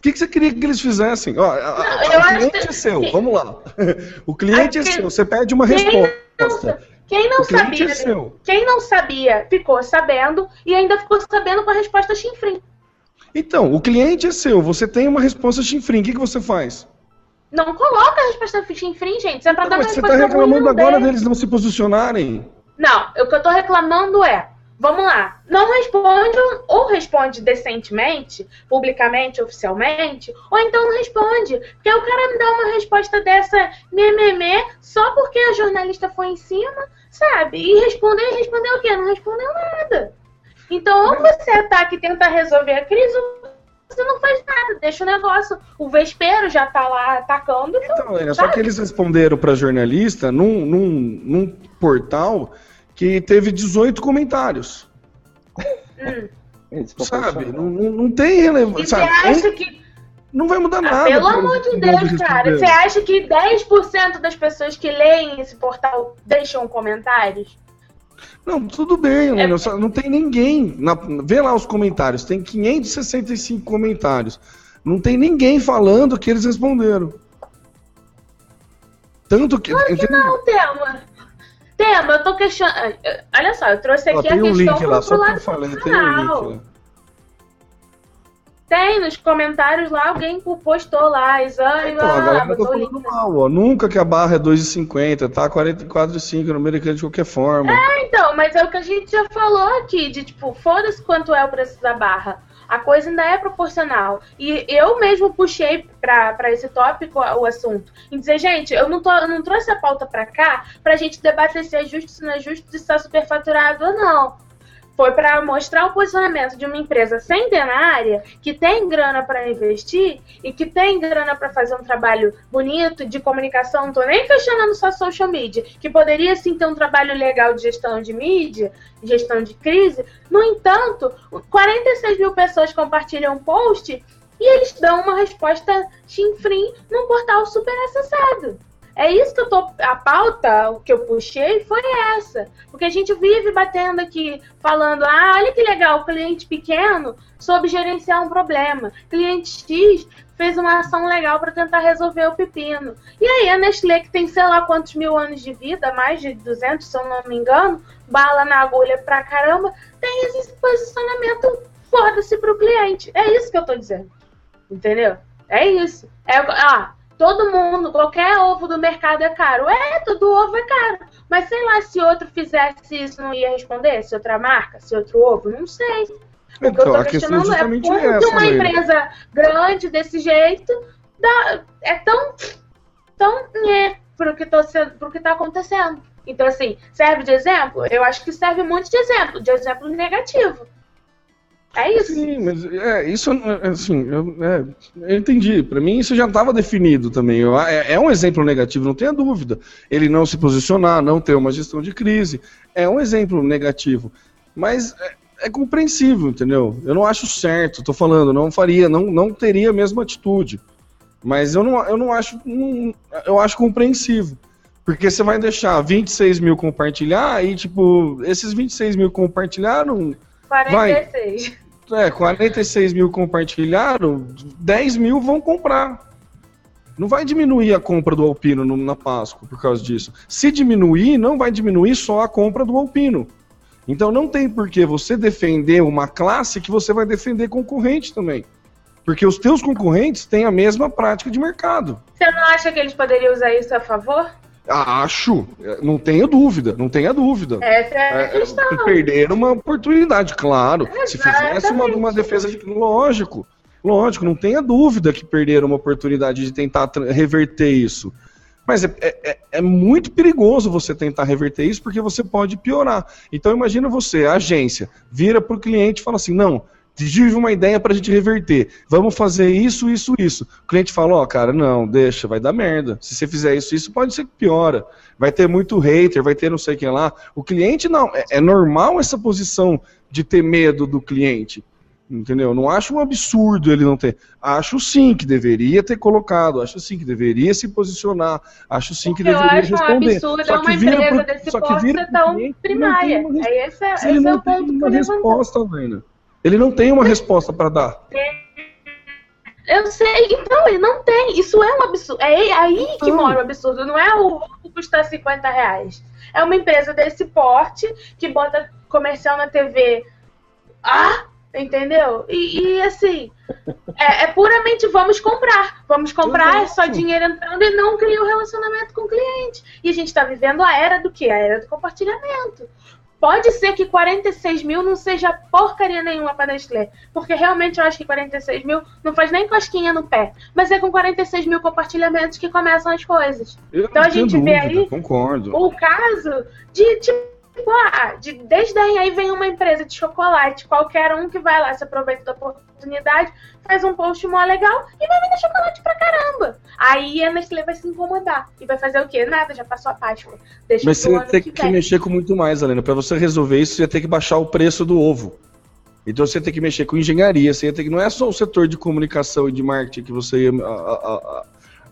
que, 0.03 0.13
que 0.13 0.19
você 0.19 0.27
queria 0.27 0.53
que 0.55 0.65
eles 0.65 0.81
fizessem? 0.81 1.39
Ó, 1.39 1.55
eu 1.55 2.21
o 2.21 2.23
cliente 2.25 2.59
que- 2.61 2.69
é 2.69 2.73
seu, 2.73 3.13
vamos 3.13 3.35
lá. 3.35 3.55
O 4.27 4.35
cliente 4.35 4.79
é 4.79 4.83
seu, 4.83 5.03
você 5.03 5.25
pede 5.27 5.53
uma 5.53 5.67
resposta. 5.67 6.83
Quem 7.11 7.29
não 7.29 7.43
sabia. 7.43 7.87
é. 7.91 8.31
Quem 8.45 8.65
não 8.65 8.81
sabia 8.81 9.47
ficou 9.51 9.83
sabendo 9.83 10.49
e 10.65 10.73
ainda 10.75 10.97
ficou 10.97 11.21
sabendo 11.21 11.65
com 11.65 11.71
a 11.71 11.75
resposta 11.75 12.15
chinfrim. 12.15 12.63
Então, 13.35 13.75
o 13.75 13.81
cliente 13.81 14.29
é 14.29 14.31
seu, 14.31 14.63
você 14.63 14.87
tem 14.87 15.09
uma 15.09 15.21
resposta 15.21 15.61
chinfrim, 15.61 16.01
o 16.01 16.03
que, 16.05 16.13
que 16.13 16.19
você 16.19 16.41
faz? 16.41 16.87
Não 17.51 17.75
coloca 17.75 18.21
a 18.21 18.27
resposta 18.27 18.65
chinfrim, 18.73 19.19
gente. 19.19 19.41
Isso 19.41 19.49
é 19.49 19.55
pra 19.55 19.65
Não, 19.65 19.71
dar 19.71 19.77
uma 19.79 19.83
mas 19.83 19.93
você 19.93 20.01
está 20.01 20.15
reclamando 20.15 20.69
agora 20.69 20.93
deve. 20.93 21.07
deles 21.07 21.23
não 21.23 21.35
se 21.35 21.49
posicionarem. 21.49 22.49
Não, 22.79 23.09
o 23.19 23.27
que 23.29 23.35
eu 23.35 23.43
tô 23.43 23.51
reclamando 23.51 24.25
é, 24.25 24.49
vamos 24.79 25.05
lá, 25.05 25.41
não 25.49 25.69
responde 25.75 26.39
ou 26.69 26.87
responde 26.87 27.43
decentemente, 27.43 28.47
publicamente, 28.69 29.43
oficialmente, 29.43 30.33
ou 30.51 30.59
então 30.59 30.81
não 30.89 30.97
responde. 30.97 31.59
Porque 31.75 31.93
o 31.93 32.03
cara 32.03 32.33
me 32.33 32.39
dá 32.39 32.51
uma 32.53 32.73
resposta 32.75 33.21
dessa 33.21 33.71
mememê 33.93 34.65
só 34.81 35.11
porque 35.15 35.39
a 35.39 35.53
jornalista 35.55 36.09
foi 36.09 36.29
em 36.29 36.37
cima, 36.37 36.89
sabe? 37.11 37.59
E 37.59 37.81
responder, 37.85 38.23
respondeu 38.37 38.77
o 38.77 38.81
quê? 38.81 38.97
Não 38.97 39.07
respondeu 39.07 39.49
nada. 39.53 40.13
Então, 40.71 41.11
ou 41.11 41.19
você 41.19 41.51
ataca 41.51 41.95
e 41.95 41.99
tenta 42.01 42.29
resolver 42.29 42.73
a 42.73 42.85
crise, 42.85 43.17
ou 43.17 43.51
você 43.89 44.05
não 44.05 44.21
faz 44.21 44.45
nada, 44.47 44.79
deixa 44.81 45.03
o 45.03 45.07
negócio. 45.07 45.59
O 45.79 45.89
vespeiro 45.89 46.49
já 46.49 46.67
tá 46.67 46.87
lá 46.89 47.19
atacando. 47.19 47.77
Então, 47.83 48.15
Helena, 48.15 48.35
só 48.35 48.43
sabe? 48.43 48.55
que 48.55 48.61
eles 48.61 48.79
responderam 48.79 49.37
para 49.37 49.55
jornalista 49.57 50.31
num, 50.31 50.65
num, 50.65 50.89
num 51.25 51.47
portal 51.81 52.53
que 52.95 53.21
teve 53.21 53.51
18 53.51 54.01
comentários. 54.01 54.89
Sabe? 56.99 57.47
Não, 57.47 57.65
não, 57.65 57.91
não 57.91 58.11
tem 58.13 58.39
E 58.39 58.43
relevância. 58.43 58.85
você 58.85 58.97
sabe? 58.97 59.29
acha 59.29 59.51
que 59.53 59.80
Não 60.33 60.47
vai 60.47 60.59
mudar 60.59 60.79
Ah, 60.79 60.83
nada. 60.83 61.05
pelo 61.11 61.29
pra 61.29 61.39
amor 61.39 61.61
de 61.61 61.77
Deus, 61.81 62.13
cara. 62.23 62.57
Você 62.57 62.65
acha 62.65 63.01
que 63.03 63.27
10% 63.27 64.21
das 64.21 64.37
pessoas 64.37 64.77
que 64.77 64.91
leem 64.91 65.41
esse 65.41 65.57
portal 65.57 66.17
deixam 66.25 66.69
comentários? 66.69 67.59
Não, 68.47 68.67
tudo 68.67 68.97
bem, 68.97 69.41
É 69.41 69.59
só 69.59 69.77
não 69.77 69.91
tem 69.91 70.09
ninguém. 70.09 70.75
Na, 70.79 70.97
vê 71.25 71.41
lá 71.41 71.55
os 71.55 71.67
comentários, 71.67 72.23
tem 72.25 72.43
565 72.43 73.65
comentários. 73.65 74.39
Não 74.85 75.01
tem 75.01 75.17
ninguém 75.17 75.59
falando 75.59 76.19
que 76.19 76.31
eles 76.31 76.45
responderam. 76.45 77.13
Tanto 79.29 79.61
que. 79.61 79.73
entendeu? 79.73 80.11
Não, 80.11 80.45
Tema. 80.45 81.01
Tema, 81.77 82.13
eu 82.15 82.23
tô 82.25 82.37
questionando. 82.37 82.95
Olha 83.37 83.55
só, 83.55 83.69
eu 83.69 83.81
trouxe 83.81 84.11
Ó, 84.13 84.19
aqui 84.19 84.29
tem 84.29 84.39
a 84.39 84.43
um 84.43 84.55
questão 84.55 84.75
link 84.77 84.87
lá, 84.87 84.97
pro 84.99 85.03
só 85.03 85.15
que 85.17 85.23
eu 85.23 85.27
lado 85.29 85.41
falei, 85.41 85.71
tem 85.71 85.79
um 85.79 85.81
profissional. 85.81 86.43
link 86.51 86.57
lá. 86.57 86.70
Tem 88.71 89.01
nos 89.01 89.17
comentários 89.17 89.91
lá, 89.91 90.11
alguém 90.11 90.41
postou 90.41 91.09
lá, 91.09 91.43
exame, 91.43 91.91
Então, 91.91 92.09
a 92.09 92.13
lá, 92.13 92.21
galera 92.21 92.39
tá 92.39 92.47
botou 92.47 92.67
falando 92.69 92.99
link. 92.99 93.03
mal, 93.03 93.37
ó. 93.37 93.49
Nunca 93.49 93.89
que 93.89 93.99
a 93.99 94.05
barra 94.05 94.37
é 94.37 94.39
2,50, 94.39 95.29
tá 95.29 95.51
44,5 95.51 96.45
no 96.47 96.55
americano 96.55 96.95
de 96.95 97.01
qualquer 97.03 97.25
forma. 97.25 97.73
Então, 98.03 98.37
mas 98.37 98.55
é 98.55 98.63
o 98.63 98.71
que 98.71 98.77
a 98.77 98.83
gente 98.83 99.11
já 99.11 99.25
falou 99.31 99.81
aqui, 99.81 100.09
de 100.09 100.23
tipo, 100.23 100.55
foda-se 100.55 101.03
quanto 101.03 101.35
é 101.35 101.45
o 101.45 101.49
preço 101.49 101.83
da 101.83 101.95
barra. 101.95 102.45
A 102.69 102.79
coisa 102.79 103.11
ainda 103.11 103.25
é 103.25 103.37
proporcional. 103.39 104.21
E 104.39 104.65
eu 104.69 105.01
mesmo 105.01 105.35
puxei 105.35 105.85
pra, 106.01 106.33
pra 106.35 106.53
esse 106.53 106.69
tópico 106.69 107.19
o 107.19 107.45
assunto. 107.45 107.93
Em 108.13 108.21
dizer, 108.21 108.39
gente, 108.39 108.73
eu 108.73 108.89
não, 108.89 109.03
tô, 109.03 109.11
eu 109.11 109.27
não 109.27 109.43
trouxe 109.43 109.69
a 109.73 109.81
pauta 109.81 110.07
pra 110.07 110.25
cá 110.27 110.65
pra 110.81 110.95
gente 110.95 111.21
debater 111.21 111.65
se 111.65 111.75
é 111.75 111.85
justo, 111.85 112.09
se 112.09 112.23
não 112.23 112.31
é 112.31 112.39
justo, 112.39 112.71
se 112.71 112.77
está 112.77 112.97
superfaturado 112.97 113.85
ou 113.85 113.95
não. 113.95 114.37
Foi 114.97 115.13
pra 115.13 115.41
mostrar 115.43 115.87
o 115.87 115.93
posicionamento 115.93 116.57
de 116.57 116.67
uma 116.67 116.77
empresa 116.77 117.19
centenária 117.19 118.23
que 118.43 118.53
tem 118.53 118.89
grana 118.89 119.23
pra 119.23 119.49
investir 119.49 120.21
e 120.45 120.53
que 120.53 120.67
tem 120.67 121.01
grana 121.01 121.35
pra 121.35 121.51
fazer 121.51 121.75
um 121.75 121.83
trabalho 121.83 122.35
bonito 122.51 123.07
de 123.07 123.19
comunicação. 123.19 123.87
Não 123.87 123.93
tô 123.93 124.05
nem 124.05 124.27
questionando 124.27 124.75
só 124.75 124.91
social 124.91 125.29
media, 125.29 125.63
que 125.63 125.89
poderia 125.89 126.37
sim 126.37 126.59
ter 126.59 126.67
um 126.67 126.75
trabalho 126.75 127.15
legal 127.15 127.55
de 127.55 127.63
gestão 127.63 128.03
de 128.03 128.13
mídia, 128.13 128.73
gestão 129.03 129.43
de 129.43 129.55
crise. 129.55 130.05
No 130.31 130.43
entanto, 130.43 131.11
46 131.51 132.19
mil 132.19 132.33
pessoas 132.33 132.73
compartilham 132.73 133.35
um 133.35 133.39
post 133.39 134.05
e 134.41 134.57
eles 134.57 134.73
dão 134.81 135.03
uma 135.03 135.17
resposta 135.17 135.87
chinfrim 136.07 136.73
num 136.91 137.07
portal 137.07 137.47
super 137.47 137.75
acessado. 137.85 138.59
É 138.95 139.11
isso 139.11 139.35
que 139.35 139.41
eu 139.41 139.49
tô. 139.49 139.71
A 139.81 139.97
pauta, 139.97 140.71
o 140.71 140.81
que 140.81 140.93
eu 140.93 141.07
puxei 141.07 141.65
foi 141.65 141.83
essa. 142.17 142.47
Porque 142.71 142.85
a 142.85 142.91
gente 142.91 143.15
vive 143.15 143.53
batendo 143.53 144.01
aqui, 144.01 144.43
falando: 144.61 145.05
ah, 145.05 145.33
olha 145.37 145.53
que 145.53 145.63
legal, 145.63 146.05
cliente 146.05 146.47
pequeno 146.47 147.17
soube 147.39 147.69
gerenciar 147.69 148.23
um 148.23 148.29
problema. 148.29 148.93
Cliente 149.09 149.65
X 149.67 150.07
fez 150.37 150.57
uma 150.57 150.79
ação 150.79 151.07
legal 151.07 151.41
para 151.41 151.53
tentar 151.53 151.81
resolver 151.81 152.27
o 152.27 152.35
pepino. 152.35 152.95
E 153.21 153.27
aí 153.27 153.49
a 153.49 153.59
Nestlé, 153.59 154.01
que 154.01 154.11
tem 154.11 154.29
sei 154.29 154.43
lá 154.43 154.63
quantos 154.63 154.95
mil 154.95 155.17
anos 155.17 155.43
de 155.43 155.53
vida, 155.53 155.93
mais 155.95 156.21
de 156.21 156.35
200, 156.35 156.87
se 156.87 156.97
eu 156.97 157.09
não 157.09 157.23
me 157.27 157.37
engano, 157.37 157.83
bala 158.09 158.45
na 158.45 158.61
agulha 158.61 158.99
pra 158.99 159.23
caramba, 159.23 159.73
tem 160.01 160.25
esse 160.27 160.53
posicionamento 160.55 161.63
foda-se 161.91 162.39
pro 162.39 162.59
cliente. 162.59 163.11
É 163.15 163.37
isso 163.37 163.51
que 163.51 163.59
eu 163.59 163.65
tô 163.65 163.75
dizendo. 163.75 164.11
Entendeu? 164.71 165.17
É 165.49 165.67
isso. 165.67 166.09
É, 166.27 166.37
ah, 166.39 166.95
todo 167.21 167.53
mundo, 167.53 167.93
qualquer 167.93 168.39
ovo 168.39 168.67
do 168.67 168.79
mercado 168.79 169.23
é 169.23 169.29
caro. 169.29 169.69
É, 169.69 170.01
todo 170.01 170.23
ovo 170.23 170.57
é 170.57 170.63
caro. 170.63 171.01
Mas 171.29 171.51
sei 171.51 171.63
lá, 171.67 171.83
se 171.83 172.01
outro 172.01 172.27
fizesse 172.29 172.97
isso, 172.97 173.21
não 173.21 173.35
ia 173.35 173.51
responder? 173.51 174.03
Se 174.03 174.15
outra 174.15 174.39
marca, 174.39 174.81
se 174.81 174.97
outro 174.97 175.21
ovo, 175.21 175.51
não 175.51 175.67
sei. 175.67 176.05
O 176.05 176.67
então, 176.67 176.73
que 176.73 176.81
eu 176.81 176.93
tô 176.95 177.05
questionando 177.05 177.53
é 177.53 177.59
como 177.59 177.99
é 177.99 178.19
uma 178.27 178.47
empresa 178.47 179.11
grande 179.35 179.91
desse 179.91 180.19
jeito 180.19 180.73
dá, 181.19 181.63
é 181.83 181.97
tão, 181.97 182.35
tão 183.19 183.39
é, 183.69 183.97
pro 184.17 184.35
que, 184.35 184.47
tô, 184.47 184.61
pro 184.99 185.11
que 185.11 185.21
tá 185.21 185.33
acontecendo. 185.33 186.03
Então, 186.27 186.47
assim, 186.47 186.79
serve 186.91 187.23
de 187.23 187.33
exemplo? 187.33 187.85
Eu 187.91 188.03
acho 188.03 188.25
que 188.25 188.33
serve 188.33 188.63
muito 188.63 188.91
de 188.91 188.97
exemplo, 188.97 189.43
de 189.43 189.51
exemplo 189.51 189.89
negativo. 189.89 190.67
É 191.75 191.97
isso. 191.97 192.15
Sim, 192.15 192.39
mas 192.41 192.65
é, 192.65 193.09
isso, 193.09 193.31
assim, 193.63 194.07
eu, 194.09 194.37
é, 194.41 194.65
eu 195.13 195.19
entendi. 195.19 195.63
Para 195.63 195.81
mim, 195.81 195.99
isso 195.99 196.17
já 196.17 196.27
estava 196.27 196.53
definido 196.53 197.11
também. 197.11 197.39
Eu, 197.39 197.59
é, 197.59 197.93
é, 197.93 198.01
um 198.01 198.11
exemplo 198.11 198.45
negativo, 198.45 198.85
não 198.85 198.95
tenha 198.95 199.13
dúvida. 199.13 199.59
Ele 199.91 200.09
não 200.09 200.27
se 200.27 200.37
posicionar, 200.37 201.01
não 201.01 201.21
ter 201.21 201.35
uma 201.35 201.53
gestão 201.53 201.81
de 201.81 201.93
crise, 201.95 202.41
é 202.75 202.89
um 202.89 202.99
exemplo 202.99 203.43
negativo. 203.43 204.11
Mas 204.55 204.95
é, 205.01 205.47
é 205.47 205.51
compreensível, 205.51 206.29
entendeu? 206.31 206.77
Eu 206.85 206.95
não 206.95 207.07
acho 207.07 207.27
certo, 207.27 207.85
tô 207.85 207.93
falando, 207.93 208.33
não 208.33 208.51
faria, 208.51 208.89
não, 208.89 209.11
não 209.11 209.33
teria 209.33 209.71
a 209.71 209.73
mesma 209.73 210.03
atitude. 210.03 210.61
Mas 211.23 211.55
eu 211.55 211.63
não, 211.63 211.85
eu 211.87 211.97
não 211.97 212.13
acho. 212.13 212.41
Não, 212.45 212.93
eu 213.27 213.39
acho 213.39 213.57
compreensivo. 213.57 214.37
Porque 214.85 215.09
você 215.09 215.23
vai 215.23 215.39
deixar 215.39 215.81
26 215.83 216.41
mil 216.41 216.57
compartilhar 216.57 217.45
e, 217.45 217.55
tipo, 217.55 218.21
esses 218.25 218.53
26 218.53 218.97
mil 218.97 219.11
compartilharam 219.11 220.17
46. 220.51 221.57
Vai, 221.89 222.07
é, 222.07 222.11
46 222.11 222.93
mil 222.93 223.11
compartilharam, 223.11 224.27
10 224.59 224.97
mil 224.97 225.21
vão 225.21 225.41
comprar. 225.41 226.11
Não 226.99 227.09
vai 227.09 227.25
diminuir 227.25 227.73
a 227.73 227.81
compra 227.81 228.17
do 228.17 228.25
Alpino 228.25 228.65
no, 228.65 228.77
na 228.77 228.97
Páscoa 228.97 229.49
por 229.49 229.61
causa 229.61 229.83
disso. 229.83 230.13
Se 230.29 230.51
diminuir, 230.51 231.17
não 231.17 231.39
vai 231.39 231.51
diminuir 231.51 231.95
só 231.95 232.21
a 232.21 232.29
compra 232.29 232.65
do 232.65 232.77
Alpino. 232.77 233.29
Então 233.89 234.11
não 234.11 234.29
tem 234.29 234.49
por 234.49 234.69
que 234.69 234.85
você 234.85 235.17
defender 235.17 235.83
uma 235.83 236.07
classe 236.07 236.61
que 236.61 236.71
você 236.71 236.93
vai 236.93 237.07
defender 237.07 237.49
concorrente 237.49 238.13
também. 238.13 238.45
Porque 239.05 239.25
os 239.25 239.39
teus 239.39 239.63
concorrentes 239.63 240.27
têm 240.27 240.45
a 240.45 240.51
mesma 240.51 240.91
prática 240.91 241.31
de 241.31 241.39
mercado. 241.39 242.01
Você 242.15 242.31
não 242.31 242.45
acha 242.47 242.71
que 242.71 242.79
eles 242.79 242.93
poderiam 242.93 243.33
usar 243.33 243.55
isso 243.55 243.75
a 243.75 243.81
favor? 243.81 244.31
Acho, 244.69 245.47
não 245.83 245.99
tenho 245.99 246.27
dúvida, 246.29 246.75
não 246.79 246.89
tenha 246.89 247.13
dúvida. 247.13 247.59
Essa 247.61 247.95
é 247.95 248.13
a 248.13 248.21
é, 248.21 248.29
questão. 248.29 248.65
É, 248.73 248.85
perder 248.85 249.33
uma 249.33 249.53
oportunidade, 249.53 250.35
claro. 250.35 250.89
Se 251.07 251.19
fizesse 251.19 251.73
uma, 251.73 251.87
uma 251.87 252.13
defesa 252.13 252.49
de. 252.49 252.59
Lógico, 252.65 253.47
lógico, 253.83 254.25
não 254.25 254.35
tenha 254.35 254.63
dúvida 254.63 255.13
que 255.13 255.25
perderam 255.25 255.67
uma 255.67 255.77
oportunidade 255.77 256.45
de 256.45 256.53
tentar 256.53 256.91
reverter 257.11 257.71
isso. 257.71 258.13
Mas 258.67 258.85
é, 258.85 258.95
é, 259.01 259.39
é, 259.51 259.61
muito 259.61 260.13
perigoso 260.13 260.71
você 260.71 260.95
tentar 260.95 261.25
reverter 261.25 261.65
isso 261.65 261.83
porque 261.83 262.01
você 262.01 262.23
pode 262.23 262.57
piorar. 262.57 263.05
Então 263.33 263.53
imagina 263.53 263.89
você, 263.89 264.27
a 264.27 264.35
agência, 264.35 264.89
vira 265.11 265.41
para 265.41 265.57
o 265.57 265.61
cliente 265.61 266.01
e 266.01 266.05
fala 266.05 266.17
assim, 266.17 266.33
não, 266.33 266.63
tive 266.95 267.35
uma 267.35 267.53
ideia 267.53 267.79
para 267.81 267.93
a 267.93 267.97
gente 267.97 268.11
reverter. 268.11 268.69
Vamos 268.89 269.15
fazer 269.15 269.51
isso, 269.51 269.89
isso, 269.89 270.15
isso. 270.19 270.47
O 270.65 270.67
cliente 270.67 270.93
fala, 270.93 271.15
ó, 271.15 271.23
oh, 271.23 271.27
cara, 271.27 271.53
não, 271.53 271.87
deixa, 271.87 272.29
vai 272.29 272.41
dar 272.41 272.53
merda. 272.53 272.99
Se 273.01 273.15
você 273.15 273.27
fizer 273.27 273.55
isso, 273.55 273.75
isso 273.75 273.93
pode 273.93 274.15
ser 274.15 274.25
que 274.25 274.31
piora. 274.39 274.85
Vai 275.19 275.33
ter 275.33 275.49
muito 275.49 275.79
hater, 275.79 276.23
vai 276.23 276.35
ter 276.35 276.51
não 276.51 276.59
sei 276.59 276.77
quem 276.77 276.91
lá. 276.91 277.13
O 277.35 277.43
cliente 277.43 277.89
não, 277.89 278.09
é, 278.15 278.25
é 278.31 278.41
normal 278.41 279.01
essa 279.01 279.19
posição 279.19 279.81
de 280.11 280.25
ter 280.25 280.43
medo 280.43 280.87
do 280.87 281.01
cliente. 281.01 281.65
Entendeu? 282.11 282.53
Não 282.53 282.69
acho 282.69 282.93
um 282.93 282.99
absurdo 282.99 283.71
ele 283.71 283.85
não 283.85 283.97
ter. 283.97 284.17
Acho 284.43 284.81
sim 284.81 285.15
que 285.15 285.25
deveria 285.25 285.81
ter 285.81 285.97
colocado, 285.97 286.61
acho 286.61 286.81
sim 286.81 286.99
que 286.99 287.05
deveria 287.05 287.55
se 287.55 287.69
posicionar, 287.69 288.41
acho 288.69 288.97
sim 288.97 289.15
que 289.15 289.23
deveria 289.23 289.47
eu 289.47 289.61
acho 289.61 289.71
responder. 289.71 290.07
Um 290.07 290.11
absurdo 290.11 290.45
só 290.45 290.57
é 290.57 290.61
que 290.61 290.77
vira 290.77 291.09
pro, 291.09 291.25
desse 291.25 291.61
que 291.61 291.81
vira 291.81 292.09
tão 292.11 292.53
primária. 292.61 293.25
Esse 293.65 293.85
é, 293.85 293.95
esse 293.95 294.27
é 294.27 294.35
o 294.35 294.43
ponto 294.43 294.73
uma 294.73 294.91
resposta, 294.91 295.65
velho. 295.67 296.03
Ele 296.43 296.57
não 296.57 296.73
tem 296.73 296.91
uma 296.93 297.05
resposta 297.05 297.53
para 297.53 297.69
dar. 297.69 298.01
Eu 299.67 299.87
sei, 299.87 300.27
então, 300.31 300.69
ele 300.69 300.79
não 300.79 301.03
tem. 301.03 301.39
Isso 301.39 301.63
é 301.63 301.79
um 301.79 301.83
absurdo. 301.83 302.21
É 302.23 302.53
aí 302.53 302.99
que 302.99 303.13
mora 303.13 303.39
o 303.39 303.43
absurdo. 303.43 303.85
Não 303.85 303.99
é 303.99 304.15
o 304.15 304.41
que 304.63 304.71
custa 304.71 305.05
50 305.05 305.49
reais. 305.49 306.03
É 306.35 306.43
uma 306.43 306.57
empresa 306.57 306.93
desse 306.93 307.27
porte 307.27 307.87
que 308.19 308.29
bota 308.29 308.71
comercial 308.89 309.37
na 309.37 309.49
TV. 309.49 310.05
Ah! 310.83 311.27
Entendeu? 311.53 312.25
E, 312.29 312.77
e 312.77 312.83
assim, 312.83 313.29
é, 313.99 314.25
é, 314.25 314.27
puramente 314.29 314.87
vamos 314.87 315.19
comprar. 315.19 315.85
Vamos 315.89 316.13
comprar, 316.13 316.63
é 316.63 316.67
só 316.69 316.87
dinheiro 316.87 317.25
entrando 317.25 317.63
e 317.63 317.71
não 317.71 317.97
cria 317.99 318.21
o 318.21 318.25
um 318.25 318.27
relacionamento 318.27 318.95
com 318.95 319.03
o 319.03 319.09
cliente. 319.09 319.81
E 319.83 319.91
a 319.91 319.93
gente 319.93 320.07
está 320.07 320.23
vivendo 320.23 320.63
a 320.63 320.77
era 320.77 321.01
do 321.01 321.11
quê? 321.11 321.29
A 321.29 321.37
era 321.37 321.61
do 321.61 321.67
compartilhamento. 321.67 322.69
Pode 323.21 323.53
ser 323.53 323.75
que 323.75 323.85
46 323.85 324.63
mil 324.63 324.83
não 324.83 324.97
seja 324.97 325.31
porcaria 325.51 326.03
nenhuma 326.03 326.35
para 326.35 326.53
Nestlé, 326.53 326.91
porque 327.13 327.35
realmente 327.35 327.79
eu 327.79 327.85
acho 327.85 327.99
que 327.99 328.05
46 328.07 328.65
mil 328.65 328.81
não 329.05 329.15
faz 329.15 329.31
nem 329.31 329.47
cosquinha 329.47 329.93
no 329.93 330.05
pé. 330.05 330.33
Mas 330.55 330.71
é 330.71 330.79
com 330.79 330.91
46 330.91 331.47
mil 331.47 331.61
compartilhamentos 331.61 332.39
que 332.39 332.49
começam 332.49 332.93
as 332.93 333.05
coisas. 333.05 333.59
Eu 333.71 333.85
então 333.85 334.03
a 334.03 334.09
gente 334.09 334.33
dúvida, 334.33 334.51
vê 334.51 334.57
aí 334.57 334.89
concordo. 334.89 335.55
o 335.55 335.71
caso 335.71 336.47
de 336.73 337.01
tipo 337.01 337.31
ah, 337.93 338.15
de, 338.19 338.33
desde 338.33 338.79
aí 338.79 339.11
vem 339.11 339.31
uma 339.31 339.47
empresa 339.47 339.85
de 339.85 339.95
chocolate, 339.95 340.67
qualquer 340.67 341.15
um 341.15 341.29
que 341.29 341.39
vai 341.39 341.61
lá 341.61 341.75
se 341.75 341.85
aproveita 341.85 342.25
da 342.25 342.33
oportunidade, 342.33 342.70
faz 343.67 343.85
um 343.85 343.95
post 343.95 344.27
mó 344.27 344.45
legal 344.45 344.87
e 345.01 345.07
vai 345.07 345.21
vender 345.21 345.39
chocolate 345.39 345.83
pra 345.83 345.95
caramba. 345.95 346.59
Aí 346.79 347.23
a 347.23 347.33
Nestlé 347.33 347.65
vai 347.65 347.75
se 347.75 347.87
incomodar. 347.87 348.49
E 348.61 348.67
vai 348.67 348.79
fazer 348.79 349.01
o 349.01 349.09
quê? 349.09 349.25
Nada, 349.27 349.55
já 349.55 349.65
passou 349.65 349.93
a 349.93 349.95
Páscoa. 349.95 350.39
Deixa 350.69 350.85
Mas 350.87 350.99
você 350.99 351.21
tem 351.27 351.43
que, 351.43 351.53
que 351.53 351.69
mexer 351.69 351.99
com 351.99 352.11
muito 352.11 352.35
mais, 352.35 352.63
Helena. 352.63 352.83
Pra 352.83 352.95
você 352.95 353.17
resolver 353.17 353.61
isso, 353.61 353.77
você 353.77 353.83
ia 353.83 353.89
ter 353.89 354.01
que 354.01 354.07
baixar 354.07 354.39
o 354.39 354.47
preço 354.47 354.85
do 354.85 354.99
ovo. 354.99 355.39
Então 356.07 356.27
você 356.27 356.41
tem 356.41 356.53
que 356.53 356.61
mexer 356.61 356.87
com 356.87 356.97
engenharia, 356.97 357.53
você 357.53 357.67
ia 357.67 357.73
ter 357.73 357.85
que. 357.85 357.91
Não 357.91 358.01
é 358.01 358.09
só 358.09 358.29
o 358.29 358.33
setor 358.33 358.67
de 358.67 358.77
comunicação 358.77 359.49
e 359.49 359.53
de 359.53 359.63
marketing 359.63 360.03
que 360.03 360.13
você 360.13 360.45
ia 360.45 360.65
a, 360.65 360.67
a, 360.67 361.15
a, 361.15 361.45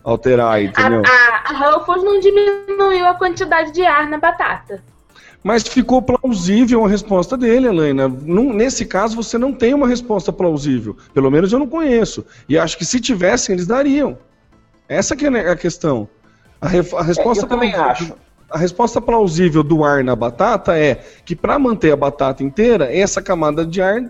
alterar, 0.03 0.61
entendeu? 0.63 1.03
A, 1.05 1.09
a, 1.09 1.51
a 1.51 1.71
Ruffles 1.71 2.03
não 2.03 2.19
diminuiu 2.19 3.05
a 3.05 3.13
quantidade 3.13 3.71
de 3.71 3.85
ar 3.85 4.07
na 4.07 4.17
batata. 4.17 4.83
Mas 5.43 5.63
ficou 5.63 6.01
plausível 6.01 6.83
a 6.85 6.89
resposta 6.89 7.37
dele, 7.37 7.67
Helena. 7.67 8.09
nesse 8.09 8.85
caso, 8.85 9.15
você 9.15 9.37
não 9.37 9.53
tem 9.53 9.73
uma 9.73 9.87
resposta 9.87 10.33
plausível. 10.33 10.97
Pelo 11.13 11.31
menos 11.31 11.53
eu 11.53 11.59
não 11.59 11.67
conheço. 11.67 12.25
E 12.47 12.57
acho 12.57 12.77
que 12.77 12.85
se 12.85 12.99
tivessem, 12.99 13.53
eles 13.53 13.65
dariam. 13.65 14.17
Essa 14.87 15.15
que 15.15 15.25
é 15.25 15.49
a 15.49 15.55
questão. 15.55 16.09
A, 16.59 16.67
re, 16.67 16.79
a 16.79 17.03
resposta 17.03 17.43
é, 17.43 17.45
eu 17.45 17.49
também 17.49 17.73
acho. 17.73 18.13
A 18.49 18.57
resposta 18.57 18.99
plausível 18.99 19.61
do 19.61 19.83
ar 19.83 20.03
na 20.03 20.15
batata 20.15 20.77
é 20.77 20.95
que 21.23 21.35
para 21.35 21.59
manter 21.59 21.91
a 21.91 21.95
batata 21.95 22.43
inteira, 22.43 22.91
essa 22.91 23.21
camada 23.21 23.63
de 23.63 23.79
ar 23.81 24.01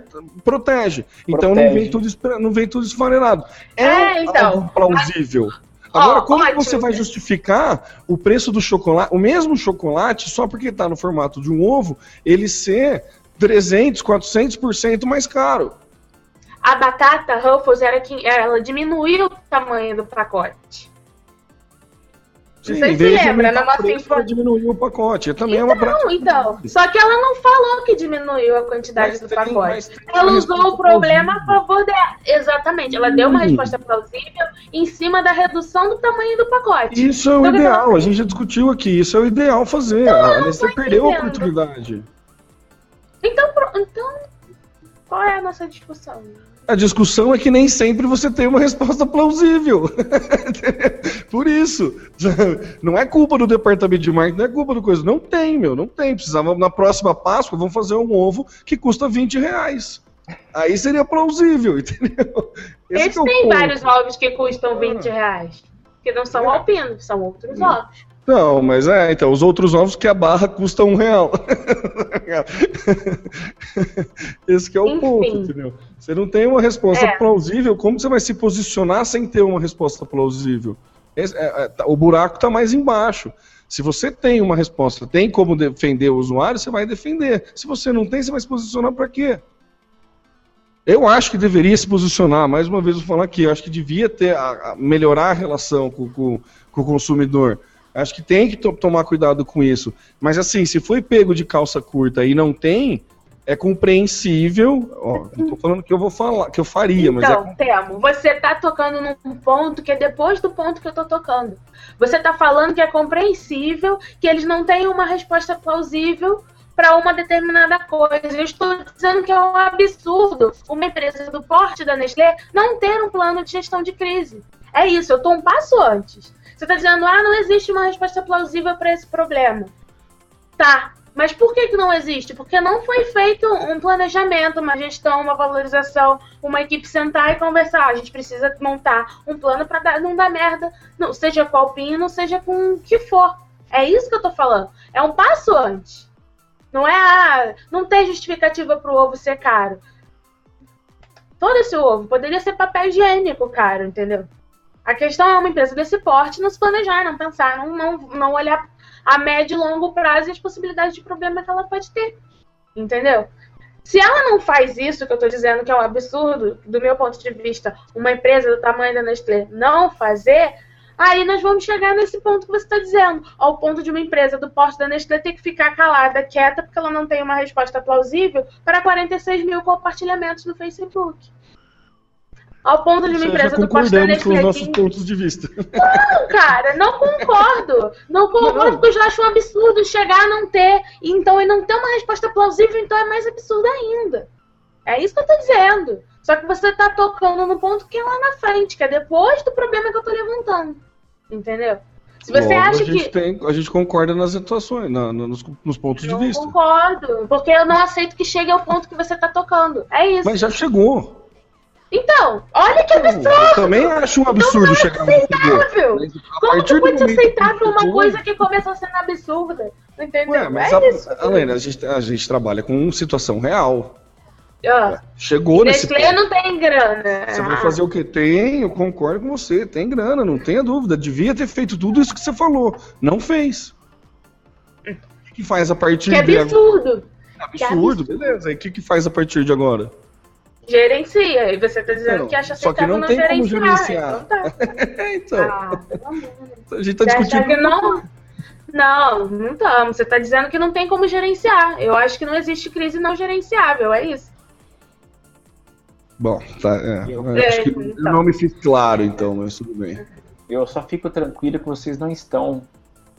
protege. 0.44 1.06
Então 1.28 1.54
protege. 1.54 1.66
não 1.66 1.74
vem 1.74 1.90
tudo 1.90 2.08
não 2.40 2.52
vem 2.52 2.68
tudo 2.68 2.86
esfarelado. 2.86 3.44
É, 3.76 3.86
é 3.86 4.24
então, 4.24 4.68
plausível. 4.70 5.50
Agora, 5.94 6.20
oh, 6.20 6.24
como 6.24 6.44
ótimo. 6.44 6.64
você 6.64 6.78
vai 6.78 6.94
justificar 6.94 8.02
o 8.08 8.18
preço 8.18 8.52
do 8.52 8.62
chocolate, 8.62 9.14
o 9.14 9.18
mesmo 9.18 9.58
chocolate, 9.58 10.30
só 10.30 10.48
porque 10.48 10.70
está 10.70 10.88
no 10.88 10.96
formato 10.96 11.42
de 11.42 11.52
um 11.52 11.64
ovo, 11.64 11.98
ele 12.24 12.48
ser 12.48 13.04
300, 13.40 14.02
400% 14.02 15.06
mais 15.06 15.26
caro? 15.26 15.74
A 16.62 16.76
batata 16.76 17.40
Ruffles, 17.40 17.82
era 17.82 18.00
que 18.02 18.26
ela 18.26 18.62
diminuiu 18.62 19.28
o 19.28 19.30
tamanho 19.50 19.96
do 19.96 20.06
pacote. 20.06 20.89
Sim, 22.62 22.76
Você 22.76 22.98
se 22.98 23.04
lembra, 23.04 23.52
na 23.54 23.64
nossa 23.64 23.90
info... 23.90 24.24
diminuiu 24.24 24.72
o 24.72 24.76
pacote. 24.76 25.34
Também 25.34 25.56
então, 25.56 25.70
é 25.70 25.74
uma 25.74 25.76
então, 25.76 25.88
prática. 25.88 26.14
Então, 26.14 26.60
só 26.66 26.88
que 26.90 26.98
ela 26.98 27.16
não 27.22 27.36
falou 27.36 27.84
que 27.84 27.96
diminuiu 27.96 28.58
a 28.58 28.64
quantidade 28.64 29.12
mas 29.12 29.22
do 29.22 29.28
tem, 29.28 29.38
pacote. 29.38 29.90
Ela 30.14 30.32
usou 30.34 30.60
o 30.68 30.78
problema 30.78 31.38
a 31.38 31.46
favor 31.46 31.86
dela. 31.86 32.16
Exatamente. 32.26 32.98
Ela 32.98 33.10
hum. 33.10 33.16
deu 33.16 33.30
uma 33.30 33.40
resposta 33.40 33.80
plausível 33.80 34.48
em 34.74 34.86
cima 34.86 35.24
da 35.24 35.32
redução 35.32 35.90
do 35.90 35.98
tamanho 36.00 36.38
do 36.38 36.46
pacote. 36.48 37.08
Isso 37.08 37.30
é 37.30 37.38
o 37.38 37.40
então, 37.40 37.56
ideal. 37.56 37.96
A 37.96 38.00
gente 38.00 38.18
já 38.18 38.26
discutiu 38.26 38.70
aqui. 38.70 39.00
Isso 39.00 39.16
é 39.16 39.20
o 39.22 39.26
ideal 39.26 39.66
fazer. 39.66 40.02
Então, 40.02 40.26
a 40.26 40.42
Nestlé 40.42 40.72
perdeu 40.74 41.06
a 41.08 41.18
oportunidade. 41.18 42.04
Então, 43.24 43.50
então, 43.76 44.14
qual 45.08 45.24
é 45.24 45.38
a 45.38 45.42
nossa 45.42 45.66
discussão? 45.66 46.24
A 46.70 46.76
discussão 46.76 47.34
é 47.34 47.38
que 47.40 47.50
nem 47.50 47.68
sempre 47.68 48.06
você 48.06 48.30
tem 48.30 48.46
uma 48.46 48.60
resposta 48.60 49.04
plausível. 49.04 49.90
Por 51.32 51.48
isso. 51.48 52.00
Não 52.84 52.96
é 52.96 53.08
culpa 53.08 53.40
do 53.40 53.48
departamento 53.48 54.04
de 54.04 54.12
marketing, 54.12 54.38
não 54.38 54.46
é 54.46 54.48
culpa 54.48 54.76
do 54.76 54.82
coisa. 54.82 55.04
Não 55.04 55.18
tem, 55.18 55.58
meu, 55.58 55.76
não 55.76 55.88
tem. 55.88 56.14
Precisava, 56.14 56.56
na 56.56 56.70
próxima 56.70 57.16
Páscoa, 57.16 57.58
vamos 57.58 57.74
fazer 57.74 57.96
um 57.96 58.12
ovo 58.14 58.46
que 58.66 58.78
custa 58.78 59.10
20 59.10 59.40
reais. 59.40 60.02
Aí 60.54 60.78
seria 60.78 61.04
plausível, 61.04 61.80
entendeu? 61.80 62.54
Esse 62.90 63.04
Eles 63.04 63.18
é 63.18 63.24
têm 63.24 63.48
vários 63.48 63.84
ovos 63.84 64.16
que 64.16 64.32
custam 64.32 64.80
20 64.80 65.10
ah. 65.10 65.14
reais. 65.14 65.64
Que 66.04 66.12
não 66.12 66.26
são 66.26 66.44
é. 66.44 66.58
alpinos, 66.58 67.06
são 67.06 67.22
outros 67.22 67.60
ovos. 67.60 68.06
Não, 68.30 68.62
mas 68.62 68.88
é, 68.88 69.12
então, 69.12 69.32
os 69.32 69.42
outros 69.42 69.74
ovos 69.74 69.96
que 69.96 70.08
a 70.08 70.14
barra 70.14 70.48
custa 70.48 70.84
um 70.84 70.94
real. 70.94 71.32
Esse 74.48 74.78
é 74.78 74.80
o 74.80 74.88
Enfim. 74.88 75.00
ponto, 75.00 75.38
entendeu? 75.38 75.74
Você 75.98 76.14
não 76.14 76.28
tem 76.28 76.46
uma 76.46 76.62
resposta 76.62 77.08
é. 77.08 77.18
plausível, 77.18 77.76
como 77.76 78.00
você 78.00 78.08
vai 78.08 78.20
se 78.20 78.36
posicionar 78.36 79.04
sem 79.04 79.26
ter 79.26 79.42
uma 79.42 79.60
resposta 79.60 80.06
plausível? 80.06 80.78
Esse, 81.16 81.36
é, 81.36 81.64
é, 81.64 81.68
tá, 81.70 81.88
o 81.88 81.98
buraco 81.98 82.36
está 82.36 82.52
mais 82.52 82.72
embaixo. 82.72 83.34
Se 83.68 83.82
você 83.82 84.12
tem 84.12 84.42
uma 84.42 84.56
resposta, 84.56 85.08
tem 85.08 85.28
como 85.28 85.56
defender 85.56 86.12
o 86.12 86.18
usuário, 86.18 86.60
você 86.60 86.70
vai 86.70 86.86
defender. 86.86 87.46
Se 87.56 87.66
você 87.66 87.92
não 87.92 88.06
tem, 88.06 88.22
você 88.22 88.30
vai 88.30 88.40
se 88.40 88.48
posicionar 88.48 88.92
para 88.92 89.10
quê? 89.10 89.40
Eu 90.86 91.08
acho 91.08 91.32
que 91.32 91.38
deveria 91.38 91.76
se 91.76 91.88
posicionar, 91.88 92.48
mais 92.48 92.68
uma 92.68 92.80
vez 92.80 92.98
vou 92.98 93.06
falar 93.06 93.24
aqui, 93.24 93.42
eu 93.42 93.52
acho 93.52 93.64
que 93.64 93.72
devia 93.72 94.08
ter 94.08 94.36
a, 94.36 94.74
a 94.74 94.76
melhorar 94.76 95.32
a 95.32 95.34
relação 95.34 95.90
com, 95.90 96.08
com, 96.08 96.40
com 96.72 96.82
o 96.82 96.86
consumidor. 96.86 97.60
Acho 97.94 98.16
que 98.16 98.22
tem 98.22 98.50
que 98.50 98.58
to 98.58 98.74
tomar 98.74 99.04
cuidado 99.04 99.44
com 99.44 99.64
isso. 99.64 99.94
Mas 100.20 100.38
assim, 100.38 100.66
se 100.66 100.80
foi 100.80 101.02
pego 101.02 101.34
de 101.34 101.44
calça 101.44 101.82
curta 101.82 102.26
e 102.26 102.36
não 102.36 102.54
tem, 102.54 103.04
é 103.50 103.56
compreensível. 103.56 104.96
Ó, 105.02 105.28
não 105.36 105.50
tô 105.50 105.56
falando 105.56 105.82
que 105.82 105.92
eu 105.92 105.98
vou 105.98 106.12
falar, 106.12 106.52
que 106.52 106.60
eu 106.60 106.64
faria, 106.64 107.12
mas. 107.12 107.24
Então, 107.24 107.48
é... 107.48 107.56
Temo, 107.56 108.00
você 108.00 108.36
tá 108.36 108.54
tocando 108.54 109.02
num 109.24 109.36
ponto 109.38 109.82
que 109.82 109.92
é 109.92 109.96
depois 109.96 110.40
do 110.40 110.52
ponto 110.52 110.80
que 110.80 110.88
eu 110.88 110.94
tô 110.94 111.04
tocando. 111.06 111.58
Você 111.98 112.20
tá 112.20 112.32
falando 112.34 112.76
que 112.76 112.82
é 112.82 112.86
compreensível, 112.86 113.98
que 114.22 114.28
eles 114.28 114.46
não 114.46 114.64
têm 114.64 114.88
uma 114.88 115.06
resposta 115.06 115.56
plausível 115.56 116.44
para 116.76 116.96
uma 116.96 117.12
determinada 117.12 117.80
coisa. 117.80 118.38
Eu 118.38 118.44
estou 118.44 118.84
dizendo 118.84 119.24
que 119.24 119.32
é 119.32 119.40
um 119.40 119.56
absurdo 119.56 120.54
uma 120.70 120.86
empresa 120.86 121.32
do 121.32 121.42
porte 121.42 121.84
da 121.84 121.98
Nestlé 121.98 122.38
não 122.54 122.80
ter 122.80 123.02
um 123.04 123.10
plano 123.10 123.44
de 123.44 123.52
gestão 123.52 123.82
de 123.82 123.94
crise. 123.94 124.44
É 124.72 124.86
isso, 124.86 125.12
eu 125.12 125.18
estou 125.18 125.34
um 125.34 125.42
passo 125.42 125.82
antes. 125.82 126.32
Você 126.60 126.66
está 126.66 126.76
dizendo, 126.76 127.06
ah, 127.06 127.24
não 127.24 127.34
existe 127.36 127.72
uma 127.72 127.86
resposta 127.86 128.22
plausível 128.22 128.76
para 128.76 128.92
esse 128.92 129.08
problema. 129.08 129.66
Tá, 130.58 130.94
mas 131.16 131.32
por 131.32 131.54
que, 131.54 131.70
que 131.70 131.78
não 131.78 131.94
existe? 131.94 132.34
Porque 132.34 132.60
não 132.60 132.82
foi 132.82 133.06
feito 133.06 133.48
um 133.48 133.80
planejamento, 133.80 134.60
uma 134.60 134.76
gestão, 134.76 135.22
uma 135.22 135.36
valorização, 135.36 136.20
uma 136.44 136.60
equipe 136.60 136.86
sentar 136.86 137.32
e 137.32 137.40
conversar. 137.40 137.88
A 137.88 137.96
gente 137.96 138.12
precisa 138.12 138.54
montar 138.60 139.22
um 139.26 139.40
plano 139.40 139.66
para 139.66 140.02
não 140.02 140.18
dar 140.18 140.30
merda, 140.30 140.70
não, 140.98 141.14
seja 141.14 141.46
com 141.46 141.56
alpino, 141.56 142.10
seja 142.10 142.42
com 142.42 142.74
o 142.74 142.80
que 142.82 143.00
for. 143.00 143.38
É 143.72 143.86
isso 143.86 144.10
que 144.10 144.16
eu 144.16 144.22
tô 144.22 144.32
falando. 144.32 144.70
É 144.94 145.02
um 145.02 145.14
passo 145.14 145.56
antes. 145.56 146.10
Não 146.74 146.86
é, 146.86 146.94
ah, 146.94 147.56
não 147.72 147.86
tem 147.86 148.06
justificativa 148.06 148.76
para 148.76 148.92
o 148.92 148.98
ovo 148.98 149.16
ser 149.16 149.38
caro. 149.38 149.80
Todo 151.40 151.56
esse 151.56 151.78
ovo 151.78 152.06
poderia 152.06 152.42
ser 152.42 152.58
papel 152.58 152.90
higiênico 152.90 153.48
caro, 153.48 153.86
entendeu? 153.86 154.28
A 154.90 154.96
questão 154.96 155.30
é 155.30 155.38
uma 155.38 155.50
empresa 155.50 155.76
desse 155.76 156.00
porte 156.00 156.42
não 156.42 156.50
se 156.50 156.58
planejar, 156.58 157.04
não 157.04 157.16
pensar, 157.16 157.60
não, 157.60 157.78
não, 157.78 157.98
não 158.08 158.34
olhar 158.34 158.68
a 159.06 159.20
médio 159.20 159.54
e 159.54 159.60
longo 159.60 159.94
prazo 159.94 160.30
e 160.30 160.32
as 160.32 160.40
possibilidades 160.40 160.96
de 160.96 161.04
problema 161.04 161.44
que 161.44 161.50
ela 161.52 161.64
pode 161.66 161.92
ter. 161.92 162.18
Entendeu? 162.76 163.28
Se 163.84 164.00
ela 164.00 164.32
não 164.32 164.42
faz 164.42 164.80
isso, 164.80 165.06
que 165.06 165.14
eu 165.14 165.16
estou 165.16 165.30
dizendo 165.30 165.64
que 165.64 165.70
é 165.70 165.76
um 165.76 165.80
absurdo, 165.80 166.60
do 166.66 166.82
meu 166.82 166.96
ponto 166.96 167.20
de 167.20 167.30
vista, 167.30 167.78
uma 167.94 168.14
empresa 168.14 168.50
do 168.50 168.62
tamanho 168.62 168.96
da 168.96 169.04
Nestlé 169.04 169.48
não 169.52 169.92
fazer, 169.92 170.56
aí 170.98 171.24
nós 171.24 171.40
vamos 171.44 171.64
chegar 171.64 171.94
nesse 171.94 172.20
ponto 172.20 172.48
que 172.48 172.52
você 172.52 172.64
está 172.64 172.80
dizendo, 172.80 173.22
ao 173.38 173.60
ponto 173.60 173.84
de 173.84 173.92
uma 173.92 174.00
empresa 174.00 174.40
do 174.40 174.50
porte 174.50 174.80
da 174.80 174.88
Nestlé 174.88 175.20
ter 175.20 175.34
que 175.34 175.42
ficar 175.44 175.76
calada, 175.76 176.24
quieta, 176.24 176.64
porque 176.64 176.80
ela 176.80 176.90
não 176.90 177.06
tem 177.06 177.22
uma 177.22 177.36
resposta 177.36 177.80
plausível 177.80 178.44
para 178.66 178.82
46 178.82 179.46
mil 179.46 179.62
compartilhamentos 179.62 180.46
no 180.46 180.56
Facebook. 180.56 181.32
Ao 182.64 182.84
ponto 182.84 183.08
de 183.10 183.16
uma 183.16 183.26
empresa 183.26 183.56
do 183.56 183.68
concordamos 183.68 184.24
com 184.24 184.34
os 184.34 184.42
nossos 184.42 184.68
pontos 184.68 185.06
de 185.06 185.16
vista. 185.16 185.50
Não, 185.58 186.28
cara, 186.28 186.76
não 186.76 186.94
concordo. 186.94 187.92
Não 188.10 188.30
concordo 188.30 188.60
não. 188.60 188.72
porque 188.72 188.88
eu 188.88 188.94
já 188.94 189.06
acho 189.06 189.22
um 189.22 189.26
absurdo 189.26 189.86
chegar 189.86 190.20
a 190.20 190.28
não 190.28 190.48
ter. 190.48 190.82
Então, 191.02 191.42
e 191.42 191.46
não 191.46 191.64
ter 191.64 191.74
uma 191.74 191.94
resposta 191.94 192.30
plausível, 192.30 192.78
então 192.78 192.98
é 192.98 193.06
mais 193.06 193.26
absurdo 193.26 193.66
ainda. 193.66 194.28
É 194.86 195.02
isso 195.02 195.14
que 195.14 195.22
eu 195.22 195.26
tô 195.26 195.38
dizendo. 195.38 196.00
Só 196.22 196.36
que 196.36 196.46
você 196.46 196.72
tá 196.74 196.90
tocando 196.90 197.46
no 197.46 197.60
ponto 197.60 197.88
que 197.88 197.98
é 197.98 198.04
lá 198.04 198.20
na 198.20 198.34
frente, 198.34 198.76
que 198.76 198.84
é 198.84 198.88
depois 198.88 199.42
do 199.44 199.52
problema 199.52 199.92
que 199.92 199.98
eu 199.98 200.04
tô 200.04 200.12
levantando. 200.12 200.76
Entendeu? 201.32 201.80
Se 202.24 202.32
você 202.32 202.54
Logo, 202.54 202.60
acha 202.60 202.84
a 202.84 202.86
gente 202.86 203.04
que. 203.06 203.10
Tem, 203.10 203.40
a 203.48 203.54
gente 203.54 203.72
concorda 203.72 204.14
nas 204.14 204.36
atuações, 204.36 204.92
na, 204.92 205.14
nos, 205.14 205.44
nos, 205.64 205.78
pontos 205.78 206.04
de 206.04 206.14
vista. 206.16 206.44
Eu 206.44 206.48
concordo, 206.48 207.28
porque 207.30 207.50
eu 207.50 207.66
não 207.66 207.78
aceito 207.82 208.16
que 208.16 208.26
chegue 208.26 208.52
ao 208.52 208.60
ponto 208.60 208.90
que 208.90 208.96
você 208.96 209.16
tá 209.16 209.30
tocando. 209.30 209.86
É 209.90 210.06
isso. 210.08 210.26
Mas 210.26 210.40
já 210.40 210.50
chegou. 210.50 211.29
Então, 211.92 212.44
olha 212.54 212.84
que 212.84 212.94
absurdo! 212.94 213.30
Eu 213.30 213.56
também 213.56 213.86
acho 213.86 214.22
um 214.22 214.28
absurdo 214.28 214.68
não 214.68 214.74
é 214.74 214.76
chegar 214.76 215.02
aceitável. 215.02 215.98
Como 216.40 216.64
que 216.64 216.80
pode 216.80 216.98
ser 217.00 217.04
aceitável 217.06 217.68
uma 217.68 217.92
coisa 217.92 218.22
que 218.22 218.36
começou 218.36 218.76
sendo 218.76 218.96
absurda? 218.96 219.72
Entendeu? 220.00 220.34
Ué, 220.34 220.50
mas 220.50 220.72
é 220.72 220.76
a, 220.76 220.90
isso. 220.90 221.10
Helena, 221.24 221.54
a 221.54 221.58
gente, 221.58 221.86
a 221.86 222.00
gente 222.00 222.28
trabalha 222.28 222.62
com 222.62 222.92
situação 222.92 223.40
real. 223.40 223.96
Ah. 224.68 225.02
Chegou 225.16 225.64
nesse 225.64 225.88
ponto. 225.88 226.02
não 226.14 226.30
tem 226.30 226.60
grana. 226.60 227.26
Você 227.28 227.42
vai 227.42 227.58
fazer 227.58 227.82
o 227.82 227.88
que? 227.88 228.04
Tem, 228.04 228.62
eu 228.62 228.70
concordo 228.70 229.22
com 229.22 229.30
você. 229.30 229.66
Tem 229.66 229.90
grana, 229.90 230.24
não 230.24 230.38
tenha 230.38 230.62
dúvida. 230.62 230.98
Devia 230.98 231.34
ter 231.34 231.48
feito 231.48 231.78
tudo 231.78 232.02
isso 232.02 232.14
que 232.14 232.20
você 232.20 232.34
falou. 232.34 232.76
Não 233.02 233.20
fez. 233.20 233.74
O 234.86 235.34
que 235.34 235.44
faz 235.44 235.72
a 235.72 235.76
partir 235.76 236.12
que 236.12 236.22
de 236.22 236.38
absurdo. 236.38 237.04
É 237.40 237.44
absurdo, 237.44 237.58
que 237.58 237.64
absurdo, 237.64 238.04
beleza. 238.04 238.52
E 238.52 238.56
o 238.56 238.58
que, 238.58 238.70
que 238.70 238.82
faz 238.82 239.08
a 239.08 239.10
partir 239.10 239.46
de 239.46 239.52
agora? 239.52 239.90
Gerencia. 240.70 241.54
E 241.54 241.58
você 241.58 241.84
tá 241.84 241.94
dizendo 241.94 242.20
não, 242.20 242.28
que 242.28 242.36
acha 242.36 242.54
aceitável 242.54 242.98
não, 242.98 243.00
não 243.00 243.08
tem 243.08 243.18
gerenciar. 243.18 243.62
Como 243.62 243.66
gerenciar. 243.66 244.26
Então, 244.26 244.26
tá. 244.26 245.14
então. 245.14 245.40
Ah, 245.40 246.76
a 246.76 246.84
gente 246.84 246.96
tá 246.96 247.06
discutindo. 247.06 247.46
Que 247.46 247.58
não... 247.58 248.04
Não, 248.72 249.28
não 249.28 249.54
estamos. 249.54 249.98
Você 249.98 250.04
está 250.04 250.20
dizendo 250.20 250.50
que 250.50 250.60
não 250.60 250.72
tem 250.72 250.88
como 250.88 251.08
gerenciar. 251.08 251.82
Eu 251.82 251.96
acho 251.96 252.20
que 252.20 252.26
não 252.26 252.36
existe 252.36 252.70
crise 252.70 253.00
não 253.00 253.16
gerenciável, 253.16 253.92
é 253.92 254.06
isso. 254.06 254.32
Bom, 256.20 256.40
tá, 256.62 256.76
é. 256.76 257.06
Eu, 257.08 257.36
é, 257.36 257.48
acho 257.48 257.64
que 257.64 257.70
então. 257.70 257.84
eu 257.98 258.14
não 258.14 258.24
me 258.24 258.34
fiz 258.34 258.54
claro, 258.62 259.02
então, 259.02 259.36
mas 259.36 259.58
tudo 259.58 259.74
bem. 259.74 260.06
Eu 260.50 260.68
só 260.68 260.84
fico 260.84 261.10
tranquilo 261.10 261.60
que 261.60 261.66
vocês 261.66 261.98
não 261.98 262.12
estão 262.12 262.62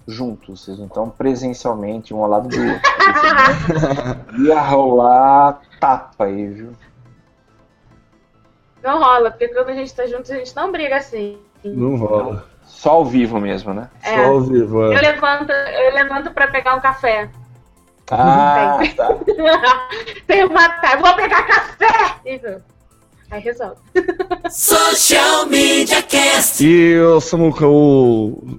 juntos, 0.07 0.65
vocês 0.65 0.79
não 0.79 0.87
estão 0.87 1.09
presencialmente 1.09 2.13
um 2.13 2.23
ao 2.23 2.29
lado 2.29 2.49
do 2.49 2.57
outro. 2.61 2.81
Ia 4.45 4.61
rolar 4.61 5.61
tapa 5.81 6.27
aí, 6.27 6.47
viu? 6.49 6.73
Não 8.83 8.99
rola, 8.99 9.31
porque 9.31 9.49
quando 9.49 9.69
a 9.71 9.75
gente 9.75 9.95
tá 9.95 10.07
junto, 10.07 10.33
a 10.33 10.37
gente 10.37 10.55
não 10.57 10.73
briga 10.73 10.97
assim. 10.97 11.39
Não 11.65 11.97
rola. 11.97 12.47
Só 12.65 12.91
ao 12.91 13.05
vivo 13.05 13.41
mesmo, 13.41 13.75
né? 13.75 13.91
É. 14.03 14.15
Só 14.15 14.31
ao 14.31 14.41
vivo, 14.41 14.85
é. 14.85 14.97
Eu 14.97 15.03
levanto, 15.03 15.51
eu 15.51 15.95
levanto 15.95 16.31
pra 16.31 16.49
pegar 16.49 16.77
um 16.77 16.81
café. 16.81 17.29
Ah, 18.11 18.79
Tem. 18.81 18.95
tá. 18.95 19.09
Tem 20.27 20.45
uma 20.45 20.69
tá, 20.69 20.97
vou 20.97 21.15
pegar 21.15 21.43
café! 21.45 22.17
Aí 23.31 23.41
resolve. 23.41 23.81
Social 24.51 25.47
Media 25.47 26.03
Cast. 26.03 26.67
E 26.67 26.99
o 27.01 27.21
Samuca, 27.21 27.67
o. 27.67 28.59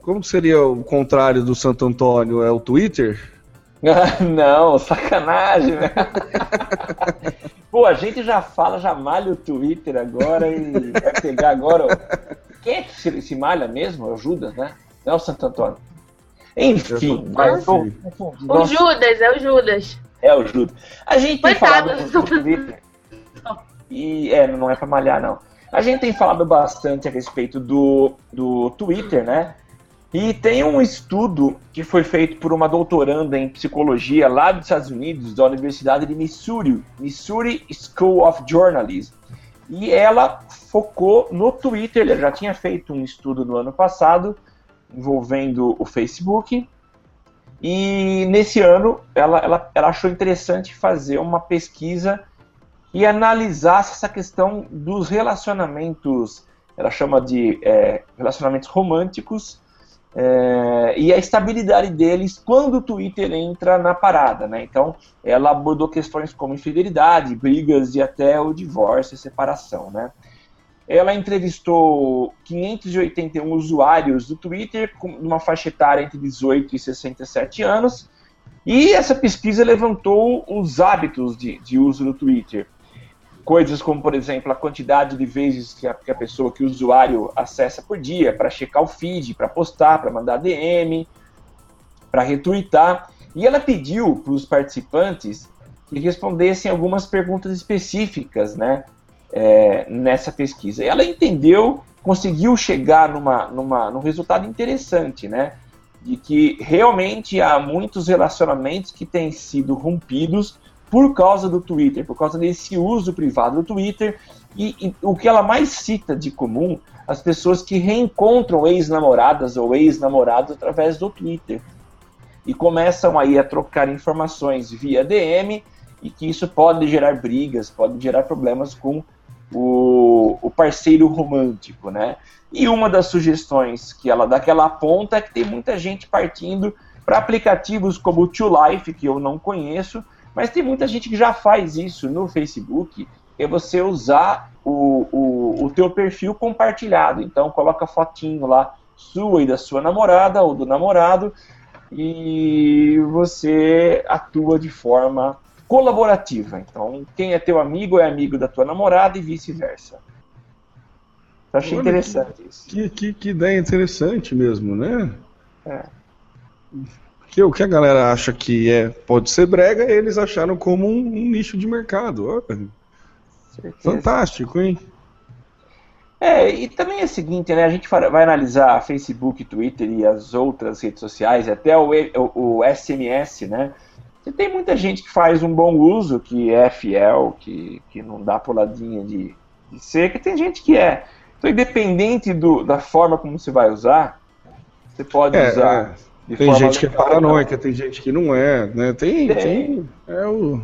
Como 0.00 0.24
seria 0.24 0.62
o 0.62 0.82
contrário 0.82 1.42
do 1.42 1.54
Santo 1.54 1.84
Antônio? 1.84 2.42
É 2.42 2.50
o 2.50 2.58
Twitter? 2.58 3.20
Não, 4.20 4.78
sacanagem, 4.78 5.76
né? 5.76 5.90
Pô, 7.70 7.84
a 7.86 7.94
gente 7.94 8.22
já 8.22 8.40
fala, 8.40 8.78
já 8.78 8.94
malha 8.94 9.32
o 9.32 9.36
Twitter 9.36 9.96
agora 9.96 10.48
e 10.48 10.90
vai 10.90 11.12
pegar 11.20 11.50
agora. 11.50 11.86
Quem 12.62 12.76
é 12.76 12.82
que 12.82 12.94
se, 12.94 13.22
se 13.22 13.36
malha 13.36 13.68
mesmo? 13.68 14.08
É 14.08 14.12
o 14.12 14.16
Judas, 14.16 14.54
né? 14.54 14.74
Não 15.04 15.12
é 15.12 15.16
o 15.16 15.18
Santo 15.18 15.46
Antônio. 15.46 15.76
Enfim, 16.56 17.24
mas. 17.32 17.66
O, 17.68 17.86
o 18.48 18.64
Judas, 18.66 19.20
é 19.20 19.30
o 19.30 19.38
Judas. 19.38 19.98
É 20.20 20.34
o 20.34 20.44
Judas. 20.46 20.74
A 21.06 21.18
gente 21.18 21.40
tem 21.40 21.54
falado 21.54 22.10
no 22.10 22.22
Twitter. 22.24 22.82
E 23.90 24.32
é, 24.32 24.46
não 24.46 24.70
é 24.70 24.74
pra 24.74 24.86
malhar, 24.86 25.20
não. 25.20 25.38
A 25.72 25.80
gente 25.80 26.00
tem 26.00 26.12
falado 26.12 26.44
bastante 26.44 27.06
a 27.06 27.10
respeito 27.10 27.60
do, 27.60 28.14
do 28.32 28.70
Twitter, 28.70 29.24
né? 29.24 29.54
E 30.12 30.32
tem 30.32 30.64
um 30.64 30.80
estudo 30.80 31.58
que 31.70 31.84
foi 31.84 32.02
feito 32.02 32.38
por 32.38 32.52
uma 32.52 32.66
doutoranda 32.66 33.38
em 33.38 33.48
psicologia 33.48 34.26
lá 34.26 34.52
dos 34.52 34.64
Estados 34.64 34.90
Unidos, 34.90 35.34
da 35.34 35.44
Universidade 35.44 36.06
de 36.06 36.14
Missouri, 36.14 36.82
Missouri 36.98 37.66
School 37.70 38.26
of 38.26 38.42
Journalism. 38.48 39.12
E 39.68 39.90
ela 39.90 40.40
focou 40.48 41.28
no 41.30 41.52
Twitter, 41.52 42.08
ela 42.08 42.18
já 42.18 42.32
tinha 42.32 42.54
feito 42.54 42.94
um 42.94 43.04
estudo 43.04 43.44
no 43.44 43.56
ano 43.56 43.70
passado 43.70 44.34
envolvendo 44.94 45.76
o 45.78 45.84
Facebook. 45.84 46.66
E 47.60 48.24
nesse 48.30 48.60
ano 48.60 49.00
ela, 49.14 49.38
ela, 49.40 49.70
ela 49.74 49.88
achou 49.88 50.08
interessante 50.08 50.74
fazer 50.74 51.18
uma 51.18 51.38
pesquisa 51.38 52.24
e 52.94 53.04
analisasse 53.04 53.92
essa 53.92 54.08
questão 54.08 54.66
dos 54.70 55.10
relacionamentos, 55.10 56.46
ela 56.76 56.90
chama 56.90 57.20
de 57.20 57.58
é, 57.62 58.04
relacionamentos 58.16 58.68
românticos, 58.68 59.60
é, 60.14 60.94
e 60.96 61.12
a 61.12 61.18
estabilidade 61.18 61.90
deles 61.90 62.38
quando 62.38 62.78
o 62.78 62.82
Twitter 62.82 63.30
entra 63.32 63.78
na 63.78 63.94
parada, 63.94 64.46
né? 64.48 64.62
Então, 64.62 64.96
ela 65.22 65.50
abordou 65.50 65.88
questões 65.88 66.32
como 66.32 66.54
infidelidade, 66.54 67.36
brigas 67.36 67.94
e 67.94 68.02
até 68.02 68.40
o 68.40 68.52
divórcio 68.52 69.14
e 69.14 69.18
separação, 69.18 69.90
né? 69.90 70.10
Ela 70.88 71.12
entrevistou 71.12 72.32
581 72.44 73.52
usuários 73.52 74.26
do 74.26 74.36
Twitter, 74.36 74.94
com 74.98 75.08
uma 75.08 75.38
faixa 75.38 75.68
etária 75.68 76.02
entre 76.02 76.18
18 76.18 76.74
e 76.74 76.78
67 76.78 77.62
anos, 77.62 78.08
e 78.64 78.92
essa 78.92 79.14
pesquisa 79.14 79.62
levantou 79.62 80.44
os 80.48 80.80
hábitos 80.80 81.36
de, 81.36 81.58
de 81.58 81.78
uso 81.78 82.04
do 82.04 82.14
Twitter. 82.14 82.66
Coisas 83.48 83.80
como, 83.80 84.02
por 84.02 84.14
exemplo, 84.14 84.52
a 84.52 84.54
quantidade 84.54 85.16
de 85.16 85.24
vezes 85.24 85.72
que 85.72 85.86
a, 85.86 85.94
que 85.94 86.10
a 86.10 86.14
pessoa, 86.14 86.52
que 86.52 86.62
o 86.62 86.66
usuário 86.66 87.32
acessa 87.34 87.80
por 87.80 87.98
dia 87.98 88.30
para 88.30 88.50
checar 88.50 88.82
o 88.82 88.86
feed, 88.86 89.32
para 89.32 89.48
postar, 89.48 90.02
para 90.02 90.10
mandar 90.10 90.36
DM, 90.36 91.08
para 92.10 92.22
retweetar. 92.22 93.08
E 93.34 93.46
ela 93.46 93.58
pediu 93.58 94.16
para 94.16 94.34
os 94.34 94.44
participantes 94.44 95.48
que 95.86 95.98
respondessem 95.98 96.70
algumas 96.70 97.06
perguntas 97.06 97.50
específicas 97.50 98.54
né, 98.54 98.84
é, 99.32 99.86
nessa 99.88 100.30
pesquisa. 100.30 100.84
Ela 100.84 101.02
entendeu, 101.02 101.82
conseguiu 102.02 102.54
chegar 102.54 103.08
numa, 103.08 103.46
numa, 103.46 103.90
num 103.90 104.00
resultado 104.00 104.46
interessante, 104.46 105.26
né? 105.26 105.54
De 106.02 106.18
que 106.18 106.58
realmente 106.60 107.40
há 107.40 107.58
muitos 107.58 108.08
relacionamentos 108.08 108.90
que 108.90 109.06
têm 109.06 109.32
sido 109.32 109.72
rompidos 109.72 110.58
por 110.90 111.14
causa 111.14 111.48
do 111.48 111.60
Twitter, 111.60 112.04
por 112.04 112.16
causa 112.16 112.38
desse 112.38 112.76
uso 112.76 113.12
privado 113.12 113.56
do 113.56 113.64
Twitter. 113.64 114.18
E, 114.56 114.74
e 114.80 114.94
o 115.02 115.14
que 115.14 115.28
ela 115.28 115.42
mais 115.42 115.68
cita 115.70 116.16
de 116.16 116.30
comum, 116.30 116.78
as 117.06 117.22
pessoas 117.22 117.62
que 117.62 117.78
reencontram 117.78 118.66
ex-namoradas 118.66 119.56
ou 119.56 119.74
ex-namorados 119.74 120.52
através 120.52 120.96
do 120.98 121.10
Twitter. 121.10 121.60
E 122.46 122.54
começam 122.54 123.18
aí 123.18 123.38
a 123.38 123.44
trocar 123.44 123.88
informações 123.88 124.70
via 124.70 125.04
DM 125.04 125.62
e 126.02 126.10
que 126.10 126.28
isso 126.28 126.48
pode 126.48 126.86
gerar 126.86 127.20
brigas, 127.20 127.68
pode 127.68 128.02
gerar 128.02 128.22
problemas 128.22 128.74
com 128.74 129.02
o, 129.52 130.38
o 130.40 130.50
parceiro 130.50 131.06
romântico, 131.06 131.90
né? 131.90 132.16
E 132.52 132.68
uma 132.68 132.88
das 132.88 133.06
sugestões 133.06 133.92
que 133.92 134.10
ela 134.10 134.26
dá 134.26 134.40
que 134.40 134.50
ela 134.50 134.64
aponta 134.64 135.16
é 135.16 135.20
que 135.20 135.32
tem 135.32 135.44
muita 135.44 135.78
gente 135.78 136.08
partindo 136.08 136.74
para 137.04 137.18
aplicativos 137.18 137.98
como 137.98 138.22
o 138.22 138.28
Two 138.28 138.50
Life, 138.66 138.92
que 138.94 139.06
eu 139.06 139.18
não 139.18 139.38
conheço, 139.38 140.02
mas 140.38 140.50
tem 140.50 140.62
muita 140.62 140.86
gente 140.86 141.08
que 141.08 141.16
já 141.16 141.34
faz 141.34 141.76
isso 141.76 142.08
no 142.08 142.28
Facebook, 142.28 143.08
é 143.36 143.44
você 143.44 143.82
usar 143.82 144.52
o, 144.64 145.04
o, 145.10 145.64
o 145.64 145.70
teu 145.70 145.90
perfil 145.90 146.32
compartilhado. 146.32 147.20
Então 147.20 147.50
coloca 147.50 147.88
fotinho 147.88 148.46
lá 148.46 148.76
sua 148.94 149.42
e 149.42 149.46
da 149.46 149.56
sua 149.56 149.80
namorada 149.80 150.40
ou 150.40 150.54
do 150.54 150.64
namorado 150.64 151.34
e 151.90 153.00
você 153.10 154.04
atua 154.08 154.60
de 154.60 154.70
forma 154.70 155.36
colaborativa. 155.66 156.60
Então, 156.60 157.04
quem 157.16 157.34
é 157.34 157.38
teu 157.40 157.58
amigo 157.58 157.98
é 157.98 158.06
amigo 158.06 158.38
da 158.38 158.46
tua 158.46 158.64
namorada 158.64 159.18
e 159.18 159.20
vice-versa. 159.20 159.98
Eu 161.52 161.58
achei 161.58 161.78
Olha, 161.78 161.88
interessante 161.88 162.42
que, 162.42 162.48
isso. 162.48 162.68
Que, 162.68 162.88
que, 162.88 163.12
que 163.12 163.30
ideia 163.30 163.58
interessante 163.58 164.36
mesmo, 164.36 164.76
né? 164.76 165.12
É. 165.66 165.84
Que 167.30 167.42
o 167.42 167.50
que 167.52 167.62
a 167.62 167.66
galera 167.66 168.12
acha 168.12 168.32
que 168.32 168.70
é 168.70 168.88
pode 168.88 169.30
ser 169.30 169.46
brega, 169.46 169.84
eles 169.90 170.18
acharam 170.18 170.56
como 170.56 170.86
um, 170.86 170.98
um 170.98 171.30
nicho 171.30 171.56
de 171.56 171.66
mercado. 171.66 172.42
Fantástico, 173.82 174.60
hein? 174.60 174.78
É, 176.20 176.48
e 176.50 176.68
também 176.68 177.00
é 177.00 177.04
o 177.04 177.08
seguinte, 177.08 177.54
né? 177.54 177.64
A 177.64 177.68
gente 177.68 177.88
vai 177.88 178.22
analisar 178.24 178.82
Facebook, 178.82 179.44
Twitter 179.44 179.88
e 179.88 180.04
as 180.04 180.34
outras 180.34 180.80
redes 180.80 180.98
sociais, 181.00 181.48
até 181.48 181.76
o, 181.78 181.90
o, 182.34 182.58
o 182.58 182.64
SMS, 182.64 183.42
né? 183.48 183.72
E 184.26 184.32
tem 184.32 184.52
muita 184.52 184.76
gente 184.76 185.02
que 185.02 185.10
faz 185.10 185.42
um 185.42 185.54
bom 185.54 185.74
uso, 185.76 186.18
que 186.20 186.52
é 186.52 186.68
fiel, 186.70 187.36
que, 187.40 187.82
que 187.88 188.02
não 188.02 188.22
dá 188.22 188.38
puladinha 188.38 189.04
de, 189.04 189.34
de 189.70 189.80
seca, 189.84 190.18
tem 190.18 190.36
gente 190.36 190.62
que 190.62 190.76
é. 190.76 191.06
Então, 191.38 191.48
independente 191.50 192.34
do, 192.34 192.64
da 192.64 192.80
forma 192.80 193.16
como 193.16 193.38
você 193.38 193.50
vai 193.52 193.70
usar, 193.70 194.20
você 194.94 195.04
pode 195.04 195.38
É, 195.38 195.42
usar. 195.42 195.94
de 195.94 196.07
Tem 196.36 196.54
gente 196.54 196.78
que 196.78 196.86
é 196.86 196.90
paranoica, 196.90 197.56
tem 197.56 197.72
gente 197.72 198.02
que 198.02 198.12
não 198.12 198.34
é, 198.34 198.66
né? 198.66 198.92
Tem, 198.92 199.28
Tem. 199.28 199.36
tem, 199.36 199.88
é 200.06 200.26
o 200.26 200.60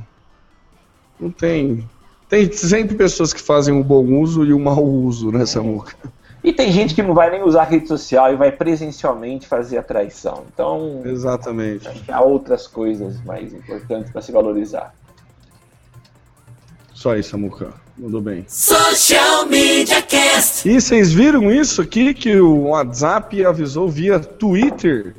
não 1.18 1.30
tem. 1.30 1.88
Tem 2.28 2.50
sempre 2.52 2.96
pessoas 2.96 3.32
que 3.32 3.40
fazem 3.40 3.72
um 3.72 3.82
bom 3.82 4.04
uso 4.20 4.44
e 4.44 4.52
um 4.52 4.58
mau 4.58 4.84
uso 4.84 5.30
nessa 5.30 5.62
muca. 5.62 5.94
E 6.42 6.52
tem 6.52 6.70
gente 6.70 6.94
que 6.94 7.02
não 7.02 7.14
vai 7.14 7.30
nem 7.30 7.42
usar 7.42 7.62
a 7.62 7.64
rede 7.64 7.88
social 7.88 8.32
e 8.32 8.36
vai 8.36 8.52
presencialmente 8.52 9.46
fazer 9.46 9.78
a 9.78 9.82
traição. 9.82 10.44
Então, 10.52 11.00
Exatamente. 11.04 11.88
acho 11.88 12.02
que 12.02 12.12
há 12.12 12.20
outras 12.20 12.66
coisas 12.66 13.22
mais 13.24 13.54
importantes 13.54 14.10
para 14.10 14.20
se 14.20 14.30
valorizar. 14.30 14.94
Só 16.92 17.16
isso, 17.16 17.30
Samuca. 17.30 17.72
Mandou 17.96 18.20
bem. 18.20 18.44
Social 18.48 19.46
Media 19.46 20.02
Cast. 20.02 20.68
E 20.68 20.80
vocês 20.80 21.12
viram 21.12 21.50
isso 21.50 21.80
aqui 21.80 22.12
que 22.12 22.36
o 22.36 22.68
WhatsApp 22.68 23.44
avisou 23.44 23.88
via 23.88 24.18
Twitter 24.18 25.14